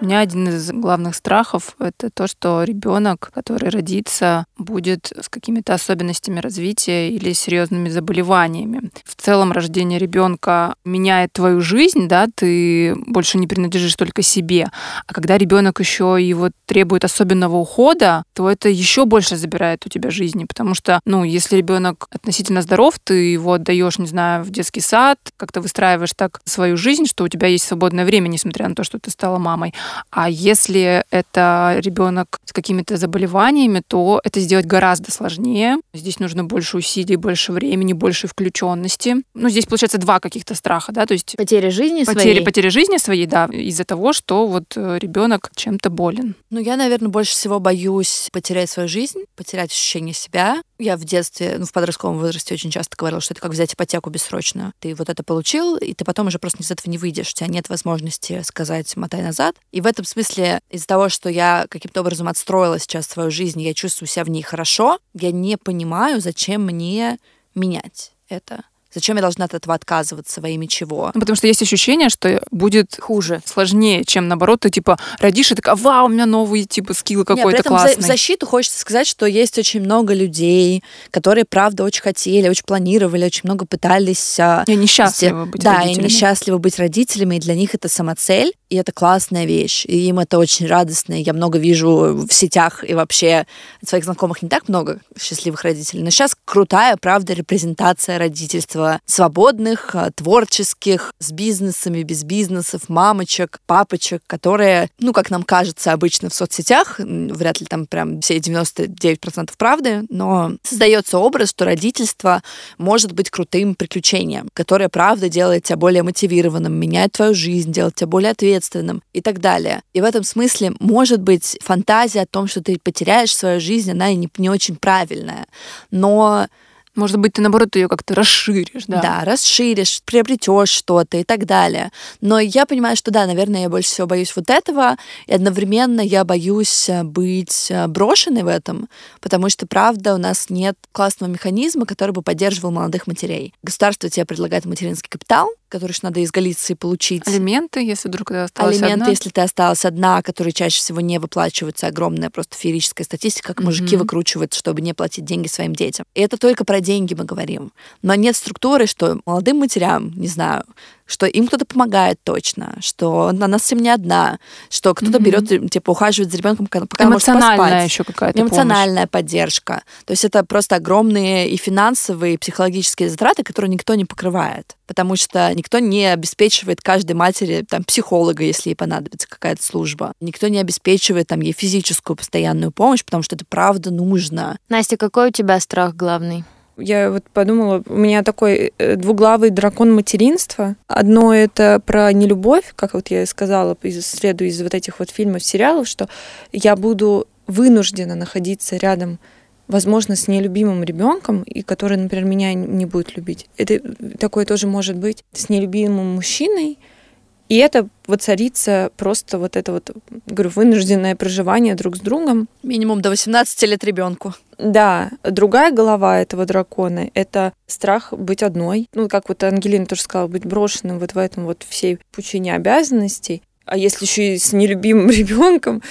У 0.03 0.05
меня 0.05 0.19
один 0.19 0.49
из 0.49 0.73
главных 0.73 1.15
страхов— 1.15 1.77
это 1.79 2.11
то, 2.11 2.27
что 2.27 2.65
ребенок, 2.65 3.31
который 3.33 3.69
родится, 3.69 4.47
будет 4.59 5.13
с 5.17 5.29
какими-то 5.29 5.75
особенностями 5.75 6.41
развития 6.41 7.09
или 7.09 7.33
серьезными 7.33 7.89
заболеваниями. 7.89 8.91
В 9.05 9.15
целом 9.15 9.53
рождение 9.53 10.01
ребенка 10.01 10.75
меняет 10.85 11.33
твою 11.33 11.61
жизнь, 11.61 12.09
да, 12.09 12.27
ты 12.35 12.97
больше 13.07 13.39
не 13.39 13.47
принадлежишь 13.47 13.95
только 13.95 14.23
себе. 14.23 14.73
А 15.07 15.15
когда 15.15 15.39
ребенок 15.39 15.79
еще 15.79 16.21
и 16.21 16.35
вот 16.35 16.51
требует 16.67 17.05
особенного 17.05 17.55
ухода, 17.59 18.25
то 18.35 18.51
это 18.51 18.69
еще 18.69 19.05
больше 19.05 19.37
забирает 19.37 19.87
у 19.87 19.89
тебя 19.89 20.11
жизни, 20.11 20.47
потому 20.47 20.75
что, 20.75 20.99
ну, 21.05 21.23
если 21.23 21.59
ребенок 21.59 22.09
относительно 22.11 22.63
здоров, 22.63 22.99
ты 23.05 23.31
его 23.31 23.53
отдаешь, 23.53 23.99
не 23.99 24.09
знаю, 24.09 24.43
в 24.43 24.51
детский 24.51 24.81
сад, 24.81 25.21
как-то 25.37 25.61
выстраиваешь 25.61 26.15
так 26.17 26.41
свою 26.45 26.77
жизнь, 26.77 27.07
что 27.07 27.23
у 27.23 27.29
тебя 27.29 27.47
есть 27.47 27.69
свободное 27.69 28.05
время, 28.05 28.27
несмотря 28.27 28.69
на 28.69 28.75
то, 28.75 28.83
что 28.83 28.99
ты 28.99 29.09
стала 29.13 29.39
мамой. 29.39 29.73
А 30.11 30.29
если 30.29 31.05
это 31.11 31.77
ребенок 31.79 32.41
с 32.45 32.53
какими-то 32.53 32.97
заболеваниями, 32.97 33.83
то 33.87 34.21
это 34.25 34.41
сделать 34.41 34.67
гораздо 34.67 35.11
сложнее. 35.11 35.79
Здесь 35.95 36.19
нужно 36.19 36.45
больше 36.45 36.77
усилий, 36.77 37.17
больше 37.17 37.53
времени, 37.53 37.93
больше 37.93 38.27
включенности. 38.27 39.17
Ну, 39.35 39.49
здесь 39.49 39.67
получается 39.67 39.99
два 39.99 40.21
каких-то 40.21 40.55
страха, 40.55 40.93
да, 40.93 41.07
то 41.07 41.13
есть 41.13 41.37
Потеря 41.37 41.71
жизни 41.71 42.05
потери, 42.05 42.23
своей. 42.23 42.45
потери 42.45 42.69
жизни 42.69 42.97
своей, 42.97 43.27
да, 43.27 43.47
из-за 43.53 43.85
того, 43.85 44.13
что 44.13 44.47
вот 44.47 44.77
э, 44.77 44.99
ребенок 44.99 45.51
чем-то 45.55 45.91
болен. 45.91 46.35
Ну, 46.51 46.61
я, 46.61 46.77
наверное, 46.77 47.09
больше 47.09 47.33
всего 47.33 47.61
боюсь 47.61 48.29
потерять 48.33 48.71
свою 48.71 48.89
жизнь, 48.89 49.25
потерять 49.37 49.71
ощущение 49.71 50.15
себя. 50.15 50.63
Я 50.79 50.97
в 50.97 51.05
детстве, 51.05 51.57
ну, 51.59 51.67
в 51.67 51.73
подростковом 51.73 52.19
возрасте 52.19 52.55
очень 52.55 52.71
часто 52.71 52.97
говорила, 52.97 53.21
что 53.21 53.35
это 53.35 53.41
как 53.41 53.53
взять 53.53 53.75
ипотеку 53.75 54.11
бессрочную. 54.11 54.73
Ты 54.81 54.95
вот 54.95 55.09
это 55.09 55.23
получил, 55.23 55.77
и 55.77 55.95
ты 55.95 56.05
потом 56.05 56.29
уже 56.29 56.39
просто 56.39 56.63
из 56.63 56.71
этого 56.71 56.91
не 56.91 56.99
выйдешь. 56.99 57.31
У 57.31 57.35
тебя 57.35 57.49
нет 57.49 57.69
возможности 57.69 58.43
сказать 58.43 58.97
«мотай 58.97 59.23
назад». 59.23 59.57
И 59.71 59.81
в 59.83 59.87
этом 59.87 60.05
смысле 60.05 60.61
из-за 60.71 60.87
того, 60.87 61.09
что 61.09 61.29
я 61.29 61.67
каким-то 61.69 62.01
образом 62.01 62.29
отстроила 62.29 62.79
сейчас 62.79 63.07
свою 63.07 63.31
жизнь, 63.31 63.61
я 63.61 63.75
чувствую 63.75 64.09
себя 64.09 64.25
в 64.25 64.31
ней 64.31 64.43
хорошо, 64.43 64.99
я 65.15 65.31
не 65.33 65.57
понимаю, 65.57 66.21
зачем 66.21 66.63
мне 66.65 67.19
менять 67.55 68.13
это. 68.29 68.63
Зачем 68.95 69.17
я 69.17 69.23
должна 69.23 69.47
от 69.47 69.55
этого 69.55 69.75
отказываться 69.75 70.43
во 70.43 70.51
имя 70.51 70.69
чего? 70.69 71.13
Ну, 71.15 71.21
потому 71.21 71.35
что 71.35 71.47
есть 71.47 71.63
ощущение, 71.63 72.11
что 72.11 72.43
будет 72.51 72.99
Хуже. 73.01 73.41
сложнее, 73.47 74.05
чем 74.05 74.29
наоборот, 74.29 74.61
ты 74.61 74.69
типа 74.71 74.99
родишь 75.19 75.51
и 75.51 75.55
такая, 75.55 75.77
вау, 75.77 76.05
у 76.05 76.09
меня 76.11 76.27
новый 76.27 76.65
типа 76.67 76.93
скилл 76.93 77.25
какой-то 77.25 77.61
в 77.61 77.63
за- 77.63 77.69
классный. 77.71 78.03
в 78.03 78.07
защиту 78.07 78.47
хочется 78.47 78.79
сказать, 78.79 79.07
что 79.07 79.25
есть 79.25 79.57
очень 79.57 79.81
много 79.81 80.13
людей, 80.13 80.85
которые, 81.11 81.47
правда, 81.47 81.85
очень 81.85 82.03
хотели, 82.03 82.51
очень 82.51 82.65
планировали, 82.67 83.25
очень 83.25 83.41
много 83.45 83.65
пытались 83.65 84.39
а, 84.39 84.65
Я 84.67 84.75
несчастлива 84.75 85.45
Все- 85.45 85.51
быть 85.53 85.63
да, 85.63 85.73
и 85.73 85.77
родителями. 85.79 86.05
они 86.05 86.15
счастливы 86.15 86.59
быть 86.59 86.79
родителями, 86.79 87.37
и 87.37 87.41
для 87.41 87.55
них 87.55 87.75
это 87.75 87.89
самоцель, 87.89 88.53
и 88.73 88.77
это 88.77 88.91
классная 88.91 89.45
вещь, 89.45 89.85
и 89.87 90.09
им 90.09 90.19
это 90.19 90.39
очень 90.39 90.67
радостно. 90.67 91.13
Я 91.13 91.35
много 91.35 91.59
вижу 91.59 92.27
в 92.27 92.33
сетях 92.33 92.89
и 92.89 92.95
вообще 92.95 93.47
своих 93.87 94.05
знакомых 94.05 94.41
не 94.41 94.49
так 94.49 94.67
много 94.67 95.01
счастливых 95.21 95.63
родителей, 95.63 96.03
но 96.03 96.09
сейчас 96.09 96.35
крутая, 96.47 96.97
правда, 96.97 97.35
репрезентация 97.35 98.19
родительства 98.19 98.99
свободных, 99.05 99.95
а, 99.95 100.11
творческих, 100.11 101.13
с 101.19 101.33
бизнесами, 101.33 102.03
без 102.03 102.25
бизнесов, 102.25 102.89
мамочек, 102.89 103.61
папочек, 103.67 104.23
которые, 104.27 104.89
ну, 104.99 105.13
как 105.13 105.29
нам 105.29 105.43
кажется 105.43 105.93
обычно 105.93 106.31
в 106.31 106.35
соцсетях, 106.35 106.99
вряд 106.99 107.61
ли 107.61 107.67
там 107.67 107.85
прям 107.87 108.23
все 108.23 108.39
99% 108.39 109.51
правды, 109.59 110.07
но 110.09 110.53
создается 110.63 111.19
образ, 111.19 111.51
что 111.51 111.67
родительство 111.67 112.43
может 112.79 113.13
быть 113.13 113.29
крутым 113.29 113.75
приключением, 113.75 114.49
которое, 114.55 114.89
правда, 114.89 115.29
делает 115.29 115.65
тебя 115.65 115.77
более 115.77 116.03
мотивированным, 116.03 116.73
меняет 116.73 117.13
твою 117.13 117.35
жизнь, 117.35 117.71
делает 117.71 117.97
тебя 117.97 118.07
более 118.07 118.31
ответственным 118.31 118.62
и 119.13 119.21
так 119.21 119.41
далее. 119.41 119.83
И 119.93 120.01
в 120.01 120.05
этом 120.05 120.25
смысле, 120.25 120.73
может 120.81 121.21
быть, 121.21 121.59
фантазия 121.63 122.23
о 122.23 122.27
том, 122.27 122.47
что 122.47 122.63
ты 122.63 122.79
потеряешь 122.79 123.37
свою 123.37 123.61
жизнь, 123.61 123.91
она 123.91 124.13
не, 124.15 124.29
не 124.39 124.51
очень 124.51 124.77
правильная. 124.77 125.47
Но 125.91 126.47
Может 126.95 127.19
быть, 127.19 127.33
ты 127.35 127.43
наоборот 127.43 127.75
ее 127.75 127.89
как-то 127.89 128.15
расширишь, 128.15 128.85
да? 128.87 129.01
да, 129.01 129.25
расширишь, 129.25 130.03
приобретешь 130.05 130.69
что-то 130.69 131.17
и 131.17 131.25
так 131.25 131.47
далее. 131.47 131.91
Но 132.21 132.39
я 132.39 132.67
понимаю, 132.67 132.97
что 132.97 133.11
да, 133.11 133.27
наверное, 133.27 133.63
я 133.63 133.69
больше 133.71 133.89
всего 133.89 134.07
боюсь 134.07 134.35
вот 134.37 134.51
этого, 134.51 134.97
и 135.27 135.33
одновременно 135.33 136.03
я 136.03 136.25
боюсь 136.25 136.89
э, 136.91 137.03
быть 137.03 137.69
э, 137.71 137.87
брошенной 137.87 138.43
в 138.43 138.49
этом, 138.49 138.89
потому 139.21 139.49
что, 139.49 139.67
правда, 139.67 140.15
у 140.15 140.19
нас 140.19 140.51
нет 140.51 140.77
классного 140.93 141.31
механизма, 141.31 141.87
который 141.87 142.13
бы 142.13 142.21
поддерживал 142.21 142.73
молодых 142.73 143.07
матерей. 143.07 143.55
Государство 143.63 144.11
тебе 144.11 144.27
предлагает 144.27 144.67
материнский 144.67 145.09
капитал, 145.09 145.49
который 145.71 145.95
надо 146.03 146.21
из 146.21 146.31
Галиции 146.31 146.75
получить. 146.75 147.27
Алименты, 147.27 147.81
если 147.81 148.09
вдруг 148.09 148.29
ты 148.29 148.37
осталась 148.37 148.77
Алименты, 148.77 149.03
одна. 149.05 149.11
если 149.11 149.31
ты 149.31 149.41
осталась 149.41 149.87
одна, 149.87 150.21
которые 150.21 150.53
чаще 150.53 150.79
всего 150.79 151.01
не 151.01 151.19
выплачиваются, 151.19 151.87
огромная 151.87 152.29
просто 152.29 152.59
феерическая 152.59 153.07
статистика, 153.07 153.55
как 153.55 153.65
мужики 153.65 153.97
Мгм. 153.97 154.03
выкручивают, 154.03 154.53
чтобы 154.53 154.83
не 154.83 154.93
платить 154.93 155.25
деньги 155.25 155.49
своим 155.49 155.75
детям. 155.75 156.05
И 156.15 156.21
это 156.21 156.37
только 156.37 156.67
про 156.67 156.82
деньги 156.83 157.15
мы 157.15 157.25
говорим. 157.25 157.73
Но 158.03 158.15
нет 158.15 158.37
структуры, 158.37 158.87
что 158.87 159.21
молодым 159.25 159.59
матерям, 159.59 160.13
не 160.15 160.29
знаю, 160.29 160.65
что 161.13 161.27
им 161.27 161.47
кто-то 161.47 161.67
помогает 161.67 162.19
точно, 162.25 162.77
что 162.81 163.29
она 163.29 163.59
совсем 163.59 163.81
не 163.81 163.91
одна, 163.91 164.39
что 164.71 164.95
кто-то 164.95 165.19
mm-hmm. 165.19 165.23
берет, 165.23 165.71
типа, 165.71 165.91
ухаживает 165.91 166.33
за 166.33 166.39
ребенком, 166.39 166.67
пока 166.67 167.05
Эмоциональная 167.05 167.57
может 167.57 167.71
поспать. 167.71 167.91
еще 167.91 168.05
какая-то 168.05 168.41
Эмоциональная 168.41 169.07
помощь. 169.07 169.11
поддержка. 169.11 169.83
То 170.07 170.13
есть 170.13 170.25
это 170.25 170.45
просто 170.45 170.77
огромные 170.77 171.51
и 171.51 171.57
финансовые, 171.57 172.35
и 172.35 172.37
психологические 172.39 173.11
затраты, 173.11 173.43
которые 173.43 173.71
никто 173.71 173.95
не 173.95 174.07
покрывает. 174.07 174.77
Потому 174.87 175.17
что 175.17 175.53
никто 175.55 175.79
не 175.81 176.07
обеспечивает 176.07 176.81
каждой 176.81 177.13
матери 177.13 177.65
там, 177.69 177.85
психолога, 177.85 178.45
если 178.45 178.71
ей 178.71 178.75
понадобится 178.75 179.29
какая-то 179.29 179.63
служба. 179.63 180.13
Никто 180.21 180.49
не 180.49 180.59
обеспечивает 180.59 181.29
там, 181.29 181.41
ей 181.41 181.53
физическую 181.53 182.17
постоянную 182.17 182.73
помощь, 182.73 183.05
потому 183.05 183.23
что 183.23 183.37
это 183.37 183.45
правда 183.47 183.91
нужно. 183.91 184.59
Настя, 184.69 184.97
какой 184.97 185.29
у 185.29 185.33
тебя 185.33 185.61
страх 185.61 185.95
главный? 185.95 186.45
Я 186.83 187.11
вот 187.11 187.25
подумала, 187.33 187.83
у 187.87 187.97
меня 187.97 188.23
такой 188.23 188.73
э, 188.77 188.97
двуглавый 188.97 189.51
дракон 189.51 189.95
материнства. 189.95 190.77
Одно 190.89 191.35
это 191.35 191.81
про 191.85 192.13
нелюбовь, 192.13 192.73
как 192.75 192.95
вот 192.95 193.09
я 193.09 193.25
сказала, 193.27 193.77
следую 193.83 194.49
из 194.49 194.61
вот 194.61 194.75
этих 194.75 194.99
вот 194.99 195.11
фильмов, 195.11 195.45
сериалов, 195.45 195.87
что 195.87 196.09
я 196.53 196.77
буду 196.77 197.27
вынуждена 197.47 198.15
находиться 198.15 198.77
рядом 198.77 199.19
возможно, 199.69 200.17
с 200.17 200.29
нелюбимым 200.29 200.85
ребенком, 200.85 201.43
и 201.45 201.63
который, 201.63 201.97
например, 201.97 202.27
меня 202.27 202.53
не 202.53 202.85
будет 202.85 203.17
любить. 203.17 203.47
Это 203.57 203.81
такое 204.19 204.45
тоже 204.45 204.67
может 204.67 204.97
быть 204.97 205.25
с 205.33 205.49
нелюбимым 205.49 206.17
мужчиной, 206.17 206.79
и 207.53 207.57
это 207.57 207.87
воцарится 208.07 208.91
просто 208.97 209.39
вот 209.39 209.57
это 209.57 209.73
вот, 209.73 209.91
говорю, 210.25 210.49
вынужденное 210.49 211.15
проживание 211.15 211.75
друг 211.75 211.97
с 211.97 212.01
другом. 212.01 212.49
Минимум 212.63 213.03
до 213.03 213.11
18 213.11 213.63
лет 213.65 213.85
ребенку. 213.85 214.33
Да, 214.57 215.11
другая 215.23 215.71
голова 215.71 216.19
этого 216.19 216.47
дракона— 216.47 217.11
это 217.15 217.53
страх 217.67 218.15
быть 218.15 218.43
одной. 218.43 218.89
Ну, 218.95 219.07
как 219.07 219.29
вот 219.29 219.43
Ангелина 219.43 219.85
тоже 219.85 220.01
сказала, 220.01 220.29
быть 220.29 220.47
брошенным 220.47 220.99
вот 220.99 221.13
в 221.13 221.19
этом 221.19 221.45
вот 221.45 221.67
всей 221.69 221.99
пучине 222.11 222.55
обязанностей. 222.55 223.43
А 223.67 223.77
если 223.77 224.07
еще 224.07 224.33
и 224.33 224.39
с 224.39 224.55
нелюбимым 224.55 225.11
ребенком, 225.11 225.83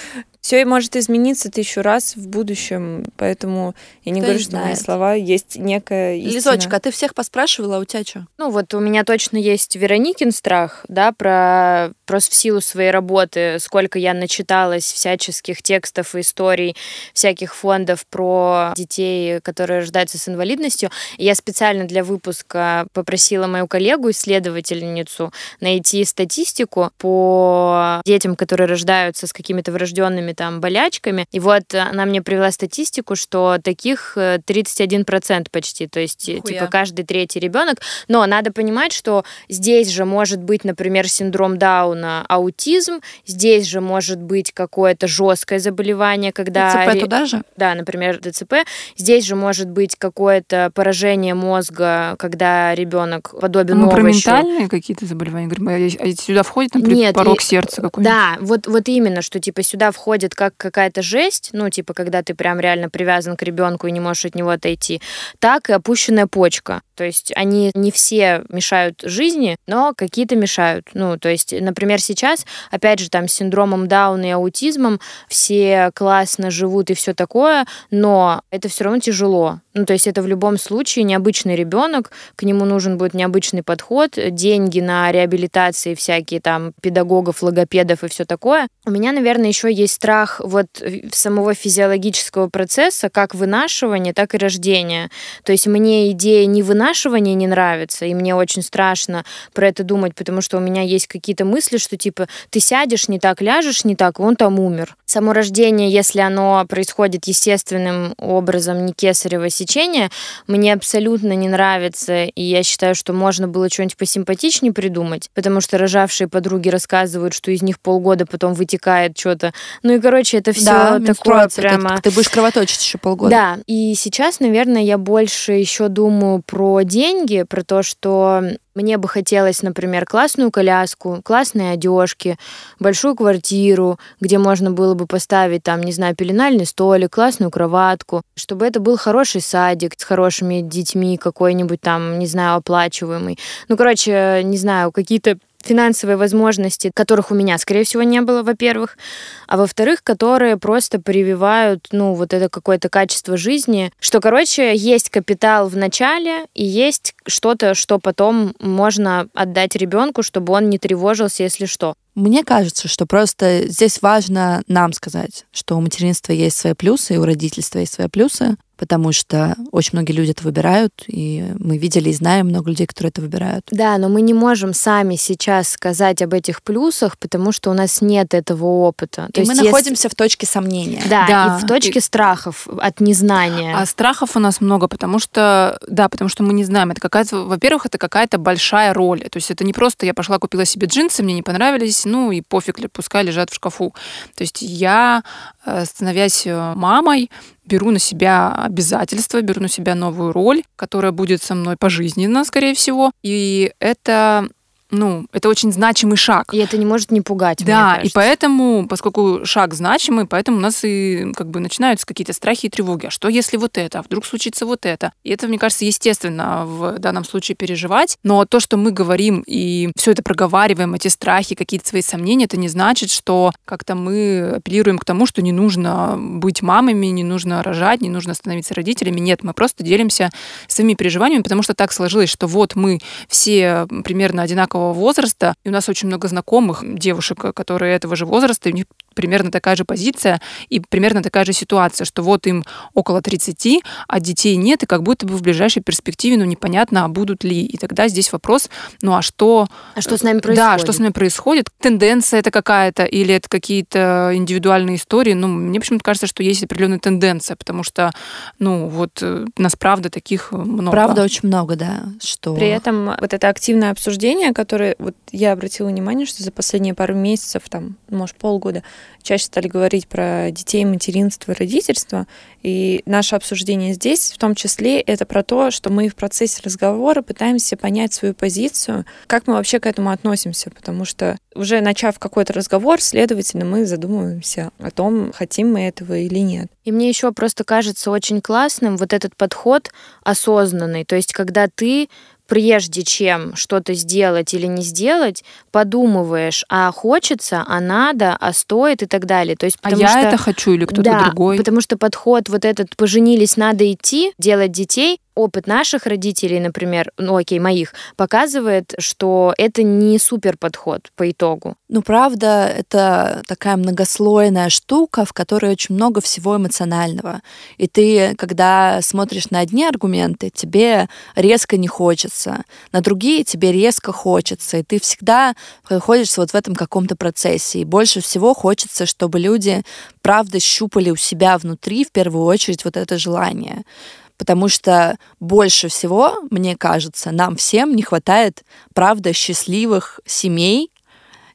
все 0.41 0.65
может 0.65 0.95
измениться 0.95 1.51
тысячу 1.51 1.81
раз 1.81 2.15
в 2.15 2.27
будущем, 2.27 3.05
поэтому 3.15 3.75
я 4.03 4.11
не 4.11 4.21
Кто 4.21 4.25
говорю, 4.25 4.39
не 4.39 4.43
что 4.43 4.51
знает. 4.51 4.65
мои 4.65 4.75
слова 4.75 5.13
есть 5.13 5.55
некая 5.57 6.15
истина. 6.15 6.33
Лизочка, 6.33 6.77
а 6.77 6.79
ты 6.79 6.91
всех 6.91 7.13
поспрашивала, 7.13 7.77
а 7.77 7.79
у 7.79 7.85
тебя 7.85 8.03
что? 8.03 8.25
Ну 8.37 8.49
вот 8.49 8.73
у 8.73 8.79
меня 8.79 9.03
точно 9.03 9.37
есть 9.37 9.75
Вероникин 9.75 10.31
страх, 10.31 10.83
да, 10.87 11.11
про 11.11 11.91
просто 12.05 12.31
в 12.31 12.35
силу 12.35 12.59
своей 12.59 12.91
работы, 12.91 13.57
сколько 13.59 13.97
я 13.99 14.13
начиталась 14.13 14.83
всяческих 14.83 15.61
текстов 15.61 16.15
и 16.15 16.21
историй, 16.21 16.75
всяких 17.13 17.55
фондов 17.55 18.05
про 18.07 18.73
детей, 18.75 19.39
которые 19.41 19.79
рождаются 19.79 20.17
с 20.17 20.27
инвалидностью. 20.27 20.89
Я 21.17 21.35
специально 21.35 21.85
для 21.85 22.03
выпуска 22.03 22.87
попросила 22.93 23.47
мою 23.47 23.67
коллегу, 23.67 24.09
исследовательницу, 24.09 25.31
найти 25.61 26.03
статистику 26.03 26.89
по 26.97 28.01
детям, 28.05 28.35
которые 28.35 28.67
рождаются 28.67 29.27
с 29.27 29.33
какими-то 29.33 29.71
врожденными 29.71 30.30
разными 30.32 30.34
там 30.34 30.59
болячками. 30.59 31.25
И 31.32 31.39
вот 31.39 31.73
она 31.73 32.05
мне 32.05 32.21
привела 32.21 32.51
статистику, 32.51 33.15
что 33.15 33.57
таких 33.63 34.17
31% 34.17 35.41
э, 35.41 35.43
почти, 35.51 35.88
то 35.88 35.99
есть 35.99 36.27
э, 36.29 36.39
Хуя. 36.39 36.53
типа 36.53 36.67
каждый 36.67 37.05
третий 37.05 37.39
ребенок. 37.39 37.77
Но 38.07 38.25
надо 38.25 38.51
понимать, 38.51 38.93
что 38.93 39.23
здесь 39.49 39.89
же 39.89 40.05
может 40.05 40.39
быть, 40.39 40.63
например, 40.63 41.07
синдром 41.07 41.57
Дауна, 41.57 42.25
аутизм, 42.27 43.01
здесь 43.25 43.67
же 43.67 43.82
может 43.82 44.19
быть 44.19 44.51
какое-то 44.51 45.07
жесткое 45.07 45.59
заболевание, 45.59 46.32
когда... 46.32 46.86
ДЦП 46.86 46.99
туда 46.99 47.25
же? 47.25 47.43
Да, 47.57 47.75
например, 47.75 48.19
ДЦП. 48.19 48.53
Здесь 48.97 49.25
же 49.25 49.36
может 49.36 49.69
быть 49.69 49.95
какое-то 49.95 50.71
поражение 50.73 51.34
мозга, 51.34 52.15
когда 52.17 52.73
ребенок 52.75 53.34
подобен 53.39 53.77
Мы 53.77 53.88
овощу. 53.88 53.95
про 53.95 54.03
ментальные 54.03 54.69
какие-то 54.69 55.05
заболевания 55.05 55.47
говорим? 55.47 55.69
А, 55.69 56.05
а 56.05 56.11
сюда 56.11 56.43
входит, 56.43 56.75
например, 56.75 56.97
Нет, 56.97 57.15
порог 57.15 57.41
и... 57.41 57.43
сердца 57.43 57.82
какой-нибудь? 57.82 58.13
Да, 58.13 58.38
вот, 58.41 58.67
вот 58.67 58.88
именно, 58.88 59.21
что 59.21 59.39
типа 59.39 59.63
сюда 59.63 59.91
входит 59.91 60.20
выглядит 60.22 60.36
как 60.36 60.53
какая-то 60.57 61.01
жесть, 61.01 61.49
ну, 61.53 61.69
типа, 61.69 61.93
когда 61.93 62.22
ты 62.22 62.36
прям 62.36 62.59
реально 62.59 62.89
привязан 62.89 63.36
к 63.36 63.43
ребенку 63.43 63.88
и 63.88 63.91
не 63.91 63.99
можешь 63.99 64.26
от 64.26 64.36
него 64.36 64.49
отойти, 64.49 65.01
так 65.39 65.69
и 65.69 65.74
опущенная 65.74 66.28
почка. 66.28 66.82
То 67.02 67.06
есть 67.06 67.32
они 67.36 67.72
не 67.74 67.89
все 67.89 68.43
мешают 68.49 69.02
жизни, 69.02 69.56
но 69.66 69.93
какие-то 69.97 70.36
мешают. 70.36 70.89
Ну, 70.93 71.18
то 71.18 71.30
есть, 71.30 71.52
например, 71.52 71.99
сейчас, 71.99 72.45
опять 72.70 72.99
же, 72.99 73.10
там, 73.10 73.28
с 73.28 73.34
синдромом 73.34 73.88
Дауна 73.88 74.26
и 74.26 74.30
аутизмом 74.30 74.99
все 75.28 75.89
классно 75.95 76.52
живут 76.52 76.91
и 76.91 76.93
все 76.93 77.16
такое, 77.16 77.66
но 77.89 78.43
это 78.52 78.70
все 78.70 78.84
равно 78.84 78.99
тяжело. 78.99 79.62
Ну, 79.74 79.86
то 79.86 79.93
есть 79.93 80.06
это 80.06 80.22
в 80.22 80.28
любом 80.28 80.60
случае 80.60 81.04
необычный 81.04 81.56
ребенок, 81.56 82.12
к 82.36 82.43
нему 82.43 82.66
нужен 82.66 82.99
будет 82.99 83.16
необычный 83.16 83.64
подход, 83.64 84.12
деньги 84.16 84.80
на 84.80 85.12
реабилитации 85.12 85.95
всякие 85.95 86.39
там 86.41 86.74
педагогов, 86.82 87.41
логопедов 87.41 88.04
и 88.04 88.10
все 88.10 88.26
такое. 88.26 88.68
У 88.86 88.91
меня, 88.91 89.12
наверное, 89.12 89.47
еще 89.47 89.74
есть 89.74 89.93
страх 89.93 90.39
вот 90.43 90.68
самого 91.14 91.56
физиологического 91.56 92.49
процесса, 92.49 93.10
как 93.10 93.34
вынашивания, 93.34 94.14
так 94.14 94.36
и 94.36 94.38
рождения. 94.38 95.10
То 95.43 95.52
есть 95.52 95.68
мне 95.68 96.12
идея 96.12 96.45
не 96.45 96.62
вынашивания 96.62 96.90
не 96.93 97.47
нравится, 97.47 98.05
и 98.05 98.13
мне 98.13 98.35
очень 98.35 98.61
страшно 98.61 99.25
про 99.53 99.67
это 99.67 99.83
думать, 99.83 100.15
потому 100.15 100.41
что 100.41 100.57
у 100.57 100.59
меня 100.59 100.81
есть 100.81 101.07
какие-то 101.07 101.45
мысли, 101.45 101.77
что 101.77 101.97
типа 101.97 102.27
ты 102.49 102.59
сядешь 102.59 103.07
не 103.07 103.19
так, 103.19 103.41
ляжешь 103.41 103.83
не 103.83 103.95
так, 103.95 104.19
и 104.19 104.21
он 104.21 104.35
там 104.35 104.59
умер. 104.59 104.95
Само 105.05 105.33
рождение, 105.33 105.89
если 105.89 106.19
оно 106.19 106.65
происходит 106.67 107.25
естественным 107.25 108.13
образом, 108.17 108.85
не 108.85 108.93
кесарево 108.93 109.49
сечение, 109.49 110.09
мне 110.47 110.73
абсолютно 110.73 111.33
не 111.33 111.49
нравится, 111.49 112.25
и 112.25 112.41
я 112.41 112.63
считаю, 112.63 112.95
что 112.95 113.13
можно 113.13 113.47
было 113.47 113.69
что-нибудь 113.69 113.97
посимпатичнее 113.97 114.73
придумать, 114.73 115.29
потому 115.33 115.61
что 115.61 115.77
рожавшие 115.77 116.27
подруги 116.27 116.69
рассказывают, 116.69 117.33
что 117.33 117.51
из 117.51 117.61
них 117.61 117.79
полгода 117.79 118.25
потом 118.25 118.53
вытекает 118.53 119.17
что-то. 119.17 119.53
Ну 119.83 119.93
и, 119.93 119.99
короче, 119.99 120.37
это 120.37 120.53
все 120.53 120.65
да, 120.65 120.99
такое 120.99 121.49
прямо... 121.49 121.97
Ты, 121.97 122.09
ты 122.09 122.11
будешь 122.11 122.29
кровоточить 122.29 122.81
еще 122.81 122.97
полгода. 122.97 123.31
Да, 123.31 123.57
и 123.67 123.93
сейчас, 123.95 124.39
наверное, 124.39 124.81
я 124.81 124.97
больше 124.97 125.53
еще 125.53 125.87
думаю 125.87 126.41
про 126.41 126.80
деньги, 126.84 127.43
про 127.43 127.63
то, 127.63 127.84
что 127.84 128.43
мне 128.75 128.97
бы 128.97 129.07
хотелось, 129.07 129.61
например, 129.63 130.05
классную 130.05 130.51
коляску, 130.51 131.21
классные 131.23 131.71
одежки, 131.73 132.38
большую 132.79 133.15
квартиру, 133.15 133.99
где 134.19 134.38
можно 134.38 134.71
было 134.71 134.93
бы 134.93 135.07
поставить 135.07 135.63
там, 135.63 135.82
не 135.82 135.91
знаю, 135.91 136.15
пеленальный 136.15 136.65
столик, 136.65 137.13
классную 137.13 137.51
кроватку, 137.51 138.21
чтобы 138.36 138.65
это 138.65 138.79
был 138.79 138.97
хороший 138.97 139.41
садик 139.41 139.93
с 139.97 140.03
хорошими 140.03 140.61
детьми, 140.61 141.17
какой-нибудь 141.17 141.82
там, 141.82 142.17
не 142.19 142.27
знаю, 142.27 142.57
оплачиваемый. 142.57 143.38
Ну, 143.67 143.77
короче, 143.77 144.41
не 144.43 144.57
знаю, 144.57 144.91
какие-то 144.91 145.38
финансовые 145.66 146.18
возможности, 146.18 146.91
которых 146.93 147.32
у 147.32 147.36
меня, 147.36 147.57
скорее 147.57 147.84
всего, 147.84 148.03
не 148.03 148.22
было, 148.22 148.43
во-первых, 148.43 148.97
а 149.47 149.57
во-вторых, 149.57 150.03
которые 150.03 150.57
просто 150.57 150.99
прививают, 150.99 151.88
ну, 151.91 152.14
вот 152.14 152.34
это 152.34 152.49
какое-то 152.49 152.89
качество 152.89 153.38
жизни, 153.38 153.91
что, 153.99 154.20
короче, 154.20 154.76
есть 154.76 155.09
капитал 155.09 155.68
в 155.68 155.78
начале 155.78 156.45
и 156.53 156.64
есть 156.64 157.14
что-то, 157.28 157.74
что 157.74 157.99
потом 157.99 158.53
можно 158.59 159.28
отдать 159.34 159.76
ребенку, 159.76 160.24
чтобы 160.24 160.53
он 160.53 160.70
не 160.70 160.78
тревожился, 160.78 161.43
если 161.43 161.66
что. 161.66 161.95
Мне 162.16 162.43
кажется, 162.43 162.88
что 162.88 163.05
просто 163.05 163.68
здесь 163.68 164.01
важно 164.01 164.64
нам 164.68 164.93
сказать, 164.93 165.45
что 165.51 165.78
у 165.78 165.82
материнства 165.82 166.34
есть 166.34 166.57
свои 166.57 166.74
плюсы, 166.74 167.16
и 167.16 167.18
у 167.18 167.26
родительства 167.26 167.80
есть 167.80 167.93
свои 167.93 168.07
плюсы, 168.07 168.57
потому 168.82 169.12
что 169.12 169.55
очень 169.72 169.91
многие 169.93 170.14
люди 170.14 170.32
это 170.32 170.43
выбирают, 170.43 171.03
и 171.05 171.45
мы 171.59 171.78
видели 171.78 172.09
и 172.09 172.14
знаем 172.14 172.47
много 172.47 172.72
людей, 172.72 172.88
которые 172.88 173.12
это 173.12 173.22
выбирают. 173.22 173.68
Да, 173.70 173.95
но 173.99 174.09
мы 174.09 174.22
не 174.22 174.34
можем 174.34 174.74
сами 174.74 175.18
сейчас 175.18 175.70
сказать 175.70 176.24
об 176.24 176.34
этих 176.34 176.64
плюсах, 176.64 177.20
потому 177.20 177.51
что 177.51 177.70
у 177.70 177.74
нас 177.74 178.01
нет 178.01 178.34
этого 178.34 178.66
опыта. 178.66 179.28
И 179.30 179.34
То 179.34 179.41
мы 179.41 179.53
есть, 179.53 179.66
находимся 179.66 180.09
в 180.09 180.16
точке 180.16 180.47
сомнения. 180.47 181.03
Да, 181.07 181.28
да, 181.28 181.59
и 181.59 181.64
в 181.64 181.68
точке 181.68 181.99
и... 181.99 182.01
страхов 182.01 182.68
от 182.68 182.99
незнания. 183.01 183.76
А 183.78 183.86
страхов 183.86 184.36
у 184.36 184.39
нас 184.39 184.59
много, 184.62 184.88
потому 184.88 185.20
что, 185.20 185.80
да, 185.88 186.09
потому 186.09 186.28
что 186.28 186.41
мы 186.41 186.53
не 186.53 186.64
знаем. 186.64 186.89
Это 186.89 187.01
какая-то, 187.01 187.45
во-первых, 187.45 187.86
это 187.86 187.99
какая-то 187.99 188.39
большая 188.39 188.95
роль. 188.95 189.20
То 189.20 189.38
есть 189.38 189.51
это 189.51 189.64
не 189.64 189.74
просто 189.74 190.07
я 190.07 190.16
пошла 190.16 190.39
купила 190.39 190.66
себе 190.66 190.88
джинсы, 190.88 191.22
мне 191.22 191.36
не 191.36 191.43
понравились, 191.43 192.01
ну 192.06 192.32
и 192.32 192.41
пофиг, 192.41 192.80
пускай 192.91 193.24
лежат 193.24 193.49
в 193.49 193.56
шкафу. 193.56 193.93
То 194.36 194.43
есть 194.43 194.62
я, 194.62 195.24
э, 195.66 195.86
становясь 195.86 196.45
э, 196.45 196.74
мамой, 196.76 197.30
беру 197.66 197.91
на 197.91 197.99
себя 197.99 198.54
обязательства, 198.54 199.41
беру 199.41 199.62
на 199.62 199.70
себя 199.70 199.95
новую 199.95 200.32
роль, 200.34 200.64
которая 200.76 201.12
будет 201.12 201.41
со 201.41 201.56
мной 201.56 201.78
пожизненно, 201.78 202.43
скорее 202.43 202.74
всего. 202.74 203.12
И 203.24 203.72
это 203.80 204.49
ну, 204.91 205.25
это 205.31 205.49
очень 205.49 205.71
значимый 205.71 206.17
шаг. 206.17 206.53
И 206.53 206.57
это 206.57 206.77
не 206.77 206.85
может 206.85 207.11
не 207.11 207.21
пугать, 207.21 207.63
Да, 207.65 207.99
и 208.03 208.09
поэтому, 208.13 208.87
поскольку 208.87 209.45
шаг 209.45 209.73
значимый, 209.73 210.25
поэтому 210.25 210.57
у 210.57 210.59
нас 210.59 210.83
и 210.83 211.31
как 211.35 211.49
бы 211.49 211.59
начинаются 211.59 212.05
какие-то 212.05 212.33
страхи 212.33 212.65
и 212.65 212.69
тревоги. 212.69 213.07
А 213.07 213.09
что 213.09 213.29
если 213.29 213.57
вот 213.57 213.77
это? 213.77 213.99
А 213.99 214.01
вдруг 214.01 214.25
случится 214.25 214.65
вот 214.65 214.85
это? 214.85 215.13
И 215.23 215.31
это, 215.31 215.47
мне 215.47 215.57
кажется, 215.57 215.85
естественно 215.85 216.65
в 216.65 216.99
данном 216.99 217.23
случае 217.23 217.55
переживать. 217.55 218.17
Но 218.23 218.45
то, 218.45 218.59
что 218.59 218.77
мы 218.77 218.91
говорим 218.91 219.43
и 219.47 219.91
все 219.95 220.11
это 220.11 220.23
проговариваем, 220.23 220.93
эти 220.93 221.07
страхи, 221.07 221.55
какие-то 221.55 221.87
свои 221.87 222.01
сомнения, 222.01 222.45
это 222.45 222.57
не 222.57 222.67
значит, 222.67 223.11
что 223.11 223.51
как-то 223.65 223.95
мы 223.95 224.55
апеллируем 224.57 224.97
к 224.97 225.05
тому, 225.05 225.25
что 225.25 225.41
не 225.41 225.51
нужно 225.51 226.17
быть 226.17 226.61
мамами, 226.61 227.07
не 227.07 227.23
нужно 227.23 227.63
рожать, 227.63 228.01
не 228.01 228.09
нужно 228.09 228.33
становиться 228.33 228.73
родителями. 228.73 229.19
Нет, 229.19 229.43
мы 229.43 229.53
просто 229.53 229.83
делимся 229.83 230.29
своими 230.67 230.95
переживаниями, 230.95 231.43
потому 231.43 231.63
что 231.63 231.73
так 231.73 231.93
сложилось, 231.93 232.29
что 232.29 232.47
вот 232.47 232.75
мы 232.75 232.99
все 233.27 233.87
примерно 234.03 234.41
одинакового 234.43 234.80
возраста, 234.93 235.53
и 235.63 235.69
у 235.69 235.71
нас 235.71 235.89
очень 235.89 236.07
много 236.07 236.27
знакомых 236.27 236.84
девушек, 236.84 237.53
которые 237.53 237.95
этого 237.95 238.15
же 238.15 238.25
возраста, 238.25 238.69
и 238.69 238.71
у 238.71 238.75
них 238.75 238.86
примерно 239.13 239.51
такая 239.51 239.75
же 239.75 239.86
позиция 239.86 240.41
и 240.69 240.79
примерно 240.79 241.21
такая 241.21 241.45
же 241.45 241.53
ситуация, 241.53 242.05
что 242.05 242.23
вот 242.23 242.47
им 242.47 242.63
около 242.93 243.21
30, 243.21 243.84
а 244.07 244.19
детей 244.19 244.55
нет, 244.55 244.84
и 244.84 244.86
как 244.86 245.03
будто 245.03 245.25
бы 245.25 245.36
в 245.36 245.41
ближайшей 245.41 245.84
перспективе, 245.84 246.38
ну, 246.38 246.45
непонятно, 246.45 247.05
а 247.05 247.07
будут 247.07 247.43
ли. 247.43 247.65
И 247.65 247.77
тогда 247.77 248.07
здесь 248.07 248.32
вопрос, 248.32 248.69
ну, 249.01 249.13
а 249.15 249.21
что... 249.21 249.67
А 249.95 250.01
что 250.01 250.17
с 250.17 250.23
нами 250.23 250.39
происходит? 250.39 250.71
Да, 250.71 250.77
что 250.77 250.93
с 250.93 250.99
нами 250.99 251.11
происходит? 251.11 251.69
Тенденция 251.79 252.39
это 252.39 252.51
какая-то 252.51 253.03
или 253.03 253.34
это 253.34 253.49
какие-то 253.49 254.32
индивидуальные 254.34 254.95
истории? 254.95 255.34
Ну, 255.34 255.47
мне 255.47 255.79
почему-то 255.79 256.03
кажется, 256.03 256.27
что 256.27 256.43
есть 256.43 256.63
определенная 256.63 256.99
тенденция, 256.99 257.55
потому 257.55 257.84
что, 257.84 258.11
ну, 258.59 258.88
вот 258.88 259.19
э, 259.21 259.45
нас 259.57 259.75
правда 259.75 260.09
таких 260.09 260.51
много. 260.51 260.91
Правда 260.91 261.23
очень 261.23 261.47
много, 261.47 261.75
да. 261.75 262.03
Что... 262.21 262.55
При 262.55 262.67
этом 262.67 263.15
вот 263.19 263.34
это 263.34 263.49
активное 263.49 263.91
обсуждение, 263.91 264.53
которое 264.53 264.70
вот 264.99 265.15
я 265.32 265.51
обратила 265.51 265.88
внимание, 265.88 266.26
что 266.26 266.43
за 266.43 266.51
последние 266.51 266.93
пару 266.93 267.15
месяцев, 267.15 267.63
там, 267.69 267.97
может, 268.09 268.36
полгода, 268.36 268.84
чаще 269.22 269.45
стали 269.45 269.67
говорить 269.67 270.07
про 270.07 270.51
детей, 270.51 270.86
материнство, 270.86 271.53
родительство. 271.53 272.28
И 272.63 273.01
наше 273.05 273.36
обсуждение 273.36 273.93
здесь, 273.93 274.32
в 274.32 274.38
том 274.38 274.55
числе, 274.55 274.99
это 275.01 275.26
про 275.26 275.43
то, 275.43 275.72
что 275.72 275.91
мы 275.91 276.09
в 276.09 276.15
процессе 276.15 276.61
разговора 276.63 277.22
пытаемся 277.22 277.78
понять 277.78 278.13
свою 278.13 278.34
позицию, 278.34 279.05
как 279.28 279.47
мы 279.47 279.53
вообще 279.53 279.80
к 279.80 279.86
этому 279.86 280.11
относимся, 280.11 280.69
потому 280.69 281.05
что 281.05 281.38
уже 281.55 281.82
начав 281.82 282.19
какой-то 282.19 282.53
разговор, 282.53 283.01
следовательно, 283.01 283.65
мы 283.65 283.86
задумываемся 283.86 284.72
о 284.80 284.91
том, 284.91 285.32
хотим 285.34 285.74
мы 285.74 285.82
этого 285.82 286.17
или 286.17 286.39
нет. 286.39 286.67
И 286.84 286.91
мне 286.91 287.09
еще 287.09 287.32
просто 287.32 287.63
кажется 287.63 288.11
очень 288.11 288.41
классным 288.41 288.97
вот 288.97 289.13
этот 289.13 289.36
подход 289.36 289.91
осознанный, 290.24 291.05
то 291.05 291.15
есть 291.15 291.34
когда 291.34 291.67
ты 291.67 292.09
прежде 292.52 293.04
чем 293.04 293.56
что-то 293.56 293.93
сделать 293.93 294.54
или 294.54 294.66
не 294.66 294.82
сделать, 294.82 295.41
подумываешь, 295.72 296.66
а 296.68 296.91
хочется, 296.91 297.64
а 297.66 297.80
надо, 297.80 298.36
а 298.38 298.52
стоит 298.52 299.04
и 299.04 299.06
так 299.06 299.26
далее. 299.26 299.56
То 299.56 299.68
есть, 299.68 299.78
а 299.82 299.91
я 299.91 300.10
что, 300.10 300.20
это 300.20 300.38
хочу 300.38 300.74
или 300.74 300.84
кто-то 300.84 301.02
да, 301.02 301.24
другой. 301.24 301.56
потому 301.56 301.80
что 301.80 301.97
подход 301.97 302.49
вот 302.49 302.66
этот 302.66 302.97
«поженились, 302.97 303.56
надо 303.56 303.89
идти», 303.89 304.34
делать 304.38 304.74
детей, 304.74 305.22
опыт 305.36 305.67
наших 305.67 306.05
родителей, 306.05 306.59
например, 306.59 307.11
ну 307.17 307.38
окей, 307.38 307.59
моих, 307.59 307.93
показывает, 308.15 308.93
что 308.99 309.53
это 309.57 309.84
не 309.84 310.19
супер 310.19 310.57
подход 310.57 311.09
по 311.15 311.29
итогу. 311.29 311.75
Ну, 311.89 312.01
правда, 312.01 312.67
это 312.67 313.41
такая 313.47 313.77
многослойная 313.77 314.69
штука, 314.69 315.25
в 315.25 315.34
которой 315.34 315.71
очень 315.71 315.95
много 315.95 316.21
всего 316.21 316.57
эмоционального. 316.57 317.41
И 317.77 317.88
ты, 317.88 318.36
когда 318.36 319.01
смотришь 319.01 319.49
на 319.49 319.59
одни 319.59 319.86
аргументы, 319.86 320.49
тебе 320.49 321.07
резко 321.36 321.77
не 321.77 321.88
хочется, 321.88 322.63
на 322.91 323.01
другие 323.01 323.43
тебе 323.43 323.71
резко 323.71 324.11
хочется, 324.11 324.77
и 324.77 324.84
ты 324.84 324.99
всегда 324.99 325.55
находишься 325.89 326.41
вот 326.41 326.51
в 326.51 326.55
этом 326.55 326.75
каком-то 326.75 327.15
процессе. 327.15 327.79
И 327.79 327.86
больше 327.86 328.21
всего 328.21 328.53
хочется, 328.53 329.05
чтобы 329.05 329.39
люди, 329.39 329.84
правда, 330.21 330.59
щупали 330.59 331.09
у 331.09 331.15
себя 331.15 331.57
внутри, 331.57 332.03
в 332.03 332.11
первую 332.11 332.45
очередь, 332.45 332.86
вот 332.86 332.97
это 332.97 333.17
желание 333.17 333.84
потому 334.41 334.69
что 334.69 335.19
больше 335.39 335.87
всего, 335.87 336.39
мне 336.49 336.75
кажется, 336.75 337.29
нам 337.29 337.57
всем 337.57 337.95
не 337.95 338.01
хватает, 338.01 338.65
правда, 338.95 339.33
счастливых 339.33 340.19
семей, 340.25 340.89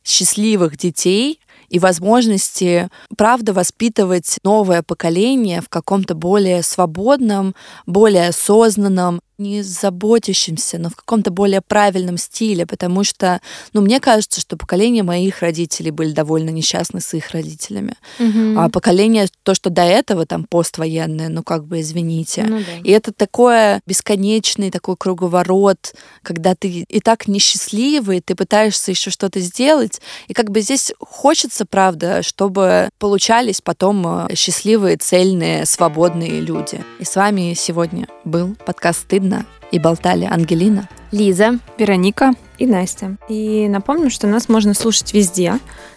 счастливых 0.04 0.76
детей, 0.76 1.40
и 1.68 1.80
возможности, 1.80 2.88
правда, 3.16 3.52
воспитывать 3.52 4.38
новое 4.44 4.84
поколение 4.84 5.62
в 5.62 5.68
каком-то 5.68 6.14
более 6.14 6.62
свободном, 6.62 7.56
более 7.86 8.28
осознанном, 8.28 9.20
не 9.38 9.62
заботящимся, 9.62 10.78
но 10.78 10.88
в 10.88 10.96
каком-то 10.96 11.30
более 11.30 11.60
правильном 11.60 12.16
стиле, 12.16 12.66
потому 12.66 13.04
что, 13.04 13.40
ну, 13.72 13.82
мне 13.82 14.00
кажется, 14.00 14.40
что 14.40 14.56
поколение 14.56 15.02
моих 15.02 15.42
родителей 15.42 15.90
были 15.90 16.12
довольно 16.12 16.50
несчастны 16.50 17.00
с 17.00 17.12
их 17.12 17.30
родителями. 17.32 17.94
Угу. 18.18 18.58
А 18.58 18.70
поколение, 18.70 19.28
то, 19.42 19.54
что 19.54 19.68
до 19.68 19.82
этого, 19.82 20.24
там, 20.24 20.44
поствоенное, 20.44 21.28
ну, 21.28 21.42
как 21.42 21.66
бы, 21.66 21.80
извините. 21.80 22.44
Ну, 22.44 22.58
да. 22.58 22.64
И 22.82 22.90
это 22.90 23.12
такое 23.12 23.80
бесконечный 23.86 24.70
такой 24.70 24.96
круговорот, 24.96 25.94
когда 26.22 26.54
ты 26.54 26.86
и 26.88 27.00
так 27.00 27.28
несчастливый, 27.28 28.20
ты 28.20 28.34
пытаешься 28.34 28.90
еще 28.90 29.10
что-то 29.10 29.40
сделать, 29.40 30.00
и 30.28 30.32
как 30.32 30.50
бы 30.50 30.60
здесь 30.62 30.92
хочется, 30.98 31.66
правда, 31.66 32.22
чтобы 32.22 32.88
получались 32.98 33.60
потом 33.60 34.26
э, 34.28 34.34
счастливые, 34.34 34.96
цельные, 34.96 35.66
свободные 35.66 36.40
люди. 36.40 36.82
И 36.98 37.04
с 37.04 37.16
вами 37.16 37.54
сегодня 37.54 38.08
был 38.24 38.56
подкаст 38.64 39.00
«Стыдно» 39.00 39.25
Инна 39.26 39.44
и 39.72 39.78
болтали 39.78 40.24
Ангелина, 40.24 40.88
Лиза, 41.10 41.58
Вероника 41.78 42.32
и 42.58 42.66
Настя. 42.66 43.16
И 43.28 43.66
напомню, 43.68 44.10
что 44.10 44.26
нас 44.26 44.48
можно 44.48 44.74
слушать 44.74 45.12
везде. 45.12 45.54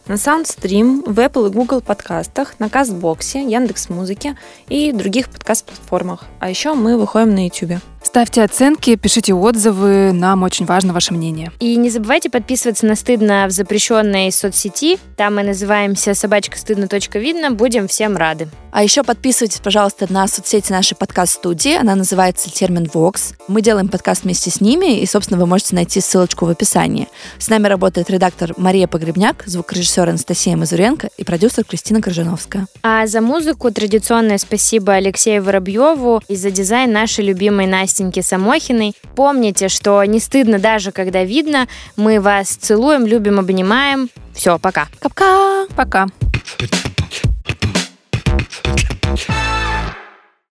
На 0.10 0.14
SoundStream, 0.14 1.04
в 1.06 1.20
Apple 1.20 1.50
и 1.50 1.52
Google 1.52 1.82
подкастах, 1.82 2.56
на 2.58 2.68
Кастбоксе, 2.68 3.44
Яндекс.Музыке 3.44 4.36
и 4.68 4.92
других 4.92 5.30
подкаст-платформах. 5.30 6.26
А 6.40 6.50
еще 6.50 6.74
мы 6.74 6.98
выходим 6.98 7.36
на 7.36 7.46
YouTube. 7.46 7.80
Ставьте 8.02 8.42
оценки, 8.44 8.96
пишите 8.96 9.34
отзывы, 9.34 10.14
нам 10.14 10.42
очень 10.42 10.66
важно 10.66 10.94
ваше 10.94 11.14
мнение. 11.14 11.52
И 11.60 11.76
не 11.76 11.90
забывайте 11.90 12.30
подписываться 12.30 12.88
на 12.88 12.96
«Стыдно» 12.96 13.46
в 13.48 13.52
запрещенной 13.52 14.32
соцсети. 14.32 14.98
Там 15.16 15.36
мы 15.36 15.44
называемся 15.44 16.16
«Собачка 16.16 16.58
стыдно. 16.58 16.88
Видно». 17.14 17.52
Будем 17.52 17.88
всем 17.88 18.18
рады. 18.18 18.48
А 18.72 18.84
еще 18.84 19.04
подписывайтесь, 19.04 19.60
пожалуйста, 19.60 20.12
на 20.12 20.28
соцсети 20.28 20.72
нашей 20.72 20.96
подкаст-студии. 20.96 21.76
Она 21.76 21.96
называется 21.96 22.50
«Термин 22.50 22.90
Вокс». 22.94 23.34
Мы 23.48 23.62
делаем 23.62 23.90
подкаст 23.90 24.24
вместе 24.24 24.50
с 24.50 24.62
ними, 24.62 25.02
и, 25.02 25.06
собственно, 25.06 25.40
вы 25.40 25.46
можете 25.46 25.76
найти 25.76 26.00
ссылочку 26.00 26.46
в 26.46 26.50
описании. 26.50 27.10
С 27.38 27.50
нами 27.50 27.68
работает 27.68 28.10
редактор 28.10 28.54
Мария 28.58 28.88
Погребняк, 28.88 29.44
звукорежиссер 29.46 29.99
Анастасия 30.08 30.56
Мазуренко 30.56 31.10
и 31.18 31.24
продюсер 31.26 31.66
Кристина 31.66 32.02
Крыжановская. 32.02 32.68
А 32.84 33.06
за 33.08 33.20
музыку 33.20 33.72
традиционное 33.72 34.38
спасибо 34.38 34.94
Алексею 34.94 35.44
Воробьеву 35.44 36.22
и 36.28 36.36
за 36.36 36.52
дизайн 36.52 36.94
нашей 36.94 37.26
любимой 37.26 37.68
Настеньки 37.68 38.22
Самохиной. 38.22 38.94
Помните, 39.16 39.68
что 39.68 40.04
не 40.06 40.20
стыдно 40.20 40.60
даже, 40.60 40.92
когда 40.92 41.24
видно. 41.24 41.68
Мы 41.98 42.22
вас 42.22 42.50
целуем, 42.50 43.06
любим, 43.06 43.40
обнимаем. 43.40 44.10
Все, 44.34 44.58
пока. 44.58 44.88
Капка. 45.00 45.68
Пока. 45.76 46.08
Пока. 49.10 49.59